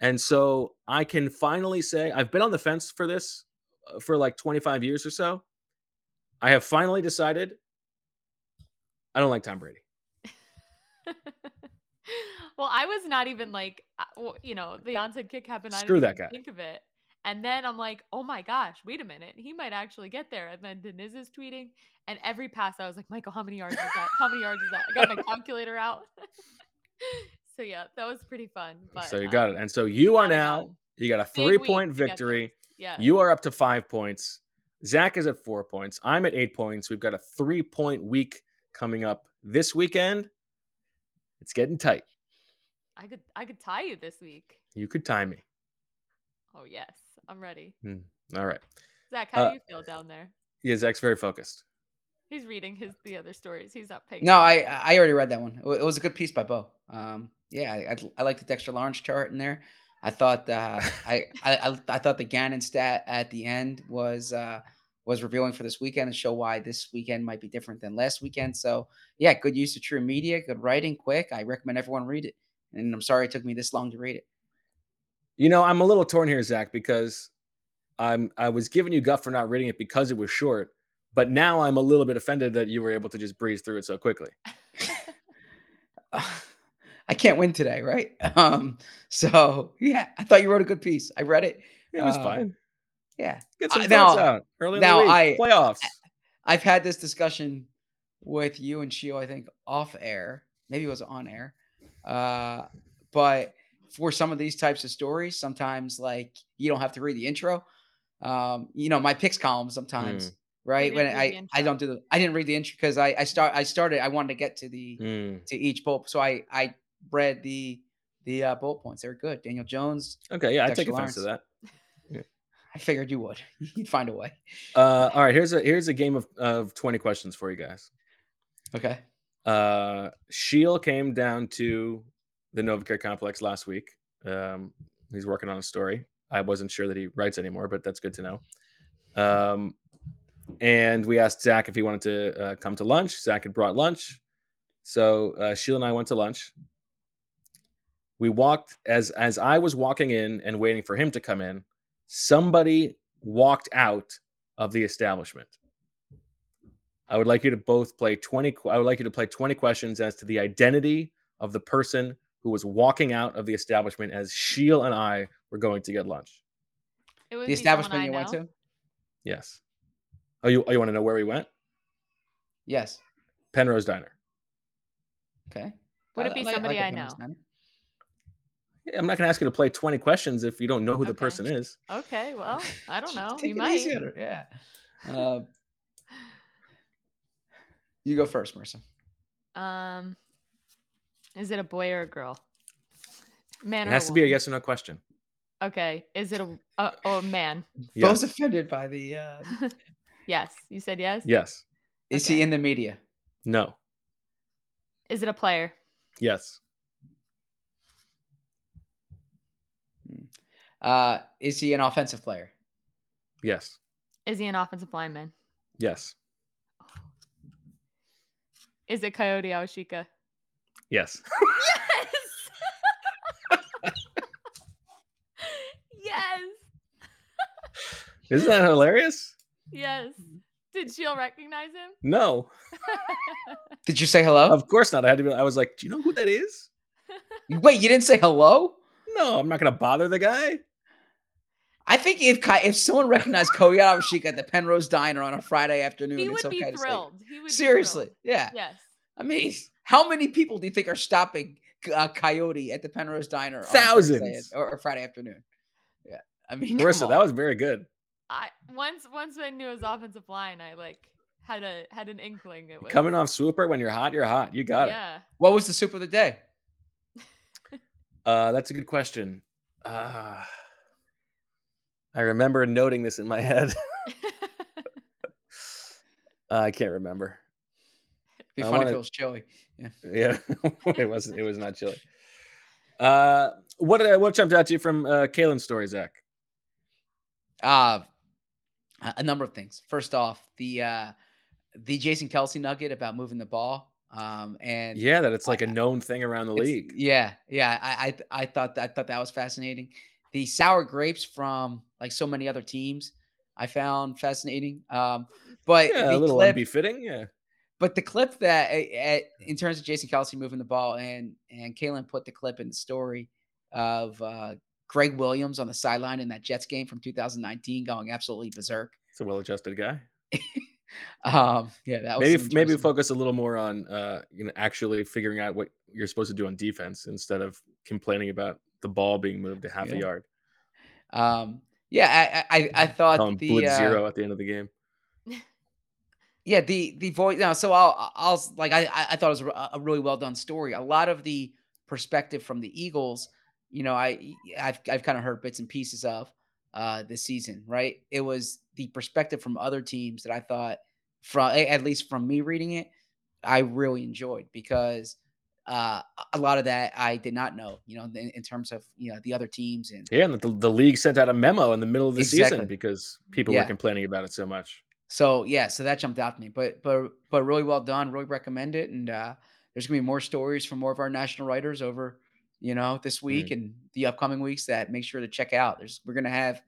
And 0.00 0.20
so 0.20 0.76
I 0.86 1.02
can 1.02 1.28
finally 1.28 1.82
say 1.82 2.12
I've 2.12 2.30
been 2.30 2.42
on 2.42 2.52
the 2.52 2.58
fence 2.58 2.88
for 2.88 3.08
this 3.08 3.46
uh, 3.92 3.98
for 3.98 4.16
like 4.16 4.36
25 4.36 4.84
years 4.84 5.04
or 5.04 5.10
so. 5.10 5.42
I 6.40 6.50
have 6.50 6.62
finally 6.62 7.02
decided 7.02 7.54
I 9.12 9.18
don't 9.18 9.30
like 9.30 9.42
Tom 9.42 9.58
Brady. 9.58 9.80
well, 12.58 12.68
I 12.70 12.86
was 12.86 13.06
not 13.06 13.28
even 13.28 13.52
like, 13.52 13.84
uh, 14.00 14.32
you 14.42 14.56
know, 14.56 14.78
the 14.84 14.94
onside 14.94 15.30
kick 15.30 15.46
happened. 15.46 15.74
I 15.74 15.78
Screw 15.78 16.00
that 16.00 16.18
guy. 16.18 16.28
Think 16.28 16.48
of 16.48 16.58
it. 16.58 16.80
And 17.24 17.44
then 17.44 17.64
I'm 17.64 17.78
like, 17.78 18.02
oh 18.12 18.24
my 18.24 18.42
gosh, 18.42 18.76
wait 18.84 19.00
a 19.00 19.04
minute. 19.04 19.34
He 19.36 19.52
might 19.52 19.72
actually 19.72 20.08
get 20.08 20.30
there. 20.30 20.48
And 20.48 20.62
then 20.62 20.80
Deniz 20.80 21.14
is 21.14 21.30
tweeting. 21.30 21.68
And 22.08 22.18
every 22.24 22.48
pass, 22.48 22.74
I 22.80 22.88
was 22.88 22.96
like, 22.96 23.08
Michael, 23.10 23.32
how 23.32 23.42
many 23.42 23.58
yards 23.58 23.74
is 23.74 23.80
that? 23.80 24.08
How 24.18 24.28
many 24.28 24.40
yards 24.40 24.60
is 24.62 24.70
that? 24.72 24.82
I 24.90 25.06
got 25.06 25.16
my 25.16 25.22
calculator 25.34 25.76
out. 25.76 26.02
so 27.56 27.62
yeah, 27.62 27.84
that 27.96 28.06
was 28.06 28.18
pretty 28.28 28.48
fun. 28.48 28.76
But 28.92 29.04
so 29.04 29.18
you 29.18 29.26
um, 29.26 29.32
got 29.32 29.50
it. 29.50 29.56
And 29.56 29.70
so 29.70 29.84
you 29.84 30.16
are 30.16 30.26
now, 30.26 30.70
you 30.96 31.08
got 31.08 31.20
a 31.20 31.24
three 31.24 31.58
point 31.58 31.92
to 31.92 31.94
get 31.94 31.98
there. 31.98 32.06
victory. 32.08 32.52
Yeah. 32.76 32.96
You 32.98 33.18
are 33.18 33.30
up 33.30 33.40
to 33.42 33.52
five 33.52 33.88
points. 33.88 34.40
Zach 34.84 35.16
is 35.16 35.26
at 35.26 35.38
four 35.44 35.62
points. 35.64 36.00
I'm 36.02 36.26
at 36.26 36.34
eight 36.34 36.54
points. 36.54 36.90
We've 36.90 37.00
got 37.00 37.14
a 37.14 37.18
three 37.18 37.62
point 37.62 38.02
week 38.02 38.42
coming 38.72 39.04
up 39.04 39.28
this 39.44 39.74
weekend. 39.74 40.28
It's 41.40 41.52
getting 41.52 41.78
tight. 41.78 42.02
I 42.98 43.06
could 43.06 43.20
I 43.36 43.44
could 43.44 43.60
tie 43.60 43.82
you 43.82 43.96
this 43.96 44.16
week. 44.20 44.58
You 44.74 44.88
could 44.88 45.04
tie 45.04 45.24
me. 45.24 45.36
Oh 46.54 46.64
yes, 46.68 46.96
I'm 47.28 47.40
ready. 47.40 47.74
All 48.36 48.46
right. 48.46 48.60
Zach, 49.10 49.28
how 49.32 49.44
Uh, 49.44 49.48
do 49.48 49.54
you 49.54 49.60
feel 49.68 49.82
down 49.82 50.08
there? 50.08 50.30
Yeah, 50.62 50.76
Zach's 50.76 51.00
very 51.00 51.16
focused. 51.16 51.64
He's 52.28 52.44
reading 52.44 52.74
his 52.76 52.94
the 53.04 53.16
other 53.16 53.32
stories. 53.32 53.72
He's 53.72 53.88
not 53.88 54.06
paying. 54.08 54.24
No, 54.24 54.38
I 54.38 54.66
I 54.68 54.98
already 54.98 55.12
read 55.12 55.30
that 55.30 55.40
one. 55.40 55.60
It 55.64 55.84
was 55.84 55.96
a 55.96 56.00
good 56.00 56.14
piece 56.14 56.32
by 56.32 56.42
Bo. 56.42 56.66
Um, 56.90 57.30
yeah, 57.50 57.72
I, 57.72 57.96
I, 58.18 58.22
like 58.22 58.38
the 58.38 58.44
Dexter 58.44 58.72
Lawrence 58.72 59.00
chart 59.00 59.30
in 59.30 59.38
there. 59.38 59.62
I 60.02 60.10
thought 60.10 60.48
uh, 60.50 60.80
I, 61.06 61.24
I 61.42 61.56
I 61.56 61.78
I 61.88 61.98
thought 61.98 62.18
the 62.18 62.24
Gannon 62.24 62.60
stat 62.60 63.04
at 63.06 63.30
the 63.30 63.44
end 63.44 63.82
was 63.88 64.32
uh, 64.32 64.60
was 65.06 65.22
revealing 65.22 65.52
for 65.52 65.62
this 65.62 65.80
weekend 65.80 66.08
and 66.08 66.16
show 66.16 66.34
why 66.34 66.58
this 66.58 66.88
weekend 66.92 67.24
might 67.24 67.40
be 67.40 67.48
different 67.48 67.80
than 67.80 67.96
last 67.96 68.20
weekend. 68.20 68.56
So 68.56 68.88
yeah, 69.18 69.32
good 69.32 69.56
use 69.56 69.76
of 69.76 69.82
TruMedia, 69.82 70.44
good 70.46 70.62
writing, 70.62 70.96
quick. 70.96 71.28
I 71.32 71.44
recommend 71.44 71.78
everyone 71.78 72.04
read 72.04 72.26
it. 72.26 72.34
And 72.74 72.92
I'm 72.94 73.02
sorry 73.02 73.24
it 73.26 73.30
took 73.30 73.44
me 73.44 73.54
this 73.54 73.72
long 73.72 73.90
to 73.92 73.98
read 73.98 74.16
it. 74.16 74.26
You 75.36 75.48
know, 75.48 75.62
I'm 75.62 75.80
a 75.80 75.84
little 75.84 76.04
torn 76.04 76.28
here, 76.28 76.42
Zach, 76.42 76.72
because 76.72 77.30
I'm 77.98 78.30
I 78.36 78.48
was 78.48 78.68
giving 78.68 78.92
you 78.92 79.00
guff 79.00 79.22
for 79.24 79.30
not 79.30 79.48
reading 79.48 79.68
it 79.68 79.78
because 79.78 80.10
it 80.10 80.16
was 80.16 80.30
short, 80.30 80.74
but 81.14 81.30
now 81.30 81.60
I'm 81.60 81.76
a 81.76 81.80
little 81.80 82.04
bit 82.04 82.16
offended 82.16 82.52
that 82.54 82.68
you 82.68 82.82
were 82.82 82.90
able 82.90 83.08
to 83.10 83.18
just 83.18 83.38
breeze 83.38 83.62
through 83.62 83.78
it 83.78 83.84
so 83.84 83.96
quickly. 83.98 84.30
I 87.10 87.14
can't 87.14 87.38
win 87.38 87.52
today, 87.52 87.80
right? 87.82 88.12
Um, 88.36 88.78
so 89.08 89.72
yeah, 89.80 90.08
I 90.18 90.24
thought 90.24 90.42
you 90.42 90.50
wrote 90.50 90.60
a 90.62 90.66
good 90.66 90.82
piece. 90.82 91.10
I 91.16 91.22
read 91.22 91.44
it. 91.44 91.60
It 91.92 92.02
was 92.02 92.16
Um, 92.16 92.22
fine. 92.22 92.56
Yeah. 93.18 93.40
Get 93.58 93.72
some 93.72 93.82
uh, 93.82 93.86
now- 93.86 94.18
out 94.18 94.46
early 94.60 94.76
in 94.76 94.80
now 94.82 94.98
the 94.98 95.02
week. 95.04 95.10
I- 95.12 95.36
playoffs. 95.40 95.78
I've 96.44 96.62
had 96.62 96.82
this 96.84 96.96
discussion 96.96 97.66
with 98.22 98.58
you 98.60 98.80
and 98.80 98.92
Sheil, 98.92 99.16
I 99.18 99.26
think, 99.26 99.48
off 99.66 99.94
air. 100.00 100.44
Maybe 100.70 100.84
it 100.84 100.88
was 100.88 101.02
on 101.02 101.28
air. 101.28 101.54
Uh, 102.08 102.66
but 103.12 103.54
for 103.90 104.10
some 104.12 104.32
of 104.32 104.38
these 104.38 104.56
types 104.56 104.84
of 104.84 104.90
stories, 104.90 105.38
sometimes 105.38 105.98
like 106.00 106.36
you 106.56 106.68
don't 106.68 106.80
have 106.80 106.92
to 106.92 107.00
read 107.00 107.16
the 107.16 107.26
intro. 107.26 107.64
Um, 108.22 108.68
you 108.74 108.88
know, 108.88 108.98
my 108.98 109.14
picks 109.14 109.38
column 109.38 109.70
sometimes, 109.70 110.32
right? 110.64 110.92
When 110.92 111.06
didn't 111.06 111.18
read 111.18 111.32
the 111.32 111.56
I 111.56 111.60
I 111.60 111.62
don't 111.62 111.78
do 111.78 111.86
the 111.86 112.02
I 112.10 112.18
didn't 112.18 112.34
read 112.34 112.46
the 112.46 112.56
intro 112.56 112.72
because 112.76 112.98
I 112.98 113.14
I 113.18 113.24
start 113.24 113.52
I 113.54 113.62
started 113.62 114.00
I 114.00 114.08
wanted 114.08 114.28
to 114.28 114.34
get 114.34 114.56
to 114.58 114.68
the 114.68 114.98
Mm, 115.00 115.46
to 115.46 115.56
each 115.56 115.84
bullet. 115.84 116.10
So 116.10 116.20
I 116.20 116.44
I 116.50 116.74
read 117.10 117.42
the 117.42 117.80
the 118.24 118.44
uh, 118.44 118.54
bullet 118.56 118.82
points. 118.82 119.02
They 119.02 119.08
were 119.08 119.14
good. 119.14 119.42
Daniel 119.42 119.64
Jones. 119.64 120.18
Okay, 120.30 120.54
yeah, 120.54 120.64
I 120.64 120.68
Dexter 120.68 120.84
take 120.84 120.94
offense 120.94 121.14
to 121.14 121.20
that. 121.20 121.42
I 122.74 122.78
figured 122.78 123.10
you 123.10 123.20
would. 123.20 123.40
You'd 123.74 123.88
find 123.88 124.08
a 124.08 124.12
way. 124.12 124.32
Uh, 124.74 125.10
all 125.14 125.24
right, 125.24 125.34
here's 125.34 125.52
a 125.52 125.60
here's 125.60 125.88
a 125.88 125.94
game 125.94 126.16
of, 126.16 126.26
of 126.36 126.74
20 126.74 126.98
questions 126.98 127.34
for 127.34 127.50
you 127.50 127.56
guys. 127.56 127.90
Okay. 128.74 128.98
Uh, 129.44 130.10
Sheil 130.30 130.78
came 130.78 131.14
down 131.14 131.48
to 131.48 132.04
the 132.54 132.62
Novacare 132.62 133.00
complex 133.00 133.40
last 133.40 133.66
week. 133.66 133.90
Um, 134.24 134.72
he's 135.12 135.26
working 135.26 135.48
on 135.48 135.58
a 135.58 135.62
story. 135.62 136.04
I 136.30 136.40
wasn't 136.40 136.70
sure 136.70 136.88
that 136.88 136.96
he 136.96 137.08
writes 137.14 137.38
anymore, 137.38 137.68
but 137.68 137.82
that's 137.82 138.00
good 138.00 138.14
to 138.14 138.22
know. 138.22 138.40
Um, 139.16 139.74
and 140.60 141.04
we 141.04 141.18
asked 141.18 141.42
Zach 141.42 141.68
if 141.68 141.74
he 141.74 141.82
wanted 141.82 142.00
to 142.02 142.42
uh, 142.42 142.54
come 142.56 142.76
to 142.76 142.84
lunch. 142.84 143.20
Zach 143.20 143.44
had 143.44 143.54
brought 143.54 143.76
lunch, 143.76 144.20
so 144.82 145.32
uh, 145.32 145.54
Sheil 145.54 145.76
and 145.76 145.84
I 145.84 145.92
went 145.92 146.08
to 146.08 146.14
lunch. 146.14 146.52
We 148.18 148.28
walked 148.30 148.76
as 148.86 149.10
as 149.10 149.38
I 149.38 149.58
was 149.58 149.76
walking 149.76 150.10
in 150.10 150.40
and 150.42 150.58
waiting 150.58 150.82
for 150.82 150.96
him 150.96 151.10
to 151.12 151.20
come 151.20 151.40
in. 151.40 151.64
Somebody 152.06 152.96
walked 153.22 153.68
out 153.72 154.18
of 154.56 154.72
the 154.72 154.82
establishment. 154.82 155.48
I 157.08 157.16
would 157.16 157.26
like 157.26 157.42
you 157.44 157.50
to 157.50 157.56
both 157.56 157.96
play 157.96 158.16
20 158.16 158.54
I 158.70 158.76
would 158.76 158.84
like 158.86 158.98
you 158.98 159.04
to 159.04 159.10
play 159.10 159.26
20 159.26 159.54
questions 159.54 160.00
as 160.00 160.14
to 160.16 160.24
the 160.26 160.38
identity 160.38 161.12
of 161.40 161.52
the 161.52 161.60
person 161.60 162.16
who 162.42 162.50
was 162.50 162.64
walking 162.64 163.12
out 163.12 163.36
of 163.36 163.46
the 163.46 163.54
establishment 163.54 164.12
as 164.12 164.32
Sheil 164.32 164.84
and 164.84 164.94
I 164.94 165.28
were 165.50 165.58
going 165.58 165.82
to 165.82 165.92
get 165.92 166.06
lunch. 166.06 166.42
It 167.30 167.36
The 167.46 167.52
establishment 167.52 168.02
I 168.02 168.06
you 168.06 168.12
went 168.12 168.28
to? 168.28 168.48
Yes. 169.24 169.60
Oh, 170.42 170.48
you 170.48 170.64
oh, 170.66 170.70
you 170.72 170.78
want 170.78 170.88
to 170.88 170.92
know 170.92 171.02
where 171.02 171.14
we 171.14 171.24
went? 171.24 171.46
Yes. 172.66 172.98
Penrose 173.52 173.84
Diner. 173.84 174.12
Okay. 175.50 175.72
Would 176.16 176.26
it 176.26 176.34
be 176.34 176.44
like- 176.44 176.54
somebody 176.54 176.76
like 176.76 176.84
I 176.84 176.88
a 176.88 176.92
Penrose 176.92 177.12
know? 177.12 177.26
Diner. 177.26 177.36
I'm 178.96 179.06
not 179.06 179.18
going 179.18 179.26
to 179.26 179.28
ask 179.28 179.40
you 179.40 179.44
to 179.46 179.50
play 179.50 179.68
20 179.68 179.98
questions 179.98 180.44
if 180.44 180.60
you 180.62 180.66
don't 180.68 180.84
know 180.84 180.96
who 180.96 181.04
the 181.04 181.10
Okay. 181.10 181.18
person 181.18 181.46
is. 181.46 181.76
Okay, 181.90 182.34
well, 182.34 182.62
I 182.88 183.00
don't 183.00 183.14
know. 183.14 183.36
Take 183.38 183.50
You 183.50 183.54
it 183.54 183.58
might. 183.58 183.96
on 183.96 184.02
her, 184.02 184.14
Yeah. 184.16 184.44
Uh, 185.06 185.40
you 188.08 188.16
go 188.16 188.26
first, 188.26 188.56
Marissa. 188.58 188.80
Um, 189.60 190.16
is 191.36 191.50
it 191.50 191.58
a 191.58 191.64
boy 191.64 191.90
or 191.92 192.02
a 192.02 192.06
girl? 192.06 192.38
Man 193.62 193.86
It 193.88 193.90
or 193.90 193.94
has 193.94 194.06
to 194.06 194.12
be 194.12 194.22
a 194.22 194.26
yes 194.26 194.46
or 194.48 194.52
no 194.52 194.60
question. 194.60 195.00
Okay. 195.62 196.06
Is 196.14 196.32
it 196.32 196.40
a 196.40 196.58
a, 196.78 196.92
a 197.04 197.22
man? 197.22 197.64
Bo's 197.76 197.88
Yes. 197.94 198.22
offended 198.22 198.68
by 198.68 198.86
the. 198.86 199.16
Uh, 199.16 199.42
yes. 200.26 200.52
You 200.70 200.80
said 200.80 201.00
yes. 201.00 201.22
Yes. 201.26 201.64
is 202.10 202.24
Okay. 202.24 202.36
he 202.36 202.42
in 202.42 202.50
the 202.50 202.58
media? 202.58 202.98
No. 203.44 203.74
Is 205.10 205.22
it 205.22 205.28
a 205.28 205.32
player? 205.32 205.72
Yes. 206.20 206.60
Uh, 210.80 211.18
is 211.40 211.58
he 211.58 211.74
an 211.74 211.80
offensive 211.80 212.22
player? 212.22 212.52
Yes. 213.42 213.78
Is 214.26 214.38
he 214.38 214.46
an 214.46 214.54
offensive 214.54 214.92
lineman? 214.92 215.32
Yes. 215.78 216.14
Is 218.88 219.02
it 219.02 219.14
Kayode 219.14 219.46
Awosika? 219.46 220.06
Yes. 220.90 221.20
Yes. 223.50 223.92
yes. 226.04 226.40
Isn't 228.30 228.48
that 228.48 228.62
hilarious? 228.64 229.34
Yes. 229.72 230.12
Did 230.74 230.92
Sheil 230.92 231.16
recognize 231.16 231.68
him? 231.68 231.90
No. 232.02 232.50
Did 233.86 234.00
you 234.00 234.06
say 234.06 234.22
hello? 234.22 234.48
Of 234.50 234.68
course 234.68 234.92
not. 234.92 235.04
I 235.04 235.08
had 235.08 235.18
to 235.18 235.24
be 235.24 235.32
I 235.32 235.42
was 235.42 235.56
like, 235.56 235.76
"Do 235.78 235.86
you 235.86 235.90
know 235.90 236.02
who 236.02 236.12
that 236.12 236.28
is?" 236.28 236.68
Wait, 237.48 237.80
you 237.80 237.88
didn't 237.88 238.04
say 238.04 238.18
hello? 238.18 238.74
No, 239.14 239.38
I'm 239.38 239.48
not 239.48 239.60
going 239.60 239.72
to 239.72 239.78
bother 239.78 240.08
the 240.08 240.18
guy. 240.18 240.58
I 241.90 241.96
think 241.96 242.20
if 242.20 242.40
Kai, 242.40 242.60
if 242.60 242.76
someone 242.76 243.08
recognized 243.08 243.52
Kayode 243.52 243.78
Awosika 243.98 244.26
at 244.26 244.36
the 244.36 244.44
Penrose 244.44 244.88
Diner 244.88 245.22
on 245.22 245.34
a 245.34 245.40
Friday 245.42 245.80
afternoon, 245.82 246.18
he 246.18 246.26
it's 246.26 246.42
would 246.44 246.50
be 246.50 246.62
okay 246.62 246.70
to 246.72 246.76
say- 246.78 246.82
thrilled. 246.84 247.14
He 247.28 247.38
would 247.40 247.46
be 247.46 247.52
Seriously, 247.52 248.04
thrilled. 248.04 248.16
yeah. 248.24 248.50
Yes. 248.54 248.74
I 249.16 249.22
mean, 249.22 249.52
how 249.84 250.08
many 250.08 250.28
people 250.28 250.58
do 250.58 250.66
you 250.66 250.72
think 250.72 250.86
are 250.86 250.94
stopping 250.94 251.56
uh, 251.92 252.08
Kayode 252.08 252.70
at 252.72 252.82
the 252.82 252.88
Penrose 252.88 253.26
Diner? 253.26 253.58
on 253.60 253.64
Thursday 253.64 254.18
Thousands. 254.18 254.52
or, 254.54 254.70
or 254.70 254.78
Friday 254.78 255.02
afternoon. 255.02 255.42
Yeah, 256.04 256.18
I 256.48 256.56
mean, 256.56 256.78
Marissa, 256.78 257.08
that 257.08 257.18
was 257.20 257.32
very 257.32 257.54
good. 257.54 257.86
I 258.30 258.48
once 258.74 259.06
once 259.12 259.38
I 259.42 259.48
knew 259.50 259.68
his 259.68 259.82
offensive 259.82 260.28
line, 260.28 260.60
I 260.60 260.74
like 260.74 260.98
had 261.40 261.62
a 261.62 261.84
had 261.90 262.10
an 262.10 262.18
inkling 262.18 262.68
it 262.68 262.82
was 262.82 262.92
Coming 262.92 263.14
off 263.14 263.30
Swooper 263.30 263.66
when 263.66 263.80
you're 263.80 263.88
hot, 263.88 264.12
you're 264.12 264.26
hot. 264.26 264.54
You 264.54 264.62
got 264.64 264.88
it. 264.88 264.90
yeah. 264.90 265.18
What 265.38 265.54
was 265.54 265.66
the 265.66 265.72
soup 265.72 265.94
of 265.94 266.00
the 266.00 266.06
day? 266.06 266.36
Uh, 268.26 268.52
that's 268.52 268.70
a 268.70 268.74
good 268.74 268.84
question. 268.86 269.40
Uh, 269.86 270.42
I 272.18 272.22
remember 272.22 272.66
noting 272.66 273.04
this 273.04 273.20
in 273.20 273.28
my 273.28 273.40
head. 273.40 273.72
Uh, 276.50 276.60
I 276.60 276.70
can't 276.70 276.92
remember. 276.92 277.38
It'd 278.38 278.46
be 278.56 278.62
I 278.62 278.66
funny 278.66 278.76
if 278.76 278.84
wanna- 278.86 278.94
it 278.94 278.98
was 278.98 279.10
chilly. 279.10 279.42
Yeah. 279.78 279.88
Yeah, 280.10 280.38
it 280.96 281.06
wasn't. 281.06 281.38
It 281.38 281.42
was 281.42 281.58
not 281.58 281.76
chili. 281.76 281.94
Uh, 282.98 283.50
what 283.76 284.00
uh, 284.00 284.16
what 284.16 284.32
jumped 284.34 284.54
out 284.54 284.66
to 284.68 284.72
you 284.72 284.78
from 284.78 285.04
uh, 285.04 285.26
Kalyn's 285.26 285.62
story, 285.62 285.86
Zach? 285.86 286.10
Uh, 287.62 288.00
a 289.02 289.22
number 289.22 289.44
of 289.44 289.52
things. 289.52 289.82
First 289.88 290.14
off, 290.14 290.42
the 290.56 290.82
uh, 290.82 291.12
the 291.76 291.98
Jason 291.98 292.30
Kelce 292.30 292.58
nugget 292.58 292.92
about 292.92 293.14
moving 293.14 293.36
the 293.36 293.44
ball. 293.44 293.92
Um, 294.10 294.56
and 294.62 294.96
Yeah, 294.96 295.20
that 295.20 295.34
it's 295.34 295.48
like 295.48 295.60
a 295.60 295.66
known 295.66 296.00
thing 296.00 296.24
around 296.24 296.46
the 296.46 296.54
league. 296.54 296.92
Yeah, 296.96 297.34
yeah. 297.50 297.78
I, 297.82 298.14
I 298.32 298.42
I 298.42 298.46
thought 298.46 298.78
I 298.78 298.86
thought 298.86 299.06
that 299.08 299.18
was 299.18 299.30
fascinating. 299.30 299.90
The 300.32 300.46
sour 300.46 300.82
grapes 300.82 301.22
from 301.24 301.82
like 302.00 302.12
so 302.12 302.26
many 302.26 302.48
other 302.48 302.62
teams, 302.62 303.12
I 303.56 303.66
found 303.66 304.18
fascinating. 304.18 304.82
Um, 304.90 305.26
but 305.66 305.90
Yeah, 305.90 306.10
a 306.10 306.16
little 306.16 306.36
clip, 306.36 306.56
unbefitting. 306.56 307.02
Yeah, 307.02 307.24
but 307.78 307.94
the 307.94 308.02
clip 308.02 308.38
that 308.40 308.70
uh, 308.70 309.18
in 309.40 309.56
terms 309.56 309.78
of 309.78 309.84
Jason 309.84 310.08
Kelce 310.08 310.34
moving 310.36 310.58
the 310.58 310.64
ball 310.64 310.94
and 310.94 311.32
and 311.50 311.76
Kalyn 311.76 312.06
put 312.06 312.24
the 312.24 312.32
clip 312.32 312.60
in 312.60 312.68
the 312.68 312.74
story 312.74 313.28
of 313.72 314.20
uh, 314.22 314.54
Gregg 314.88 315.16
Williams 315.16 315.58
on 315.58 315.66
the 315.66 315.74
sideline 315.74 316.20
in 316.20 316.28
that 316.28 316.42
Jets 316.42 316.66
game 316.66 316.86
from 316.86 317.00
2019 317.00 317.84
going 317.84 318.10
absolutely 318.10 318.50
berserk. 318.50 318.92
it's 319.10 319.20
a 319.20 319.24
well-adjusted 319.24 319.76
guy. 319.76 320.00
Um, 321.24 321.70
yeah, 321.84 322.00
that 322.00 322.18
was 322.18 322.28
Maybe 322.28 322.54
maybe 322.54 322.76
focus 322.76 323.10
a 323.10 323.14
little 323.14 323.32
more 323.32 323.56
on 323.56 323.86
uh, 323.88 324.22
you 324.32 324.44
know 324.44 324.52
actually 324.56 325.04
figuring 325.04 325.40
out 325.40 325.54
what 325.54 325.68
you're 325.92 326.06
supposed 326.06 326.30
to 326.30 326.34
do 326.34 326.46
on 326.46 326.56
defense 326.56 327.06
instead 327.06 327.42
of 327.42 327.60
complaining 327.84 328.30
about 328.30 328.60
the 328.80 328.88
ball 328.88 329.18
being 329.18 329.42
moved 329.42 329.62
to 329.62 329.70
half 329.70 329.90
a 329.90 329.96
yard. 329.98 330.24
Um, 331.12 331.60
Yeah, 331.90 332.44
I 332.50 332.58
I, 332.58 332.70
I 332.74 332.86
thought 332.86 333.20
'em 333.20 333.36
the 333.38 333.48
blitz 333.48 333.66
uh, 333.66 333.76
zero 333.76 334.06
at 334.06 334.14
the 334.14 334.22
end 334.22 334.32
of 334.32 334.38
the 334.38 334.44
game. 334.46 334.68
Yeah, 336.44 336.60
the 336.62 336.96
the 336.98 337.10
voice. 337.10 337.38
No, 337.38 337.52
so 337.52 337.72
I'll 337.72 338.10
I'll 338.16 338.42
like 338.56 338.72
I 338.72 338.88
I 339.10 339.16
thought 339.16 339.26
it 339.26 339.30
was 339.30 339.40
a 339.42 339.70
a 339.74 339.80
really 339.80 339.98
well 339.98 340.16
done 340.16 340.34
story. 340.34 340.72
A 340.72 340.80
lot 340.80 341.08
of 341.08 341.22
the 341.22 341.52
perspective 341.86 342.42
from 342.42 342.60
the 342.60 342.82
Eagles, 342.82 343.28
you 343.70 343.82
know, 343.82 343.94
I 343.94 344.34
I've 344.58 344.80
I've 344.90 345.02
kind 345.02 345.18
of 345.18 345.24
heard 345.24 345.42
bits 345.42 345.58
and 345.58 345.68
pieces 345.68 346.04
of 346.04 346.32
uh 346.72 347.02
this 347.02 347.22
season, 347.22 347.64
right? 347.66 347.96
It 348.10 348.22
was 348.22 348.60
the 348.76 348.86
perspective 348.88 349.42
from 349.42 349.58
other 349.58 349.82
teams 349.82 350.22
that 350.22 350.32
I 350.32 350.40
thought 350.40 350.78
from 351.22 351.50
at 351.50 351.84
least 351.84 352.08
from 352.08 352.26
me 352.26 352.40
reading 352.40 352.72
it, 352.72 352.90
I 353.44 353.58
really 353.58 354.02
enjoyed 354.02 354.46
because 354.52 355.16
uh 355.68 356.02
a 356.32 356.38
lot 356.38 356.58
of 356.58 356.64
that 356.64 356.92
I 356.96 357.16
did 357.16 357.34
not 357.34 357.54
know, 357.54 357.80
you 357.86 357.96
know, 357.96 358.04
in, 358.04 358.30
in 358.34 358.42
terms 358.42 358.72
of 358.72 358.84
you 358.96 359.12
know 359.12 359.20
the 359.22 359.34
other 359.34 359.46
teams 359.46 359.90
and 359.90 360.08
Yeah, 360.10 360.24
and 360.24 360.34
the, 360.40 360.48
the 360.48 360.70
league 360.70 360.96
sent 360.98 361.18
out 361.18 361.28
a 361.28 361.34
memo 361.34 361.72
in 361.72 361.80
the 361.80 361.86
middle 361.86 362.08
of 362.08 362.14
the 362.14 362.22
Exactly. 362.22 362.44
season 362.56 362.66
because 362.66 363.18
people 363.30 363.52
Yeah. 363.54 363.62
were 363.62 363.66
complaining 363.68 364.04
about 364.04 364.24
it 364.24 364.32
so 364.32 364.46
much. 364.46 364.82
So 365.08 365.44
yeah, 365.44 365.68
so 365.68 365.84
that 365.84 365.98
jumped 365.98 366.18
out 366.18 366.34
to 366.36 366.40
me. 366.40 366.48
But 366.48 366.82
but 366.82 367.10
but 367.30 367.42
really 367.44 367.62
well 367.62 367.80
done. 367.80 368.10
Really 368.10 368.24
recommend 368.24 368.74
it. 368.74 368.90
And 368.90 369.10
uh 369.10 369.34
there's 369.74 369.86
gonna 369.86 370.00
be 370.00 370.06
more 370.06 370.20
stories 370.20 370.64
from 370.64 370.78
more 370.80 370.90
of 370.92 370.98
our 370.98 371.10
national 371.10 371.46
writers 371.46 371.82
over, 371.82 372.20
you 372.60 372.74
know, 372.74 372.98
this 373.02 373.22
week 373.22 373.50
and 373.52 373.74
the 373.94 374.06
upcoming 374.06 374.40
weeks 374.40 374.66
that 374.66 374.90
make 374.90 375.04
sure 375.04 375.20
to 375.20 375.28
check 375.28 375.52
out. 375.52 375.78
There's 375.78 376.00
we're 376.04 376.14
gonna 376.14 376.30
have 376.30 376.62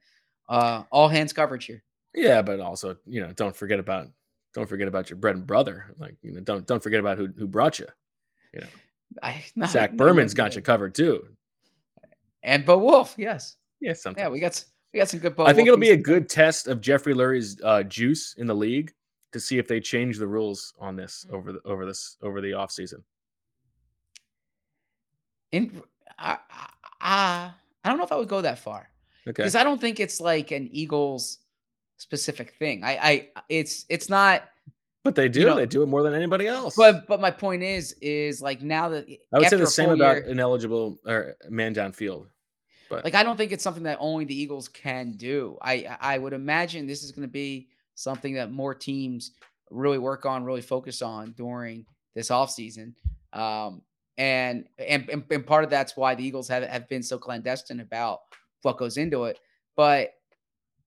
uh 0.47 0.83
all 0.91 1.07
hands 1.07 1.33
coverage 1.33 1.65
here. 1.65 1.83
Yeah, 2.13 2.41
but 2.41 2.59
also, 2.59 2.97
you 3.05 3.21
know, 3.21 3.31
don't 3.33 3.55
forget 3.55 3.79
about 3.79 4.07
don't 4.53 4.67
forget 4.67 4.87
about 4.87 5.09
your 5.09 5.17
bread 5.17 5.35
and 5.35 5.47
brother. 5.47 5.93
Like, 5.97 6.15
you 6.21 6.33
know, 6.33 6.41
don't 6.41 6.65
don't 6.67 6.83
forget 6.83 6.99
about 6.99 7.17
who 7.17 7.27
who 7.37 7.47
brought 7.47 7.79
you. 7.79 7.87
I 9.23 9.43
no, 9.55 9.65
Zach 9.67 9.93
Berman's 9.93 10.33
got 10.33 10.55
you 10.55 10.61
covered 10.61 10.95
too. 10.95 11.27
And 12.43 12.65
Bo 12.65 12.77
Wulf, 12.77 13.15
yes. 13.17 13.57
Yeah, 13.79 13.93
sometimes. 13.93 14.23
Yeah, 14.23 14.29
we 14.29 14.39
got 14.39 14.63
we 14.93 14.99
got 14.99 15.09
some 15.09 15.19
good 15.19 15.35
Bo 15.35 15.43
I 15.45 15.53
think 15.53 15.67
Wulf 15.67 15.77
it'll 15.77 15.79
be 15.79 15.89
a 15.91 15.95
pieces. 15.97 16.05
good 16.05 16.29
test 16.29 16.67
of 16.67 16.81
Jeffrey 16.81 17.13
Lurie's 17.13 17.59
uh, 17.63 17.83
juice 17.83 18.35
in 18.37 18.47
the 18.47 18.55
league 18.55 18.91
to 19.31 19.39
see 19.39 19.57
if 19.57 19.67
they 19.67 19.79
change 19.79 20.17
the 20.17 20.27
rules 20.27 20.73
on 20.79 20.95
this 20.95 21.25
Mm. 21.29 21.33
over 21.35 21.51
the 21.53 21.61
over 21.65 21.85
this 21.85 22.17
over 22.21 22.41
the 22.41 22.51
offseason. 22.51 23.03
in 25.51 25.81
I, 26.17 26.37
I 26.49 26.69
I 27.01 27.51
I 27.83 27.89
don't 27.89 27.97
know 27.97 28.03
if 28.03 28.11
I 28.11 28.17
would 28.17 28.27
go 28.27 28.41
that 28.41 28.59
far. 28.59 28.89
Okay. 29.27 29.33
Because 29.43 29.55
I 29.55 29.63
don't 29.63 29.79
think 29.79 29.99
it's 29.99 30.19
like 30.19 30.51
an 30.51 30.69
Eagles 30.71 31.39
specific 31.97 32.55
thing. 32.57 32.83
I 32.83 32.91
I 33.01 33.29
it's 33.49 33.85
it's 33.89 34.09
not 34.09 34.43
But 35.03 35.15
they 35.15 35.29
do. 35.29 35.45
know- 35.45 35.55
they 35.55 35.65
do 35.65 35.81
it 35.81 35.87
more 35.87 36.03
than 36.03 36.13
anybody 36.13 36.47
else. 36.47 36.75
but 36.75 37.07
but 37.07 37.19
my 37.19 37.31
point 37.31 37.63
is 37.63 37.93
is 38.01 38.41
like 38.41 38.61
now 38.61 38.89
that 38.89 39.07
I 39.33 39.39
would 39.39 39.49
say 39.49 39.57
the 39.57 39.65
same 39.67 39.89
about 39.89 40.17
year- 40.17 40.25
ineligible 40.25 40.99
or 41.05 41.35
man 41.49 41.73
downfield. 41.73 42.27
But 42.89 43.03
Like 43.05 43.15
I 43.15 43.23
don't 43.23 43.37
think 43.37 43.51
it's 43.51 43.63
something 43.63 43.83
that 43.83 43.97
only 44.01 44.25
the 44.25 44.39
Eagles 44.39 44.67
can 44.67 45.13
do. 45.13 45.57
I 45.61 45.97
I 45.99 46.17
would 46.17 46.33
imagine 46.33 46.85
this 46.87 47.03
is 47.03 47.11
going 47.11 47.27
to 47.27 47.31
be 47.31 47.69
something 47.95 48.33
that 48.35 48.51
more 48.51 48.75
teams 48.75 49.31
really 49.69 49.97
work 49.97 50.25
on, 50.25 50.43
really 50.43 50.61
focus 50.61 51.01
on 51.01 51.31
during 51.37 51.85
this 52.15 52.29
offseason. 52.29 52.93
Um 53.33 53.81
and, 54.17 54.65
and 54.77 55.09
and 55.09 55.23
and 55.31 55.47
part 55.47 55.63
of 55.63 55.69
that's 55.69 55.95
why 55.95 56.13
the 56.15 56.23
Eagles 56.23 56.47
have, 56.49 56.63
have 56.63 56.87
been 56.89 57.01
so 57.01 57.17
clandestine 57.17 57.79
about 57.79 58.19
what 58.61 58.77
goes 58.77 58.97
into 58.97 59.23
it. 59.23 59.39
But 59.75 60.11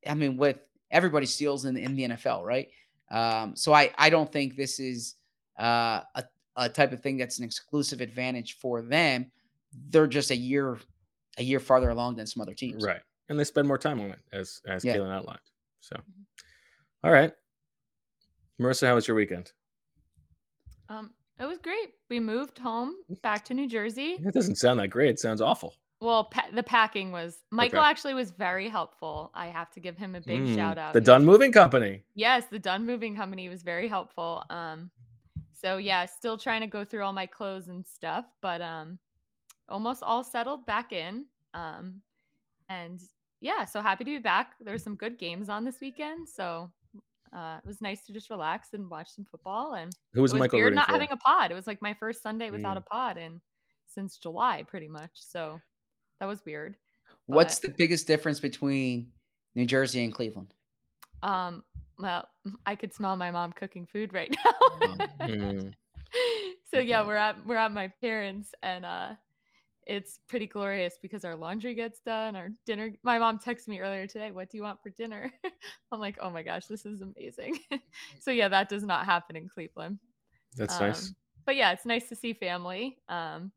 I 0.06 0.14
mean, 0.14 0.36
with 0.36 0.58
everybody 0.90 1.24
steals 1.26 1.64
in, 1.64 1.76
in 1.78 1.96
the 1.96 2.08
NFL, 2.10 2.44
right? 2.44 2.68
Um, 3.10 3.54
so 3.56 3.72
I 3.72 3.90
I 3.96 4.10
don't 4.10 4.30
think 4.30 4.56
this 4.56 4.80
is 4.80 5.16
uh, 5.58 6.00
a 6.14 6.24
a 6.56 6.68
type 6.68 6.92
of 6.92 7.02
thing 7.02 7.16
that's 7.16 7.38
an 7.38 7.44
exclusive 7.44 8.00
advantage 8.00 8.58
for 8.58 8.82
them. 8.82 9.30
They're 9.90 10.06
just 10.06 10.30
a 10.30 10.36
year 10.36 10.78
a 11.38 11.42
year 11.42 11.60
farther 11.60 11.90
along 11.90 12.16
than 12.16 12.26
some 12.26 12.40
other 12.40 12.54
teams. 12.54 12.84
right. 12.84 13.00
And 13.28 13.40
they 13.40 13.44
spend 13.44 13.66
more 13.66 13.78
time 13.78 14.00
on 14.00 14.10
it 14.10 14.20
as 14.32 14.60
as 14.66 14.84
Yeah. 14.84 14.96
Kalyn 14.96 15.12
outlined. 15.12 15.40
So 15.80 15.96
all 17.02 17.10
right. 17.12 17.32
Marissa, 18.60 18.86
how 18.86 18.94
was 18.94 19.08
your 19.08 19.16
weekend? 19.16 19.52
Um, 20.88 21.10
it 21.38 21.44
was 21.44 21.58
great. 21.58 21.90
We 22.08 22.20
moved 22.20 22.58
home 22.58 22.94
back 23.22 23.44
to 23.46 23.54
New 23.54 23.68
Jersey. 23.68 24.16
It 24.24 24.32
doesn't 24.34 24.56
sound 24.56 24.78
that 24.78 24.88
great. 24.88 25.10
It 25.10 25.18
sounds 25.18 25.40
awful. 25.40 25.74
Well, 26.04 26.24
pa- 26.24 26.48
the 26.52 26.62
packing 26.62 27.12
was 27.12 27.38
Michael 27.50 27.78
Okay. 27.80 27.88
actually 27.88 28.14
was 28.14 28.30
very 28.30 28.68
helpful. 28.68 29.30
I 29.34 29.46
have 29.46 29.70
to 29.72 29.80
give 29.80 29.96
him 29.96 30.14
a 30.14 30.20
big 30.20 30.42
Mm, 30.42 30.54
shout 30.54 30.76
out. 30.76 30.92
The 30.92 31.00
He 31.00 31.04
Dunn 31.04 31.24
Moving 31.24 31.50
Company. 31.50 32.04
Yes, 32.14 32.46
the 32.46 32.58
Dunn 32.58 32.84
Moving 32.84 33.16
Company 33.16 33.48
was 33.48 33.62
very 33.62 33.88
helpful. 33.88 34.44
Um, 34.50 34.90
so 35.54 35.78
yeah, 35.78 36.04
still 36.04 36.36
trying 36.36 36.60
to 36.60 36.66
go 36.66 36.84
through 36.84 37.02
all 37.04 37.14
my 37.14 37.24
clothes 37.26 37.68
and 37.68 37.86
stuff, 37.86 38.26
but 38.42 38.60
um, 38.60 38.98
almost 39.68 40.02
all 40.02 40.22
settled 40.22 40.66
back 40.66 40.92
in. 40.92 41.24
Um, 41.54 42.02
and 42.68 43.00
yeah, 43.40 43.64
so 43.64 43.80
happy 43.80 44.04
to 44.04 44.10
be 44.10 44.18
back. 44.18 44.52
There's 44.60 44.82
some 44.82 44.96
good 44.96 45.18
games 45.18 45.48
on 45.48 45.64
this 45.64 45.80
weekend, 45.80 46.28
so 46.28 46.70
uh, 47.34 47.58
it 47.64 47.66
was 47.66 47.80
nice 47.80 48.04
to 48.06 48.12
just 48.12 48.28
relax 48.28 48.74
and 48.74 48.90
watch 48.90 49.08
some 49.08 49.24
football. 49.24 49.72
And 49.74 49.90
Who 50.12 50.20
was 50.20 50.32
it 50.32 50.34
was 50.34 50.40
Michael 50.40 50.58
weird 50.58 50.74
not 50.74 50.86
for? 50.86 50.92
having 50.92 51.10
a 51.12 51.16
pod. 51.16 51.50
It 51.50 51.54
was 51.54 51.66
like 51.66 51.80
my 51.80 51.94
first 51.94 52.22
Sunday 52.22 52.50
without 52.50 52.76
Mm. 52.76 52.80
a 52.80 52.82
pod 52.82 53.16
and 53.16 53.40
since 53.86 54.18
July, 54.18 54.64
pretty 54.66 54.88
much. 54.88 55.10
So 55.14 55.60
that 56.20 56.26
was 56.26 56.44
weird. 56.44 56.76
What's 57.26 57.58
but- 57.58 57.70
the 57.70 57.74
biggest 57.76 58.06
difference 58.06 58.40
between 58.40 59.08
New 59.54 59.66
Jersey 59.66 60.04
and 60.04 60.12
Cleveland? 60.12 60.54
Um, 61.22 61.64
well, 61.98 62.28
I 62.66 62.74
could 62.76 62.92
smell 62.92 63.16
my 63.16 63.30
mom 63.30 63.52
cooking 63.52 63.86
food 63.86 64.12
right 64.12 64.34
now. 64.44 65.06
Mm. 65.26 65.72
so 66.70 66.78
yeah, 66.78 67.06
we're 67.06 67.16
at 67.16 67.44
we're 67.46 67.56
at 67.56 67.72
my 67.72 67.88
parents 68.00 68.52
and 68.62 68.84
uh 68.84 69.10
it's 69.86 70.18
pretty 70.28 70.46
glorious 70.46 70.94
because 71.02 71.26
our 71.26 71.36
laundry 71.36 71.74
gets 71.74 72.00
done, 72.00 72.36
our 72.36 72.48
dinner 72.64 72.92
my 73.02 73.18
mom 73.18 73.38
texted 73.38 73.68
me 73.68 73.80
earlier 73.80 74.06
today, 74.06 74.30
what 74.30 74.50
do 74.50 74.56
you 74.56 74.62
want 74.62 74.82
for 74.82 74.88
dinner? 74.90 75.30
I'm 75.92 76.00
like, 76.00 76.16
"Oh 76.20 76.30
my 76.30 76.42
gosh, 76.42 76.66
this 76.66 76.86
is 76.86 77.02
amazing." 77.02 77.58
so 78.20 78.30
yeah, 78.30 78.48
that 78.48 78.68
does 78.70 78.82
not 78.82 79.04
happen 79.04 79.36
in 79.36 79.48
Cleveland. 79.48 79.98
That's 80.56 80.78
nice. 80.80 81.08
Um, 81.08 81.16
But 81.44 81.56
yeah, 81.56 81.72
it's 81.72 81.84
nice 81.84 82.08
to 82.08 82.16
see 82.16 82.32
family. 82.32 82.96
Um 83.08 83.52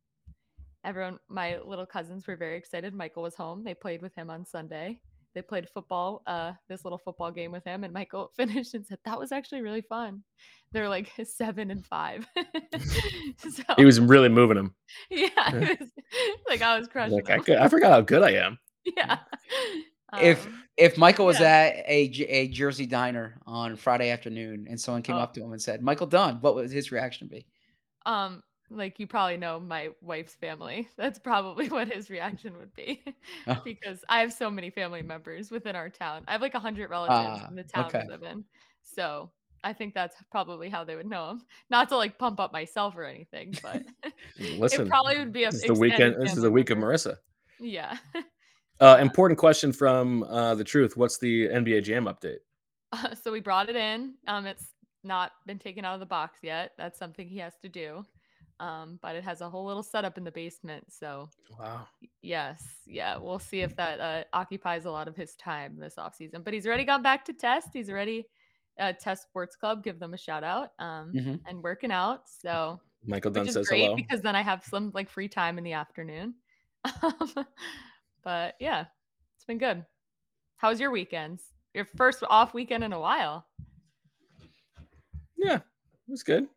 everyone 0.87 1.19
my 1.29 1.57
little 1.65 1.85
cousins 1.85 2.25
were 2.27 2.35
very 2.37 2.57
excited. 2.57 2.93
Michael 2.93 3.23
was 3.23 3.35
home. 3.35 3.63
They 3.63 3.73
played 3.73 4.01
with 4.01 4.15
him 4.15 4.29
on 4.29 4.45
Sunday. 4.45 4.99
They 5.35 5.41
played 5.43 5.69
football, 5.69 6.23
uh, 6.25 6.53
this 6.67 6.83
little 6.83 6.97
football 6.97 7.29
game 7.31 7.51
with 7.51 7.63
him, 7.63 7.83
and 7.83 7.93
Michael 7.93 8.31
finished 8.35 8.73
and 8.73 8.85
said, 8.87 8.97
That 9.05 9.19
was 9.19 9.31
actually 9.31 9.61
really 9.61 9.81
fun. 9.81 10.23
They're 10.71 10.89
like 10.89 11.11
seven 11.25 11.69
and 11.69 11.85
five. 11.85 12.25
so, 13.37 13.63
He 13.77 13.85
was 13.85 13.99
really 13.99 14.29
moving 14.29 14.57
him. 14.57 14.73
yeah, 15.11 15.53
was- 15.53 15.91
like 16.49 16.61
I 16.61 16.79
was 16.79 16.87
crushing 16.87 17.15
Like 17.15 17.29
I, 17.29 17.37
could, 17.39 17.57
I 17.57 17.67
forgot 17.67 17.91
how 17.91 18.01
good 18.01 18.23
I 18.23 18.31
am. 18.31 18.57
yeah. 18.97 19.19
If 20.21 20.45
Um, 20.47 20.63
if 20.77 20.97
Michael 20.97 21.25
was 21.25 21.39
yeah. 21.39 21.73
at 21.75 21.83
a 21.87 22.47
Jersey 22.47 22.85
diner 22.85 23.39
on 23.45 23.75
Friday 23.75 24.09
afternoon 24.09 24.65
and 24.69 24.79
someone 24.79 25.01
came 25.03 25.17
Oh. 25.17 25.19
up 25.19 25.33
to 25.33 25.43
him 25.43 25.51
and 25.51 25.61
said, 25.61 25.81
Michael 25.83 26.07
Dunn, 26.07 26.37
what 26.41 26.55
would 26.55 26.71
his 26.71 26.91
reaction 26.91 27.27
be? 27.27 27.45
um 28.05 28.41
like 28.69 28.99
you 28.99 29.07
probably 29.07 29.37
know 29.37 29.59
my 29.59 29.89
wife's 30.01 30.35
family 30.35 30.87
that's 30.97 31.19
probably 31.19 31.69
what 31.69 31.87
his 31.91 32.09
reaction 32.09 32.57
would 32.57 32.73
be 32.75 33.03
Oh. 33.47 33.61
because 33.65 34.03
i 34.09 34.19
have 34.19 34.33
so 34.33 34.49
many 34.49 34.69
family 34.69 35.01
members 35.01 35.51
within 35.51 35.75
our 35.75 35.89
town 35.89 36.23
i 36.27 36.33
have 36.33 36.41
like 36.41 36.53
100 36.53 36.89
relatives 36.89 37.41
Ah, 37.43 37.47
in 37.49 37.55
the 37.55 37.63
town 37.63 37.85
okay. 37.85 38.01
we 38.05 38.11
live 38.11 38.23
in 38.23 38.43
so 38.83 39.29
i 39.63 39.71
think 39.73 39.93
that's 39.93 40.15
probably 40.31 40.69
how 40.69 40.83
they 40.83 40.95
would 40.95 41.07
know 41.07 41.29
him 41.31 41.41
not 41.69 41.87
to 41.89 41.97
like 41.97 42.17
pump 42.17 42.39
up 42.39 42.51
myself 42.51 42.95
or 42.97 43.03
anything 43.05 43.53
but 43.63 43.83
Listen, 44.57 44.81
it 44.87 44.89
probably 44.89 45.17
would 45.17 45.31
be 45.31 45.43
a 45.45 45.51
This 45.51 45.61
is 45.61 45.67
the 45.67 45.73
weekend. 45.73 46.15
This 46.21 46.33
is 46.35 46.41
the 46.43 46.51
week 46.51 46.69
of. 46.69 46.77
Marissa. 46.77 47.15
yeah 47.59 47.97
Uh, 48.79 48.97
important 49.01 49.39
question 49.39 49.73
from 49.73 50.21
uh, 50.23 50.53
the 50.53 50.63
truth. 50.63 50.95
What's 50.95 51.17
the 51.17 51.47
NBA 51.47 51.83
Jam 51.83 52.05
update? 52.05 52.37
Uh, 52.91 53.15
so 53.15 53.31
we 53.31 53.39
brought 53.39 53.69
it 53.69 53.75
in. 53.75 54.13
Um, 54.27 54.45
it's 54.45 54.67
not 55.03 55.31
been 55.47 55.57
taken 55.57 55.83
out 55.83 55.95
of 55.95 55.99
the 55.99 56.05
box 56.05 56.37
yet. 56.43 56.73
That's 56.77 56.99
something 56.99 57.27
he 57.27 57.39
has 57.39 57.53
to 57.63 57.69
do. 57.69 58.05
Um, 58.59 58.97
but 59.01 59.15
it 59.15 59.23
has 59.23 59.41
a 59.41 59.49
whole 59.49 59.65
little 59.65 59.83
setup 59.83 60.17
in 60.17 60.23
the 60.23 60.31
basement. 60.31 60.85
So 60.91 61.29
Wow. 61.59 61.87
yes, 62.21 62.63
yeah, 62.85 63.17
we'll 63.17 63.39
see 63.39 63.61
if 63.61 63.75
that 63.75 63.99
uh, 63.99 64.23
occupies 64.33 64.85
a 64.85 64.91
lot 64.91 65.07
of 65.07 65.15
his 65.15 65.35
time 65.35 65.77
this 65.79 65.95
offseason. 65.95 66.43
But 66.43 66.53
he's 66.53 66.65
already 66.65 66.83
gone 66.85 67.03
back 67.03 67.23
to 67.25 67.33
test. 67.33 67.69
He's 67.73 67.89
already 67.89 68.25
uh, 68.79 68.93
test 68.93 69.23
sports 69.23 69.55
club. 69.55 69.83
Give 69.83 69.99
them 69.99 70.13
a 70.13 70.17
shout 70.17 70.43
out. 70.43 70.71
Um, 70.79 71.11
Mhm. 71.13 71.39
and 71.47 71.61
working 71.63 71.91
out. 71.91 72.21
So 72.27 72.79
Michael 73.05 73.31
Dunn 73.31 73.43
which 73.43 73.49
is 73.49 73.53
says 73.55 73.67
great 73.67 73.83
hello. 73.83 73.95
because 73.95 74.21
then 74.21 74.35
I 74.35 74.41
have 74.41 74.63
some 74.63 74.91
like 74.93 75.09
free 75.09 75.27
time 75.29 75.57
in 75.57 75.63
the 75.63 75.73
afternoon. 75.73 76.35
But 78.23 78.55
yeah, 78.59 78.85
it's 79.35 79.45
been 79.45 79.57
good. 79.57 79.85
How 80.57 80.69
was 80.69 80.79
your 80.81 80.91
weekends? 80.91 81.43
Your 81.73 81.85
first 81.85 82.23
off 82.29 82.53
weekend 82.53 82.83
in 82.83 82.91
a 82.91 82.99
while. 82.99 83.47
Yeah, 85.37 85.57
it 85.57 85.61
was 86.09 86.23
good. 86.23 86.47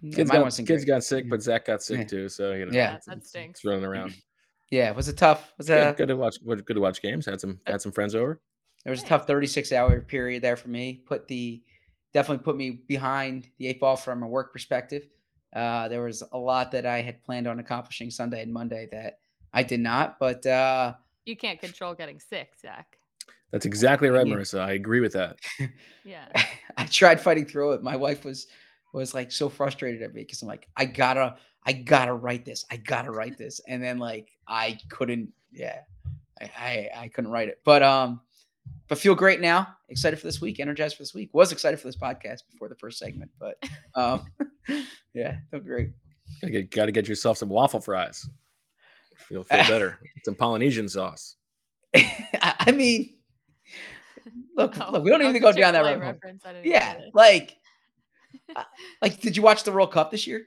Yeah, 0.00 0.16
Kids, 0.16 0.30
got, 0.30 0.66
kids 0.66 0.84
got 0.84 1.02
sick, 1.04 1.28
but 1.28 1.42
Zach 1.42 1.66
got 1.66 1.82
sick 1.82 1.98
Yeah. 2.00 2.04
too. 2.04 2.28
So 2.28 2.52
you 2.52 2.66
know, 2.66 2.72
Yeah. 2.72 2.96
it's, 2.96 3.06
That 3.06 3.26
stinks. 3.26 3.60
it's 3.60 3.64
running 3.64 3.84
around. 3.84 4.14
Yeah, 4.70 4.90
it 4.90 4.96
was 4.96 5.08
a 5.08 5.14
tough 5.14 5.50
was 5.56 5.68
Good, 5.68 5.86
a 5.86 5.92
good 5.94 6.08
to 6.08 6.16
watch. 6.16 6.36
Good 6.44 6.66
to 6.74 6.80
watch 6.80 7.00
games. 7.00 7.24
Had 7.24 7.40
some 7.40 7.58
had 7.66 7.80
some 7.80 7.90
friends 7.90 8.14
over. 8.14 8.38
there 8.84 8.90
was 8.90 9.02
a 9.02 9.06
tough 9.06 9.26
36 9.26 9.72
hour 9.72 9.98
period 10.02 10.42
there 10.42 10.56
for 10.56 10.68
me. 10.68 11.02
Put 11.06 11.26
the 11.26 11.62
definitely 12.12 12.44
put 12.44 12.54
me 12.54 12.82
behind 12.86 13.48
the 13.56 13.66
eight 13.66 13.80
ball 13.80 13.96
from 13.96 14.22
a 14.22 14.28
work 14.28 14.52
perspective. 14.52 15.06
Uh, 15.56 15.88
there 15.88 16.02
was 16.02 16.22
a 16.32 16.36
lot 16.38 16.70
that 16.72 16.84
I 16.84 17.00
had 17.00 17.22
planned 17.24 17.46
on 17.46 17.60
accomplishing 17.60 18.10
Sunday 18.10 18.42
and 18.42 18.52
Monday 18.52 18.86
that 18.92 19.20
I 19.54 19.62
did 19.62 19.80
not, 19.80 20.18
but 20.18 20.44
uh, 20.44 20.92
You 21.24 21.34
can't 21.34 21.58
control 21.58 21.94
getting 21.94 22.20
sick, 22.20 22.50
Zach. 22.60 22.98
That's 23.50 23.64
exactly 23.64 24.10
right, 24.10 24.26
Marissa. 24.26 24.60
I 24.60 24.72
agree 24.72 25.00
with 25.00 25.14
that. 25.14 25.38
Yeah. 26.04 26.26
I 26.76 26.84
tried 26.84 27.22
fighting 27.22 27.46
through 27.46 27.72
it. 27.72 27.82
My 27.82 27.96
wife 27.96 28.26
was 28.26 28.48
was 28.92 29.14
like 29.14 29.30
so 29.32 29.48
frustrated 29.48 30.02
at 30.02 30.14
me 30.14 30.22
because 30.22 30.42
I'm 30.42 30.48
like, 30.48 30.68
I 30.76 30.84
gotta, 30.84 31.36
I 31.64 31.72
gotta 31.72 32.14
write 32.14 32.44
this. 32.44 32.64
I 32.70 32.76
gotta 32.78 33.10
write 33.10 33.36
this. 33.38 33.60
And 33.68 33.82
then 33.82 33.98
like 33.98 34.30
I 34.46 34.78
couldn't, 34.88 35.30
yeah. 35.52 35.80
I, 36.40 36.50
I 36.58 36.90
I 37.04 37.08
couldn't 37.08 37.30
write 37.30 37.48
it. 37.48 37.60
But 37.64 37.82
um, 37.82 38.20
but 38.86 38.98
feel 38.98 39.14
great 39.14 39.40
now. 39.40 39.68
Excited 39.88 40.18
for 40.18 40.26
this 40.26 40.40
week, 40.40 40.60
energized 40.60 40.96
for 40.96 41.02
this 41.02 41.14
week. 41.14 41.30
Was 41.32 41.52
excited 41.52 41.80
for 41.80 41.88
this 41.88 41.96
podcast 41.96 42.40
before 42.50 42.68
the 42.68 42.76
first 42.76 42.98
segment, 42.98 43.30
but 43.38 43.62
um 43.94 44.24
yeah, 45.14 45.36
feel 45.50 45.60
great. 45.60 45.90
Gotta 46.40 46.52
get, 46.52 46.70
gotta 46.70 46.92
get 46.92 47.08
yourself 47.08 47.38
some 47.38 47.48
waffle 47.48 47.80
fries. 47.80 48.28
You'll 49.30 49.44
feel 49.44 49.58
better. 49.68 49.98
Some 50.24 50.34
Polynesian 50.36 50.88
sauce. 50.88 51.36
I 51.96 52.54
I 52.60 52.70
mean, 52.72 53.16
look, 54.56 54.76
Oh, 54.80 54.92
look, 54.92 55.04
we 55.04 55.10
don't 55.10 55.20
that 55.20 55.28
even 55.30 55.42
was 55.42 55.54
go 55.54 55.60
down 55.60 55.72
that 55.72 55.80
Chick-fil-A 55.82 55.98
rabbit 55.98 56.04
hole. 56.04 56.12
reference. 56.12 56.42
I 56.46 56.52
didn't 56.52 56.66
Yeah, 56.66 57.00
like, 57.14 57.56
Uh, 58.54 58.64
like, 59.02 59.20
did 59.20 59.36
you 59.36 59.42
watch 59.42 59.64
the 59.64 59.72
World 59.72 59.92
Cup 59.92 60.10
this 60.10 60.26
year? 60.26 60.46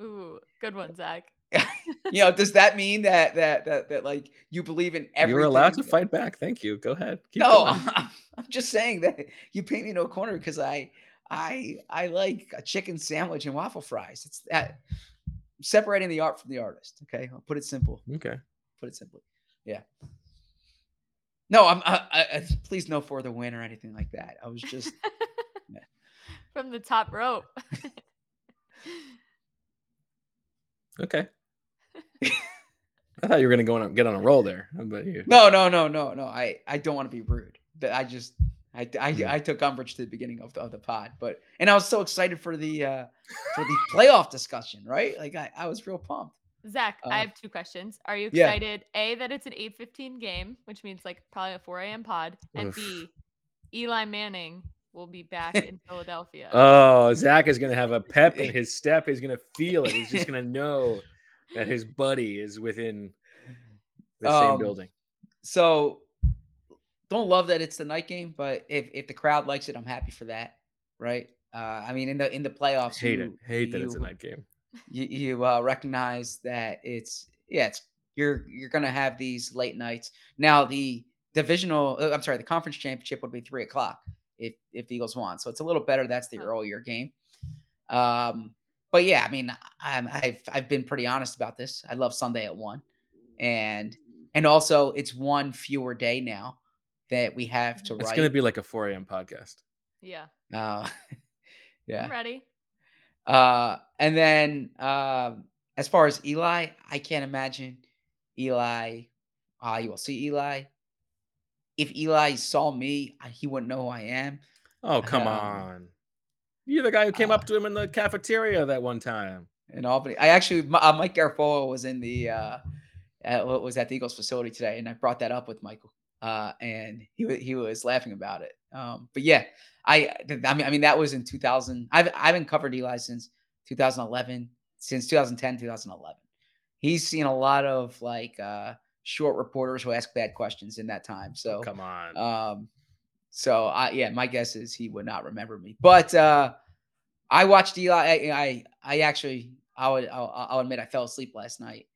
Ooh, 0.00 0.40
good 0.60 0.74
one, 0.74 0.94
Zach. 0.94 1.24
You 2.10 2.24
know, 2.24 2.32
does 2.32 2.52
that 2.52 2.76
mean 2.76 3.02
that 3.02 3.34
that 3.34 3.64
that 3.64 3.88
that 3.88 4.04
like 4.04 4.30
you 4.50 4.62
believe 4.62 4.94
in 4.94 5.08
everything? 5.14 5.38
You're 5.38 5.46
allowed 5.46 5.74
to 5.74 5.82
fight 5.82 6.10
back. 6.10 6.38
Thank 6.38 6.62
you. 6.62 6.76
Go 6.76 6.92
ahead. 6.92 7.18
Keep 7.32 7.42
No. 7.42 7.64
I'm, 7.66 8.08
I'm 8.36 8.46
just 8.48 8.68
saying 8.70 9.00
that 9.02 9.26
you 9.52 9.62
paint 9.62 9.84
me 9.84 9.90
in 9.90 9.96
a 9.96 10.06
corner 10.06 10.32
because 10.36 10.58
I 10.58 10.90
I 11.30 11.78
I 11.88 12.08
like 12.08 12.52
a 12.56 12.62
chicken 12.62 12.98
sandwich 12.98 13.46
and 13.46 13.54
waffle 13.54 13.80
fries. 13.80 14.24
It's 14.26 14.42
that 14.50 14.80
separating 15.62 16.08
the 16.08 16.20
art 16.20 16.40
from 16.40 16.50
the 16.50 16.58
artist. 16.58 17.02
Okay, 17.04 17.28
I'll 17.32 17.40
put 17.46 17.56
it 17.56 17.64
simple. 17.64 18.00
Okay. 18.14 18.36
Put 18.80 18.88
it 18.88 18.96
simply. 18.96 19.20
Yeah. 19.64 19.80
No, 21.50 21.66
I'm. 21.66 21.82
I, 21.84 22.00
I, 22.12 22.20
I- 22.34 22.48
please 22.68 22.88
no 22.88 23.00
for 23.00 23.22
the 23.22 23.30
win 23.32 23.54
or 23.54 23.62
anything 23.62 23.94
like 23.94 24.10
that. 24.12 24.36
I 24.44 24.48
was 24.48 24.60
just. 24.62 24.92
From 26.54 26.70
the 26.70 26.78
top 26.80 27.12
rope. 27.12 27.44
Okay. 31.00 31.26
I 32.22 33.26
thought 33.26 33.40
you 33.40 33.46
were 33.46 33.50
gonna 33.50 33.64
go 33.64 33.76
on 33.76 33.94
get 33.94 34.06
on 34.06 34.14
a 34.14 34.20
roll 34.20 34.42
there. 34.42 34.68
How 34.76 34.82
about 34.82 35.06
you? 35.06 35.24
No, 35.26 35.48
no, 35.48 35.68
no, 35.68 35.88
no, 35.88 36.14
no. 36.14 36.24
I 36.24 36.58
I 36.66 36.78
don't 36.78 36.94
want 36.94 37.10
to 37.10 37.16
be 37.16 37.22
rude. 37.22 37.58
That 37.80 37.92
I 37.94 38.04
just 38.04 38.34
I 38.74 38.88
I, 39.00 39.08
Yeah. 39.08 39.32
I 39.32 39.38
took 39.38 39.60
umbrage 39.62 39.96
to 39.96 40.04
the 40.04 40.10
beginning 40.10 40.40
of 40.40 40.52
the, 40.52 40.60
of 40.60 40.70
the 40.70 40.78
pod, 40.78 41.12
but 41.18 41.40
and 41.58 41.68
I 41.68 41.74
was 41.74 41.86
so 41.86 42.00
excited 42.00 42.40
for 42.40 42.56
the 42.56 42.84
uh 42.84 43.04
for 43.54 43.64
the 43.64 43.76
playoff 43.92 44.30
discussion, 44.30 44.82
right? 44.86 45.18
Like 45.18 45.34
I, 45.34 45.50
I 45.56 45.66
was 45.66 45.86
real 45.86 45.98
pumped. 45.98 46.34
Zach, 46.70 46.98
Uh, 47.04 47.08
I 47.10 47.18
have 47.18 47.34
two 47.34 47.48
questions. 47.48 47.98
Are 48.06 48.16
you 48.16 48.30
yeah. 48.32 48.46
excited? 48.46 48.84
A, 48.94 49.16
that 49.16 49.30
it's 49.30 49.46
an 49.46 49.52
8.15 49.52 50.18
game, 50.20 50.56
which 50.64 50.82
means 50.82 51.04
like 51.04 51.20
probably 51.30 51.54
a 51.54 51.58
4 51.58 51.80
a.m. 51.80 52.02
pod. 52.02 52.38
And 52.54 52.68
Oof. 52.68 52.76
B, 52.76 53.08
Eli 53.74 54.06
Manning 54.06 54.62
will 54.94 55.06
be 55.06 55.24
back 55.24 55.54
in 55.56 55.78
Philadelphia. 55.88 56.48
Oh, 56.52 57.12
Zach 57.14 57.48
is 57.48 57.58
gonna 57.58 57.74
have 57.74 57.92
a 57.92 58.00
pep 58.00 58.36
in 58.38 58.52
his 58.58 58.74
step. 58.74 59.06
He's 59.06 59.20
gonna 59.20 59.38
feel 59.56 59.84
it. 59.84 59.92
He's 59.92 60.10
just 60.10 60.26
gonna 60.26 60.42
know 60.60 61.00
that 61.54 61.66
his 61.66 61.84
buddy 61.84 62.38
is 62.40 62.58
within 62.60 63.10
the 64.20 64.28
same 64.40 64.50
Um, 64.52 64.58
building. 64.58 64.88
So 65.42 66.00
don't 67.10 67.28
love 67.28 67.48
that 67.48 67.60
it's 67.60 67.76
the 67.76 67.84
night 67.84 68.08
game, 68.08 68.34
but 68.36 68.64
if 68.68 68.88
if 68.94 69.06
the 69.06 69.14
crowd 69.14 69.46
likes 69.46 69.68
it, 69.68 69.76
I'm 69.76 69.84
happy 69.86 70.10
for 70.10 70.24
that, 70.26 70.56
right? 70.98 71.28
Uh, 71.54 71.84
I 71.86 71.92
mean, 71.92 72.08
in 72.08 72.18
the 72.18 72.34
in 72.34 72.42
the 72.42 72.50
playoffs, 72.50 72.96
Hate 72.98 73.20
it. 73.20 73.24
you- 73.26 73.38
Hate 73.46 73.72
that 73.72 73.80
it's 73.82 73.94
a 73.94 74.00
night 74.00 74.18
game. 74.18 74.44
you, 74.88 75.04
you 75.04 75.44
uh, 75.44 75.60
recognize 75.60 76.38
that 76.42 76.80
it's 76.82 77.26
yeah 77.48 77.66
it's 77.66 77.82
you're 78.16 78.44
you're 78.48 78.68
gonna 78.70 78.90
have 78.90 79.18
these 79.18 79.54
late 79.54 79.76
nights 79.76 80.10
now 80.38 80.64
the 80.64 81.04
divisional 81.34 81.96
uh, 82.00 82.10
i'm 82.12 82.22
sorry 82.22 82.36
the 82.38 82.42
conference 82.42 82.76
championship 82.76 83.20
would 83.22 83.30
be 83.32 83.40
three 83.40 83.62
o'clock 83.64 84.00
if 84.38 84.54
if 84.72 84.86
the 84.88 84.96
eagles 84.96 85.14
won 85.16 85.38
so 85.38 85.48
it's 85.50 85.60
a 85.60 85.64
little 85.64 85.82
better 85.82 86.06
that's 86.06 86.28
the 86.28 86.38
earlier 86.38 86.80
game 86.80 87.12
um 87.90 88.54
but 88.90 89.04
yeah 89.04 89.24
i 89.26 89.30
mean 89.30 89.54
I'm, 89.80 90.08
i've 90.12 90.40
i've 90.52 90.68
been 90.68 90.84
pretty 90.84 91.06
honest 91.06 91.36
about 91.36 91.56
this 91.56 91.84
i 91.88 91.94
love 91.94 92.14
sunday 92.14 92.44
at 92.46 92.56
one 92.56 92.82
and 93.38 93.96
and 94.34 94.46
also 94.46 94.90
it's 94.92 95.14
one 95.14 95.52
fewer 95.52 95.94
day 95.94 96.20
now 96.20 96.58
that 97.10 97.34
we 97.36 97.46
have 97.46 97.82
to 97.84 97.94
It's 97.96 98.04
write 98.04 98.16
gonna 98.16 98.30
be 98.30 98.40
like 98.40 98.56
a 98.56 98.62
4 98.62 98.88
a.m. 98.90 99.04
podcast. 99.08 99.56
yeah. 100.00 100.24
uh, 100.52 100.88
yeah 101.86 102.04
I'm 102.04 102.10
ready. 102.10 102.42
uh, 103.26 103.76
and 103.98 104.16
then 104.16 104.70
um, 104.78 105.44
as 105.76 105.86
far 105.88 106.06
as 106.06 106.24
Eli, 106.24 106.68
I 106.90 106.98
can't 106.98 107.22
imagine 107.24 107.78
Eli. 108.38 109.02
Uh, 109.62 109.80
you 109.82 109.90
will 109.90 109.96
see 109.96 110.26
Eli. 110.26 110.62
If 111.76 111.94
Eli 111.96 112.34
saw 112.36 112.70
me, 112.70 113.16
he 113.30 113.46
wouldn't 113.46 113.68
know 113.68 113.82
who 113.82 113.88
I 113.88 114.00
am. 114.02 114.40
Oh, 114.82 115.02
come 115.02 115.22
Um, 115.22 115.28
on. 115.28 115.88
You're 116.66 116.82
the 116.84 116.90
guy 116.90 117.04
who 117.04 117.12
came 117.12 117.30
uh, 117.30 117.34
up 117.34 117.44
to 117.46 117.56
him 117.56 117.66
in 117.66 117.74
the 117.74 117.88
cafeteria 117.88 118.64
that 118.66 118.82
one 118.82 119.00
time. 119.00 119.48
in 119.70 119.84
Albany. 119.84 120.16
I 120.18 120.28
actually, 120.28 120.60
uh, 120.72 120.92
Mike 120.92 121.14
Garafolo 121.14 121.68
was 121.68 121.84
in 121.84 122.00
the, 122.00 122.30
uh, 122.30 122.58
at, 123.22 123.46
wa- 123.46 123.58
was 123.58 123.76
at 123.76 123.88
the 123.88 123.96
Eagles 123.96 124.14
facility 124.14 124.50
today, 124.50 124.78
and 124.78 124.88
I 124.88 124.92
brought 124.92 125.18
that 125.20 125.32
up 125.32 125.48
with 125.48 125.62
Michael, 125.62 125.92
uh, 126.22 126.52
and 126.60 127.02
he 127.14 127.36
he 127.38 127.54
was 127.54 127.84
laughing 127.84 128.12
about 128.12 128.42
it. 128.42 128.52
Um, 128.72 129.08
but 129.14 129.22
yeah, 129.22 129.44
I 129.86 130.14
I 130.28 130.54
mean 130.54 130.66
I 130.66 130.70
mean 130.70 130.82
that 130.82 130.98
was 130.98 131.12
in 131.14 131.24
2000. 131.24 131.88
I've 131.92 132.08
I 132.14 132.26
haven't 132.26 132.44
covered 132.46 132.74
Eli 132.74 132.96
since 132.98 133.30
2011, 133.68 134.48
since 134.78 135.06
2010 135.08 135.58
2011. 135.58 136.16
He's 136.78 137.06
seen 137.08 137.24
a 137.24 137.34
lot 137.36 137.64
of 137.64 138.00
like 138.02 138.38
uh, 138.38 138.74
short 139.04 139.36
reporters 139.36 139.82
who 139.82 139.92
ask 139.92 140.12
bad 140.14 140.34
questions 140.34 140.78
in 140.78 140.86
that 140.88 141.04
time. 141.04 141.34
So 141.34 141.60
Come 141.60 141.78
on. 141.80 142.16
um, 142.16 142.68
so 143.30 143.66
I 143.66 143.90
yeah, 143.90 144.10
my 144.10 144.26
guess 144.26 144.56
is 144.56 144.74
he 144.74 144.88
would 144.88 145.06
not 145.06 145.24
remember 145.24 145.58
me. 145.58 145.76
But 145.80 146.12
uh, 146.14 146.54
I 147.30 147.44
watched 147.44 147.78
Eli. 147.78 147.94
I 147.96 148.32
I, 148.32 148.64
I 148.82 149.00
actually 149.00 149.52
I 149.76 149.88
would 149.90 150.08
I'll, 150.08 150.32
I'll 150.50 150.60
admit 150.60 150.78
I 150.78 150.86
fell 150.86 151.04
asleep 151.04 151.32
last 151.34 151.60
night 151.60 151.86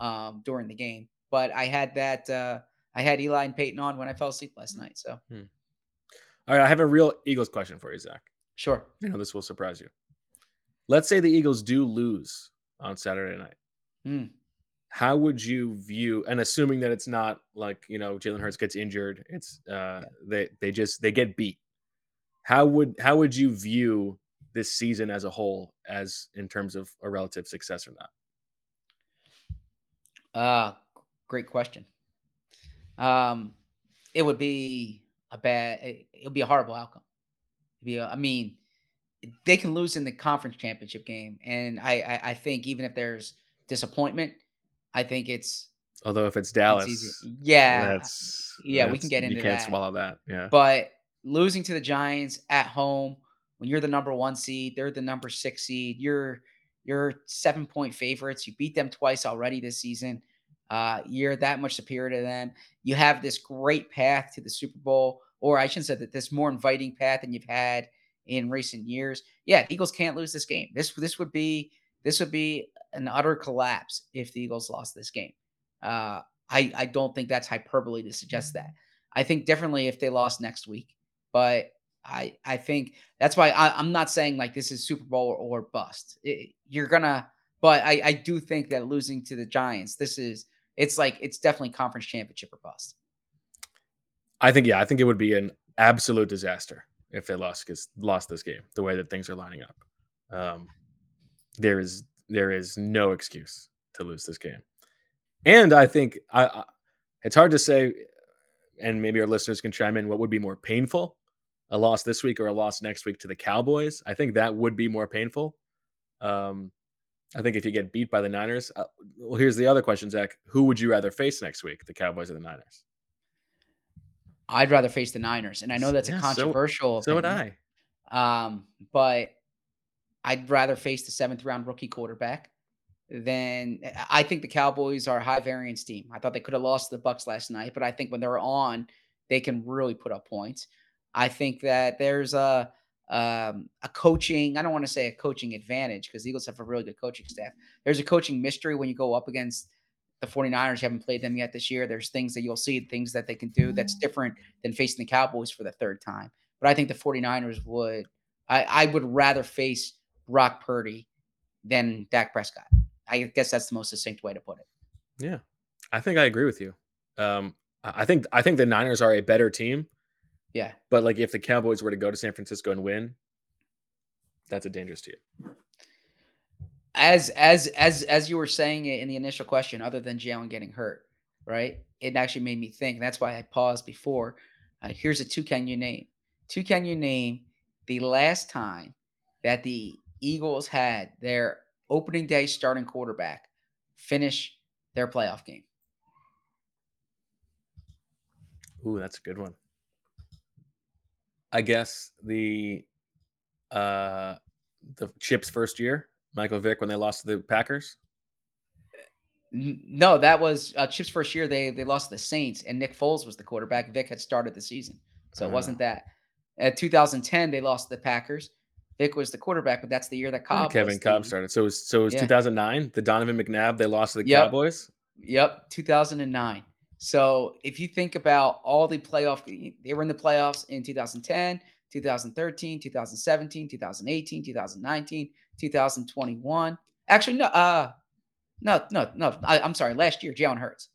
um, 0.00 0.42
during 0.44 0.68
the 0.68 0.74
game, 0.74 1.08
but 1.30 1.52
I 1.52 1.64
had 1.64 1.94
that 1.94 2.28
uh, 2.30 2.60
I 2.94 3.02
had 3.02 3.20
Eli 3.20 3.44
and 3.44 3.56
Peyton 3.56 3.78
on 3.80 3.96
when 3.96 4.08
I 4.08 4.12
fell 4.12 4.28
asleep 4.28 4.52
last 4.56 4.76
night. 4.76 4.98
So 4.98 5.18
All 6.48 6.56
right, 6.56 6.60
I 6.60 6.66
have 6.66 6.80
a 6.80 6.86
real 6.86 7.12
Eagles 7.26 7.48
question 7.48 7.78
for 7.78 7.92
you, 7.92 7.98
Zach. 7.98 8.20
sure. 8.56 8.84
I 9.04 9.08
know 9.08 9.18
this 9.18 9.32
will 9.34 9.42
surprise 9.42 9.80
you. 9.80 9.88
Let's 10.88 11.08
say 11.08 11.20
the 11.20 11.30
Eagles 11.30 11.62
do 11.62 11.84
lose 11.84 12.50
on 12.80 12.96
Saturday 12.96 13.38
night. 13.38 13.54
Hmm. 14.04 14.24
How 14.94 15.16
would 15.16 15.42
you 15.42 15.76
view 15.80 16.22
and 16.28 16.40
assuming 16.40 16.78
that 16.80 16.90
it's 16.90 17.08
not 17.08 17.40
like, 17.54 17.84
you 17.88 17.98
know, 17.98 18.18
Jalen 18.18 18.40
Hurts 18.40 18.58
gets 18.58 18.76
injured, 18.76 19.24
it's 19.30 19.60
uh 19.70 20.02
they 20.26 20.50
they 20.60 20.70
just 20.70 21.00
they 21.00 21.10
get 21.10 21.34
beat. 21.34 21.58
How 22.42 22.66
would 22.66 22.94
how 23.00 23.16
would 23.16 23.34
you 23.34 23.56
view 23.56 24.18
this 24.52 24.74
season 24.74 25.10
as 25.10 25.24
a 25.24 25.30
whole 25.30 25.72
as 25.88 26.28
in 26.34 26.46
terms 26.46 26.76
of 26.76 26.90
a 27.02 27.08
relative 27.08 27.46
success 27.46 27.88
or 27.88 27.94
not? 27.98 28.10
Uh 30.34 30.72
great 31.26 31.46
question. 31.46 31.86
Um, 32.98 33.54
it 34.12 34.22
would 34.22 34.36
be 34.36 35.02
a 35.30 35.38
bad. 35.38 35.80
It 35.82 36.06
it 36.12 36.24
would 36.24 36.34
be 36.34 36.42
a 36.42 36.46
horrible 36.46 36.74
outcome. 36.74 37.02
It'd 37.80 37.86
be. 37.86 37.96
A, 37.96 38.08
I 38.08 38.16
mean, 38.16 38.56
they 39.46 39.56
can 39.56 39.72
lose 39.72 39.96
in 39.96 40.04
the 40.04 40.12
conference 40.12 40.56
championship 40.56 41.06
game, 41.06 41.38
and 41.44 41.80
I, 41.80 41.92
I 41.92 42.30
I 42.30 42.34
think 42.34 42.66
even 42.66 42.84
if 42.84 42.94
there's 42.94 43.34
disappointment, 43.66 44.34
I 44.94 45.02
think 45.02 45.28
it's 45.28 45.68
Although 46.04 46.26
if 46.26 46.36
it's 46.36 46.48
it's 46.48 46.52
Dallas, 46.52 46.88
easy. 46.88 47.36
Yeah, 47.40 47.86
that's 47.86 48.56
yeah, 48.64 48.90
we 48.90 48.98
can 48.98 49.08
get 49.08 49.22
into 49.22 49.36
you 49.36 49.42
can't 49.42 49.58
that. 49.60 49.68
swallow 49.68 49.92
that. 49.92 50.18
Yeah. 50.26 50.48
but 50.50 50.90
losing 51.24 51.62
to 51.62 51.74
the 51.74 51.80
Giants 51.80 52.40
at 52.50 52.66
home 52.66 53.16
when 53.58 53.68
you're 53.70 53.80
the 53.80 53.88
number 53.88 54.12
one 54.12 54.34
seed, 54.34 54.74
they're 54.74 54.90
the 54.90 55.00
number 55.00 55.28
six 55.28 55.62
seed. 55.64 55.98
You're 55.98 56.42
you're 56.84 57.14
seven 57.26 57.66
point 57.66 57.94
favorites. 57.94 58.46
You 58.46 58.54
beat 58.58 58.74
them 58.74 58.90
twice 58.90 59.24
already 59.24 59.60
this 59.60 59.78
season. 59.78 60.20
Uh, 60.70 61.02
you're 61.06 61.36
that 61.36 61.60
much 61.60 61.74
superior 61.74 62.10
to 62.18 62.22
them. 62.22 62.50
You 62.82 62.94
have 62.94 63.22
this 63.22 63.38
great 63.38 63.90
path 63.90 64.32
to 64.34 64.40
the 64.40 64.50
Super 64.50 64.78
Bowl, 64.78 65.20
or 65.40 65.58
I 65.58 65.66
shouldn't 65.66 65.86
say 65.86 65.94
that 65.96 66.12
this 66.12 66.32
more 66.32 66.50
inviting 66.50 66.96
path 66.96 67.20
than 67.20 67.32
you've 67.32 67.44
had 67.44 67.88
in 68.26 68.50
recent 68.50 68.88
years. 68.88 69.22
Yeah, 69.46 69.66
Eagles 69.68 69.92
can't 69.92 70.16
lose 70.16 70.32
this 70.32 70.46
game. 70.46 70.70
This 70.74 70.92
this 70.94 71.18
would 71.18 71.30
be 71.30 71.70
this 72.02 72.18
would 72.18 72.32
be 72.32 72.70
an 72.94 73.08
utter 73.08 73.36
collapse 73.36 74.02
if 74.12 74.32
the 74.32 74.40
Eagles 74.42 74.70
lost 74.70 74.94
this 74.94 75.10
game. 75.10 75.32
Uh, 75.82 76.20
I 76.50 76.72
I 76.74 76.86
don't 76.86 77.14
think 77.14 77.28
that's 77.28 77.48
hyperbole 77.48 78.02
to 78.02 78.12
suggest 78.12 78.54
that. 78.54 78.70
I 79.14 79.22
think 79.22 79.46
differently 79.46 79.88
if 79.88 79.98
they 80.00 80.10
lost 80.10 80.40
next 80.40 80.68
week, 80.68 80.94
but 81.32 81.72
I 82.04 82.36
I 82.44 82.56
think 82.56 82.94
that's 83.20 83.36
why 83.36 83.50
I, 83.50 83.76
I'm 83.78 83.92
not 83.92 84.10
saying 84.10 84.36
like 84.36 84.54
this 84.54 84.72
is 84.72 84.86
Super 84.86 85.04
Bowl 85.04 85.28
or, 85.28 85.36
or 85.36 85.62
bust. 85.72 86.18
It- 86.22 86.50
you're 86.68 86.86
gonna, 86.86 87.30
but 87.60 87.82
I 87.84 88.00
I 88.04 88.12
do 88.12 88.40
think 88.40 88.70
that 88.70 88.86
losing 88.86 89.24
to 89.26 89.36
the 89.36 89.46
Giants, 89.46 89.96
this 89.96 90.18
is 90.18 90.46
it's 90.76 90.98
like 90.98 91.18
it's 91.20 91.38
definitely 91.38 91.70
conference 91.70 92.06
championship 92.06 92.52
or 92.52 92.58
bust. 92.62 92.96
I 94.40 94.52
think 94.52 94.66
yeah, 94.66 94.80
I 94.80 94.84
think 94.84 95.00
it 95.00 95.04
would 95.04 95.18
be 95.18 95.34
an 95.34 95.52
absolute 95.78 96.28
disaster 96.28 96.84
if 97.10 97.26
they 97.26 97.34
lost 97.34 97.70
lost 97.98 98.28
this 98.28 98.42
game 98.42 98.62
the 98.74 98.82
way 98.82 98.96
that 98.96 99.10
things 99.10 99.28
are 99.28 99.34
lining 99.34 99.62
up. 99.62 99.76
Um, 100.36 100.66
there 101.58 101.78
is 101.78 102.04
there 102.28 102.50
is 102.50 102.76
no 102.76 103.12
excuse 103.12 103.68
to 103.94 104.04
lose 104.04 104.24
this 104.24 104.38
game, 104.38 104.62
and 105.44 105.72
I 105.72 105.86
think 105.86 106.18
I, 106.32 106.46
I 106.46 106.64
it's 107.24 107.36
hard 107.36 107.50
to 107.52 107.58
say 107.58 107.92
and 108.80 109.00
maybe 109.00 109.20
our 109.20 109.26
listeners 109.26 109.60
can 109.60 109.70
chime 109.70 109.96
in. 109.96 110.08
What 110.08 110.18
would 110.18 110.30
be 110.30 110.38
more 110.40 110.56
painful, 110.56 111.16
a 111.70 111.78
loss 111.78 112.02
this 112.02 112.22
week 112.24 112.40
or 112.40 112.46
a 112.46 112.52
loss 112.52 112.82
next 112.82 113.04
week 113.06 113.18
to 113.20 113.28
the 113.28 113.36
Cowboys? 113.36 114.02
I 114.06 114.14
think 114.14 114.34
that 114.34 114.52
would 114.54 114.74
be 114.76 114.88
more 114.88 115.06
painful. 115.06 115.54
Um, 116.20 116.72
I 117.36 117.42
think 117.42 117.54
if 117.56 117.64
you 117.64 117.70
get 117.70 117.92
beat 117.92 118.10
by 118.10 118.20
the 118.20 118.28
Niners, 118.28 118.72
uh, 118.76 118.84
well, 119.16 119.38
here's 119.38 119.56
the 119.56 119.66
other 119.66 119.82
question, 119.82 120.10
Zach: 120.10 120.36
Who 120.46 120.64
would 120.64 120.80
you 120.80 120.90
rather 120.90 121.10
face 121.10 121.40
next 121.42 121.62
week, 121.64 121.84
the 121.86 121.94
Cowboys 121.94 122.30
or 122.30 122.34
the 122.34 122.40
Niners? 122.40 122.84
I'd 124.48 124.70
rather 124.70 124.88
face 124.88 125.12
the 125.12 125.18
Niners, 125.18 125.62
and 125.62 125.72
I 125.72 125.78
know 125.78 125.92
that's 125.92 126.08
Yeah, 126.08 126.16
a 126.16 126.20
so- 126.20 126.26
controversial. 126.26 127.02
So 127.02 127.14
would. 127.14 127.24
I. 127.24 127.56
Um, 128.10 128.66
but 128.92 129.30
I'd 130.24 130.48
rather 130.48 130.76
face 130.76 131.04
the 131.04 131.10
seventh 131.10 131.44
round 131.44 131.66
rookie 131.66 131.88
quarterback 131.88 132.50
than 133.10 133.80
I 134.08 134.22
think 134.22 134.42
the 134.42 134.48
Cowboys 134.48 135.08
are 135.08 135.18
a 135.18 135.24
high 135.24 135.40
variance 135.40 135.84
team. 135.84 136.08
I 136.12 136.18
thought 136.18 136.32
they 136.32 136.40
could 136.40 136.54
have 136.54 136.62
lost 136.62 136.90
the 136.90 136.98
Bucks 136.98 137.26
last 137.26 137.50
night, 137.50 137.74
but 137.74 137.82
I 137.82 137.90
think 137.90 138.10
when 138.10 138.20
they're 138.20 138.38
on, 138.38 138.86
they 139.28 139.40
can 139.40 139.62
really 139.66 139.94
put 139.94 140.12
up 140.12 140.28
points. 140.28 140.68
I 141.14 141.28
think 141.28 141.60
that 141.60 141.98
there's 141.98 142.34
a 142.34 142.72
um, 143.10 143.68
a 143.82 143.88
coaching. 143.92 144.56
I 144.56 144.62
don't 144.62 144.72
want 144.72 144.86
to 144.86 144.92
say 144.92 145.08
a 145.08 145.12
coaching 145.12 145.54
advantage 145.54 146.08
because 146.08 146.24
the 146.24 146.30
Eagles 146.30 146.46
have 146.46 146.58
a 146.60 146.64
really 146.64 146.84
good 146.84 146.98
coaching 146.98 147.26
staff. 147.28 147.52
There's 147.84 147.98
a 147.98 148.04
coaching 148.04 148.40
mystery 148.40 148.74
when 148.74 148.88
you 148.88 148.94
go 148.94 149.12
up 149.12 149.28
against 149.28 149.68
the 150.22 150.26
49ers. 150.26 150.80
You 150.80 150.86
haven't 150.86 151.04
played 151.04 151.20
them 151.20 151.36
yet 151.36 151.52
this 151.52 151.70
year. 151.70 151.86
There's 151.86 152.08
things 152.08 152.32
that 152.32 152.42
you'll 152.42 152.56
see, 152.56 152.80
things 152.80 153.12
that 153.12 153.26
they 153.26 153.34
can 153.34 153.50
do 153.50 153.72
that's 153.72 153.96
different 153.96 154.34
than 154.62 154.72
facing 154.72 155.04
the 155.04 155.10
Cowboys 155.10 155.50
for 155.50 155.62
the 155.62 155.72
third 155.72 156.00
time. 156.00 156.30
But 156.60 156.70
I 156.70 156.74
think 156.74 156.88
the 156.88 156.94
49ers 156.94 157.62
would, 157.66 158.06
I, 158.48 158.62
I 158.62 158.86
would 158.86 159.04
rather 159.04 159.42
face 159.42 159.92
Brock 160.32 160.64
Purdy 160.64 161.06
than 161.64 162.08
Dak 162.10 162.32
Prescott. 162.32 162.66
I 163.06 163.22
guess 163.24 163.50
that's 163.50 163.68
the 163.68 163.74
most 163.74 163.90
succinct 163.90 164.24
way 164.24 164.32
to 164.32 164.40
put 164.40 164.58
it. 164.58 164.66
Yeah, 165.18 165.38
I 165.92 166.00
think 166.00 166.18
I 166.18 166.24
agree 166.24 166.46
with 166.46 166.60
you. 166.60 166.74
Um, 167.18 167.54
I 167.84 168.02
I 168.02 168.04
think 168.06 168.24
I 168.32 168.42
think 168.42 168.56
the 168.56 168.66
Niners 168.66 169.02
are 169.02 169.14
a 169.14 169.20
better 169.20 169.50
team, 169.50 169.86
Yeah. 170.54 170.72
but 170.90 171.04
like 171.04 171.18
if 171.18 171.30
the 171.30 171.38
Cowboys 171.38 171.82
were 171.82 171.90
to 171.90 171.96
go 171.96 172.10
to 172.10 172.16
San 172.16 172.32
Francisco 172.32 172.72
and 172.72 172.82
win, 172.82 173.14
that's 174.48 174.66
a 174.66 174.70
dangerous 174.70 175.02
team. 175.02 175.14
As 176.94 177.28
as 177.30 177.68
as 177.68 178.02
as 178.04 178.28
you 178.28 178.36
were 178.36 178.46
saying 178.46 178.86
it 178.86 179.00
in 179.00 179.08
the 179.08 179.16
initial 179.16 179.44
question, 179.46 179.80
other 179.82 180.00
than 180.00 180.18
Jalen 180.18 180.48
getting 180.48 180.72
hurt, 180.72 181.06
right? 181.46 181.78
It 182.00 182.16
actually 182.16 182.42
made 182.42 182.58
me 182.58 182.70
think. 182.70 182.98
That's 182.98 183.20
why 183.20 183.36
I 183.38 183.42
paused 183.42 183.86
before. 183.86 184.36
Uh, 184.82 184.88
here's 184.94 185.20
a 185.20 185.24
two 185.24 185.42
can 185.44 185.66
you 185.66 185.76
name? 185.76 186.06
Two 186.48 186.64
can 186.64 186.84
you 186.84 186.96
name 186.96 187.40
the 187.86 188.00
last 188.00 188.50
time 188.50 188.94
that 189.42 189.62
the 189.62 189.94
Eagles 190.22 190.66
had 190.66 191.10
their 191.20 191.58
opening 191.90 192.26
day 192.26 192.46
starting 192.46 192.86
quarterback 192.86 193.48
finish 193.96 194.56
their 194.94 195.06
playoff 195.06 195.44
game? 195.44 195.64
Ooh, 198.86 198.98
that's 198.98 199.18
a 199.18 199.20
good 199.20 199.36
one. 199.36 199.52
I 201.52 201.60
guess 201.60 202.12
the 202.24 202.84
uh 203.70 204.36
the 204.96 205.10
Chips 205.20 205.50
first 205.50 205.78
year, 205.78 206.08
Michael 206.34 206.60
Vick 206.60 206.80
when 206.80 206.88
they 206.88 206.96
lost 206.96 207.22
to 207.22 207.36
the 207.36 207.42
Packers. 207.42 207.96
No, 209.52 210.16
that 210.16 210.40
was 210.40 210.72
uh, 210.78 210.86
Chip's 210.86 211.10
first 211.10 211.34
year. 211.34 211.46
They 211.46 211.70
they 211.70 211.84
lost 211.84 212.08
to 212.08 212.14
the 212.14 212.18
Saints, 212.18 212.62
and 212.62 212.78
Nick 212.78 212.98
Foles 212.98 213.26
was 213.26 213.36
the 213.36 213.44
quarterback. 213.44 213.92
Vick 213.92 214.08
had 214.08 214.20
started 214.20 214.54
the 214.54 214.62
season, 214.62 214.98
so 215.34 215.46
it 215.46 215.52
wasn't 215.52 215.78
that. 215.78 216.04
At 216.58 216.76
2010, 216.78 217.50
they 217.50 217.60
lost 217.60 217.88
to 217.88 217.96
the 217.96 218.00
Packers. 218.00 218.50
Vick 218.98 219.16
was 219.16 219.30
the 219.30 219.38
quarterback, 219.38 219.80
but 219.80 219.90
that's 219.90 220.08
the 220.08 220.16
year 220.16 220.30
that 220.30 220.44
Kolb. 220.44 220.70
Kevin 220.72 220.98
Kolb 220.98 221.22
the- 221.22 221.28
started. 221.28 221.50
So 221.50 221.62
it 221.62 221.64
was 221.64 221.86
so 221.86 222.02
it 222.02 222.04
was 222.04 222.14
Yeah. 222.14 222.20
2009, 222.20 222.90
the 222.94 223.02
Donovan 223.02 223.36
McNabb 223.38 223.76
they 223.78 223.86
lost 223.86 224.12
to 224.14 224.22
the 224.22 224.28
Yep. 224.28 224.44
Cowboys. 224.46 224.90
Yep, 225.20 225.70
2009. 225.70 226.62
So 226.98 227.56
if 227.64 227.80
you 227.80 227.88
think 227.88 228.14
about 228.14 228.60
all 228.64 228.86
the 228.86 228.98
playoff, 228.98 229.42
they 229.84 229.94
were 229.94 230.02
in 230.02 230.08
the 230.08 230.14
playoffs 230.14 230.68
in 230.68 230.82
2010, 230.82 231.60
2013, 231.92 232.80
2017, 232.80 233.68
2018, 233.68 234.44
2019, 234.44 235.30
2021. 235.58 236.78
Actually, 237.08 237.36
no, 237.38 237.46
uh, 237.46 237.92
no, 238.60 238.84
no, 238.90 239.10
no. 239.16 239.36
I, 239.42 239.58
I'm 239.60 239.74
sorry. 239.74 239.94
Last 239.94 240.22
year, 240.22 240.32
Jalen 240.32 240.58
Hurts. 240.58 240.88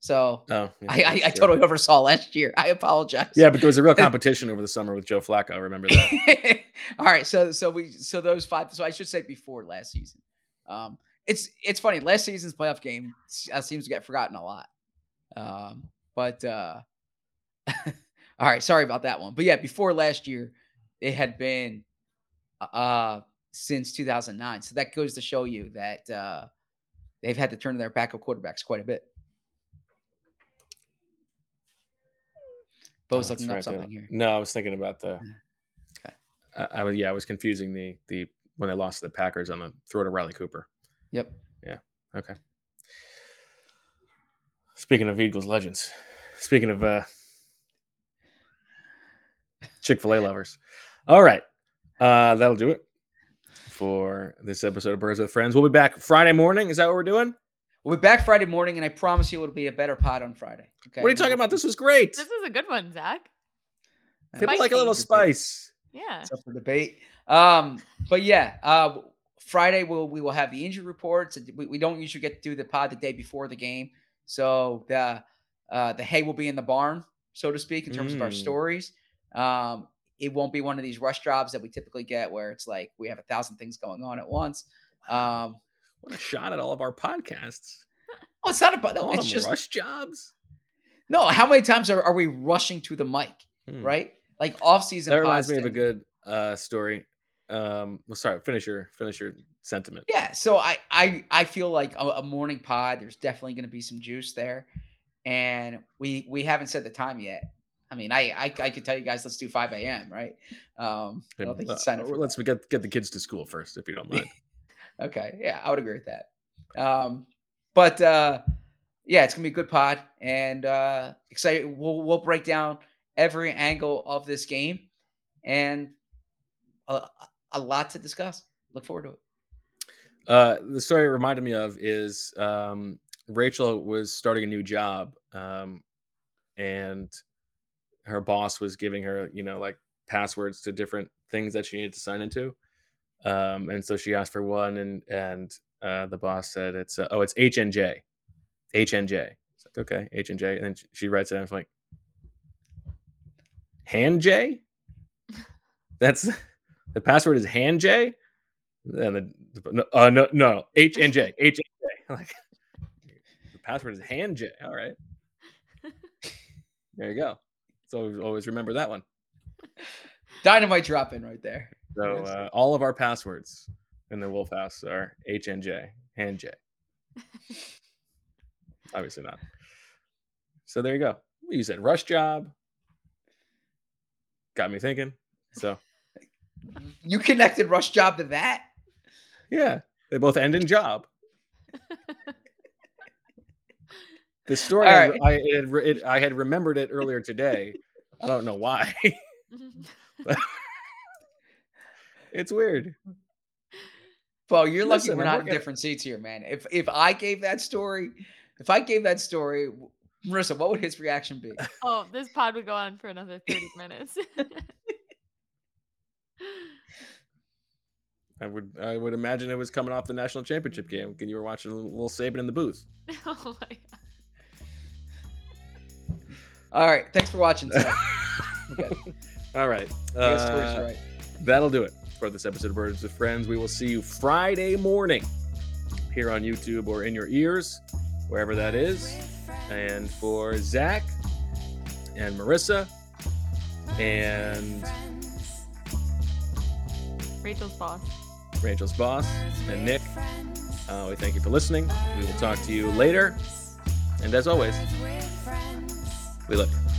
So 0.00 0.44
Oh, 0.50 0.70
yeah, 0.80 0.88
I, 0.88 1.02
I, 1.02 1.20
I 1.26 1.30
totally 1.30 1.60
oversaw 1.60 2.00
last 2.00 2.36
year. 2.36 2.54
I 2.56 2.68
apologize. 2.68 3.30
Yeah, 3.34 3.50
but 3.50 3.60
there 3.60 3.66
was 3.66 3.78
a 3.78 3.82
real 3.82 3.94
competition 3.96 4.48
over 4.48 4.60
the 4.60 4.68
summer 4.68 4.94
with 4.94 5.04
Joe 5.04 5.20
Flacco. 5.20 5.52
I 5.52 5.56
remember 5.56 5.88
that. 5.88 6.60
All 6.98 7.06
right, 7.06 7.26
so 7.26 7.50
so 7.52 7.68
we 7.70 7.90
so 7.90 8.20
those 8.20 8.46
five. 8.46 8.72
So 8.72 8.84
I 8.84 8.90
should 8.90 9.08
say 9.08 9.22
before 9.22 9.64
last 9.64 9.92
season. 9.92 10.20
Um, 10.68 10.98
it's 11.26 11.50
it's 11.62 11.80
funny. 11.80 12.00
Last 12.00 12.24
season's 12.24 12.54
playoff 12.54 12.80
game 12.80 13.14
uh, 13.52 13.60
seems 13.60 13.84
to 13.84 13.90
get 13.90 14.04
forgotten 14.04 14.36
a 14.36 14.44
lot. 14.44 14.68
Um, 15.36 15.88
but 16.14 16.44
uh, 16.44 16.80
all 17.68 17.84
right, 18.40 18.62
sorry 18.62 18.84
about 18.84 19.02
that 19.02 19.20
one. 19.20 19.34
But 19.34 19.44
yeah, 19.44 19.56
before 19.56 19.92
last 19.92 20.26
year, 20.26 20.52
it 21.00 21.14
had 21.14 21.38
been 21.38 21.84
uh 22.72 23.20
since 23.52 23.92
2009. 23.92 24.62
So 24.62 24.74
that 24.76 24.94
goes 24.94 25.14
to 25.14 25.20
show 25.20 25.44
you 25.44 25.70
that 25.74 26.08
uh 26.10 26.46
they've 27.22 27.36
had 27.36 27.50
to 27.50 27.56
turn 27.56 27.76
their 27.78 27.90
backup 27.90 28.20
quarterbacks 28.20 28.64
quite 28.64 28.80
a 28.80 28.84
bit. 28.84 29.04
Bo's 33.08 33.28
that's 33.28 33.40
looking 33.40 33.50
up 33.50 33.54
right, 33.54 33.64
the- 33.64 33.70
something 33.70 33.90
here. 33.90 34.08
No, 34.10 34.30
I 34.30 34.38
was 34.38 34.52
thinking 34.52 34.74
about 34.74 35.00
the. 35.00 35.14
Okay. 36.06 36.14
I, 36.56 36.80
I 36.80 36.84
was 36.84 36.96
yeah, 36.96 37.08
I 37.08 37.12
was 37.12 37.24
confusing 37.24 37.72
the 37.72 37.96
the 38.08 38.26
when 38.56 38.68
they 38.68 38.74
lost 38.74 39.00
to 39.00 39.06
the 39.06 39.10
Packers 39.12 39.50
on 39.50 39.60
the 39.60 39.72
throw 39.90 40.04
to 40.04 40.10
Riley 40.10 40.32
Cooper. 40.32 40.66
Yep. 41.12 41.32
Yeah. 41.66 41.78
Okay. 42.14 42.34
Speaking 44.74 45.08
of 45.08 45.20
Eagles 45.20 45.44
legends, 45.46 45.90
speaking 46.38 46.70
of 46.70 46.84
uh, 46.84 47.02
Chick 49.82 50.00
Fil 50.00 50.14
A 50.14 50.20
lovers, 50.20 50.58
all 51.06 51.22
right, 51.22 51.42
uh, 52.00 52.34
that'll 52.36 52.56
do 52.56 52.70
it 52.70 52.84
for 53.70 54.34
this 54.42 54.62
episode 54.64 54.92
of 54.92 55.00
Birds 55.00 55.18
with 55.18 55.32
Friends. 55.32 55.54
We'll 55.54 55.64
be 55.68 55.72
back 55.72 55.98
Friday 55.98 56.32
morning. 56.32 56.68
Is 56.68 56.76
that 56.76 56.86
what 56.86 56.94
we're 56.94 57.02
doing? 57.02 57.34
We'll 57.88 57.96
be 57.96 58.02
back 58.02 58.22
Friday 58.22 58.44
morning, 58.44 58.76
and 58.76 58.84
I 58.84 58.90
promise 58.90 59.32
you 59.32 59.42
it'll 59.42 59.54
be 59.54 59.68
a 59.68 59.72
better 59.72 59.96
pod 59.96 60.20
on 60.22 60.34
Friday. 60.34 60.68
Okay. 60.88 61.00
What 61.00 61.06
are 61.06 61.10
you 61.10 61.16
talking 61.16 61.32
about? 61.32 61.48
This 61.48 61.64
was 61.64 61.74
great. 61.74 62.14
This 62.14 62.26
is 62.26 62.44
a 62.44 62.50
good 62.50 62.68
one, 62.68 62.92
Zach. 62.92 63.30
People 64.38 64.58
like 64.58 64.72
a 64.72 64.76
little 64.76 64.92
spice. 64.92 65.72
Yeah. 65.94 66.20
It's 66.20 66.30
up 66.30 66.40
for 66.44 66.52
debate. 66.52 66.98
Um, 67.28 67.80
but 68.10 68.22
yeah, 68.22 68.56
uh, 68.62 68.98
Friday 69.40 69.84
we'll 69.84 70.06
we 70.06 70.20
will 70.20 70.32
have 70.32 70.50
the 70.50 70.66
injury 70.66 70.84
reports. 70.84 71.38
We, 71.56 71.64
we 71.64 71.78
don't 71.78 71.98
usually 71.98 72.20
get 72.20 72.42
to 72.42 72.50
do 72.50 72.54
the 72.54 72.64
pod 72.64 72.90
the 72.90 72.96
day 72.96 73.14
before 73.14 73.48
the 73.48 73.56
game, 73.56 73.88
so 74.26 74.84
the 74.90 75.24
uh, 75.70 75.94
the 75.94 76.04
hay 76.04 76.22
will 76.22 76.34
be 76.34 76.48
in 76.48 76.56
the 76.56 76.62
barn, 76.62 77.02
so 77.32 77.50
to 77.50 77.58
speak, 77.58 77.86
in 77.86 77.94
terms 77.94 78.12
of 78.12 78.20
our 78.20 78.28
Mm. 78.28 78.34
stories. 78.34 78.92
Um, 79.34 79.88
it 80.18 80.34
won't 80.34 80.52
be 80.52 80.60
one 80.60 80.78
of 80.78 80.82
these 80.82 81.00
rush 81.00 81.20
jobs 81.20 81.52
that 81.52 81.62
we 81.62 81.70
typically 81.70 82.04
get, 82.04 82.30
where 82.30 82.50
it's 82.50 82.68
like 82.68 82.92
we 82.98 83.08
have 83.08 83.18
a 83.18 83.22
thousand 83.22 83.56
things 83.56 83.78
going 83.78 84.04
on 84.04 84.18
at 84.18 84.28
once. 84.28 84.66
Um, 85.08 85.56
What 86.00 86.14
a 86.14 86.18
shot 86.18 86.52
at 86.52 86.58
all 86.60 86.72
of 86.72 86.80
our 86.80 86.92
podcasts. 86.92 87.76
oh, 88.44 88.50
it's 88.50 88.60
not 88.60 88.74
about. 88.74 88.94
No, 88.94 89.12
it's 89.12 89.26
just 89.26 89.48
rush 89.48 89.68
jobs. 89.68 90.32
no. 91.08 91.26
How 91.26 91.46
many 91.46 91.62
times 91.62 91.90
are, 91.90 92.02
are 92.02 92.12
we 92.14 92.26
rushing 92.26 92.80
to 92.82 92.96
the 92.96 93.04
mic? 93.04 93.30
Hmm. 93.68 93.82
Right, 93.82 94.14
like 94.40 94.56
off 94.62 94.84
season. 94.84 95.10
That 95.12 95.20
reminds 95.20 95.50
me 95.50 95.58
of 95.58 95.64
a 95.66 95.70
good 95.70 96.00
uh, 96.26 96.56
story. 96.56 97.04
Um, 97.50 98.00
well, 98.06 98.16
sorry, 98.16 98.40
finish 98.40 98.66
your 98.66 98.88
finish 98.96 99.20
your 99.20 99.32
sentiment. 99.62 100.06
Yeah, 100.08 100.32
so 100.32 100.56
I 100.56 100.78
I 100.90 101.24
I 101.30 101.44
feel 101.44 101.70
like 101.70 101.94
a, 101.96 102.06
a 102.08 102.22
morning 102.22 102.58
pod. 102.58 103.00
There's 103.00 103.16
definitely 103.16 103.54
going 103.54 103.64
to 103.64 103.70
be 103.70 103.80
some 103.82 104.00
juice 104.00 104.32
there, 104.32 104.66
and 105.26 105.80
we 105.98 106.26
we 106.30 106.42
haven't 106.44 106.68
set 106.68 106.84
the 106.84 106.90
time 106.90 107.20
yet. 107.20 107.52
I 107.90 107.94
mean, 107.94 108.12
I 108.12 108.30
I, 108.36 108.54
I 108.60 108.70
could 108.70 108.84
tell 108.84 108.96
you 108.96 109.04
guys, 109.04 109.24
let's 109.24 109.36
do 109.38 109.48
5 109.48 109.72
a.m. 109.72 110.10
Right? 110.10 110.36
Um, 110.78 111.22
I 111.38 111.44
don't 111.44 111.56
think 111.56 111.68
you 111.68 111.74
Uh, 111.74 111.78
signed 111.78 112.00
up 112.02 112.08
let's 112.08 112.36
that. 112.36 112.44
get 112.44 112.68
get 112.70 112.82
the 112.82 112.88
kids 112.88 113.10
to 113.10 113.20
school 113.20 113.44
first, 113.46 113.76
if 113.78 113.88
you 113.88 113.94
don't 113.94 114.10
mind. 114.12 114.26
Okay, 115.00 115.38
yeah, 115.40 115.60
I 115.62 115.70
would 115.70 115.78
agree 115.78 115.94
with 115.94 116.06
that. 116.06 116.80
Um, 116.80 117.26
but 117.74 118.00
uh, 118.00 118.40
yeah, 119.06 119.24
it's 119.24 119.34
gonna 119.34 119.44
be 119.44 119.50
a 119.50 119.52
good 119.52 119.68
pod, 119.68 120.00
and 120.20 120.64
uh, 120.64 121.14
excited. 121.30 121.66
We'll 121.66 122.02
we'll 122.02 122.18
break 122.18 122.44
down 122.44 122.78
every 123.16 123.52
angle 123.52 124.02
of 124.06 124.26
this 124.26 124.44
game, 124.46 124.80
and 125.44 125.90
a, 126.88 127.06
a 127.52 127.60
lot 127.60 127.90
to 127.90 127.98
discuss. 127.98 128.44
Look 128.74 128.84
forward 128.84 129.04
to 129.04 129.10
it. 129.10 129.18
Uh, 130.28 130.56
the 130.72 130.80
story 130.80 131.04
it 131.04 131.08
reminded 131.08 131.42
me 131.42 131.54
of 131.54 131.78
is 131.78 132.34
um, 132.36 132.98
Rachel 133.28 133.82
was 133.82 134.12
starting 134.12 134.44
a 134.44 134.46
new 134.46 134.62
job, 134.62 135.14
um, 135.32 135.82
and 136.56 137.10
her 138.04 138.20
boss 138.20 138.60
was 138.60 138.76
giving 138.76 139.02
her, 139.02 139.30
you 139.32 139.42
know, 139.42 139.58
like 139.58 139.78
passwords 140.06 140.60
to 140.62 140.72
different 140.72 141.08
things 141.30 141.52
that 141.52 141.64
she 141.64 141.76
needed 141.76 141.92
to 141.94 142.00
sign 142.00 142.20
into. 142.20 142.54
Um, 143.24 143.70
and 143.70 143.84
so 143.84 143.96
she 143.96 144.14
asked 144.14 144.32
for 144.32 144.42
one, 144.42 144.76
and 144.78 145.02
and 145.08 145.52
uh, 145.82 146.06
the 146.06 146.18
boss 146.18 146.52
said 146.52 146.74
it's 146.74 146.98
uh, 146.98 147.08
oh 147.10 147.20
it's 147.22 147.34
HNJ, 147.34 147.96
HNJ. 148.74 149.12
It's 149.12 149.66
like 149.66 149.78
okay 149.78 150.08
HNJ, 150.14 150.56
and 150.56 150.64
then 150.64 150.74
she- 150.74 150.86
she 150.92 151.08
writes 151.08 151.30
it. 151.32 151.34
And 151.34 151.40
I 151.40 151.42
was 151.42 151.52
like, 151.52 151.68
hand 153.84 154.20
J. 154.20 154.60
That's 155.98 156.28
the 156.94 157.00
password 157.00 157.36
is 157.38 157.44
hand 157.44 157.80
J. 157.80 158.14
And 158.84 159.16
the, 159.16 159.30
the 159.54 159.72
no, 159.72 159.84
uh, 159.92 160.10
no, 160.10 160.28
no, 160.32 160.64
H 160.76 160.96
and 160.98 161.12
J, 161.12 161.32
H 161.38 161.58
and 161.58 161.64
J. 161.80 162.04
Like 162.14 162.32
the 163.52 163.58
password 163.58 163.94
is 163.94 164.00
hand 164.00 164.36
J. 164.38 164.48
All 164.64 164.74
right. 164.74 164.92
There 166.96 167.10
you 167.12 167.16
go. 167.16 167.38
So 167.88 168.20
always 168.22 168.46
remember 168.46 168.72
that 168.74 168.88
one. 168.88 169.02
Dynamite 170.42 170.84
drop 170.84 171.12
in 171.12 171.24
right 171.24 171.42
there. 171.42 171.70
So 171.96 172.24
uh, 172.24 172.48
all 172.52 172.74
of 172.74 172.82
our 172.82 172.92
passwords 172.92 173.68
in 174.10 174.20
the 174.20 174.28
Wulf 174.28 174.50
House 174.50 174.84
are 174.84 175.16
HNJ, 175.28 175.88
hand 176.16 176.38
J. 176.38 176.50
Obviously 178.94 179.22
not. 179.22 179.38
So 180.66 180.82
there 180.82 180.94
you 180.94 181.00
go. 181.00 181.16
You 181.50 181.62
said 181.62 181.80
rush 181.80 182.04
job. 182.04 182.50
Got 184.54 184.70
me 184.72 184.78
thinking. 184.78 185.12
So 185.52 185.78
You 187.02 187.18
connected 187.18 187.70
Rush 187.70 187.90
Job 187.90 188.16
to 188.18 188.24
that? 188.24 188.62
yeah, 189.50 189.80
they 190.10 190.18
both 190.18 190.36
end 190.36 190.54
in 190.54 190.66
job. 190.66 191.06
The 194.46 194.56
story 194.56 194.88
All 194.88 194.94
I. 194.94 195.18
I, 195.22 195.32
it, 195.34 195.56
had 195.56 195.70
re- 195.70 195.90
it, 195.90 196.02
I 196.04 196.20
had 196.20 196.32
remembered 196.32 196.78
it 196.78 196.88
earlier 196.90 197.20
today. 197.20 197.74
I 198.20 198.26
don't 198.26 198.44
know 198.44 198.54
why. 198.54 198.94
it's 202.32 202.52
weird. 202.52 202.94
Well, 204.50 204.66
you're 204.66 204.86
lucky 204.86 205.12
we're 205.12 205.24
not 205.24 205.40
in 205.40 205.46
different 205.46 205.78
seats 205.78 206.02
here, 206.02 206.18
man. 206.18 206.42
If 206.42 206.66
if 206.70 206.88
I 206.88 207.12
gave 207.12 207.42
that 207.42 207.60
story, 207.60 208.10
if 208.60 208.70
I 208.70 208.80
gave 208.80 209.02
that 209.02 209.20
story, 209.20 209.68
Marissa, 210.26 210.56
what 210.56 210.70
would 210.70 210.80
his 210.80 210.98
reaction 210.98 211.38
be? 211.38 211.52
oh, 211.84 212.06
this 212.12 212.28
pod 212.30 212.54
would 212.54 212.66
go 212.66 212.74
on 212.74 212.96
for 212.98 213.08
another 213.08 213.40
30 213.46 213.68
minutes. 213.76 214.16
I 218.40 218.46
would 218.46 218.72
I 218.80 218.96
would 218.96 219.12
imagine 219.12 219.50
it 219.50 219.58
was 219.58 219.70
coming 219.70 219.92
off 219.92 220.06
the 220.06 220.14
national 220.14 220.44
championship 220.44 220.88
game 220.88 221.14
and 221.20 221.28
you 221.28 221.36
were 221.36 221.42
watching 221.42 221.72
a 221.72 221.74
little, 221.74 221.90
little 221.90 222.08
Saban 222.08 222.38
in 222.38 222.46
the 222.46 222.52
booth. 222.52 222.84
oh 223.26 223.56
my 223.60 223.68
god. 223.68 223.98
All 226.70 226.86
right, 226.86 227.06
thanks 227.12 227.30
for 227.30 227.38
watching. 227.38 227.70
Okay. 227.74 228.90
All 229.54 229.68
right. 229.68 229.88
You 229.88 230.14
got 230.14 230.40
scores 230.40 230.76
Uh, 230.76 230.82
right. 230.86 230.98
That'll 231.40 231.70
do 231.70 231.82
it 231.82 231.92
for 232.18 232.30
this 232.30 232.44
episode 232.44 232.70
of 232.70 232.74
Birds 232.74 233.02
with 233.02 233.12
Friends. 233.12 233.46
We 233.46 233.56
will 233.56 233.68
see 233.68 233.86
you 233.86 234.02
Friday 234.02 234.76
morning 234.76 235.24
here 236.12 236.30
on 236.30 236.42
YouTube 236.42 236.88
or 236.88 237.04
in 237.04 237.14
your 237.14 237.28
ears, 237.28 237.80
wherever 238.28 238.56
that 238.56 238.74
is. 238.74 239.16
And 239.70 240.10
for 240.10 240.56
Zach 240.58 241.04
and 242.16 242.36
Marissa 242.36 242.88
and 243.98 244.84
Rachel's 247.42 247.74
boss. 247.74 248.00
Rachel's 248.62 248.92
boss 248.94 249.26
and 249.68 249.84
Nick, 249.84 250.02
uh, 250.88 251.06
we 251.08 251.14
thank 251.14 251.36
you 251.36 251.40
for 251.40 251.50
listening. 251.50 251.88
We 252.18 252.26
will 252.26 252.32
talk 252.34 252.60
to 252.62 252.72
you 252.72 252.90
later. 252.90 253.36
And 254.24 254.34
as 254.34 254.48
always, 254.48 254.74
we 256.48 256.56
love 256.56 256.70
you. 256.70 256.78
Birds 256.78 256.84
with 256.84 256.84
friends. 256.84 256.97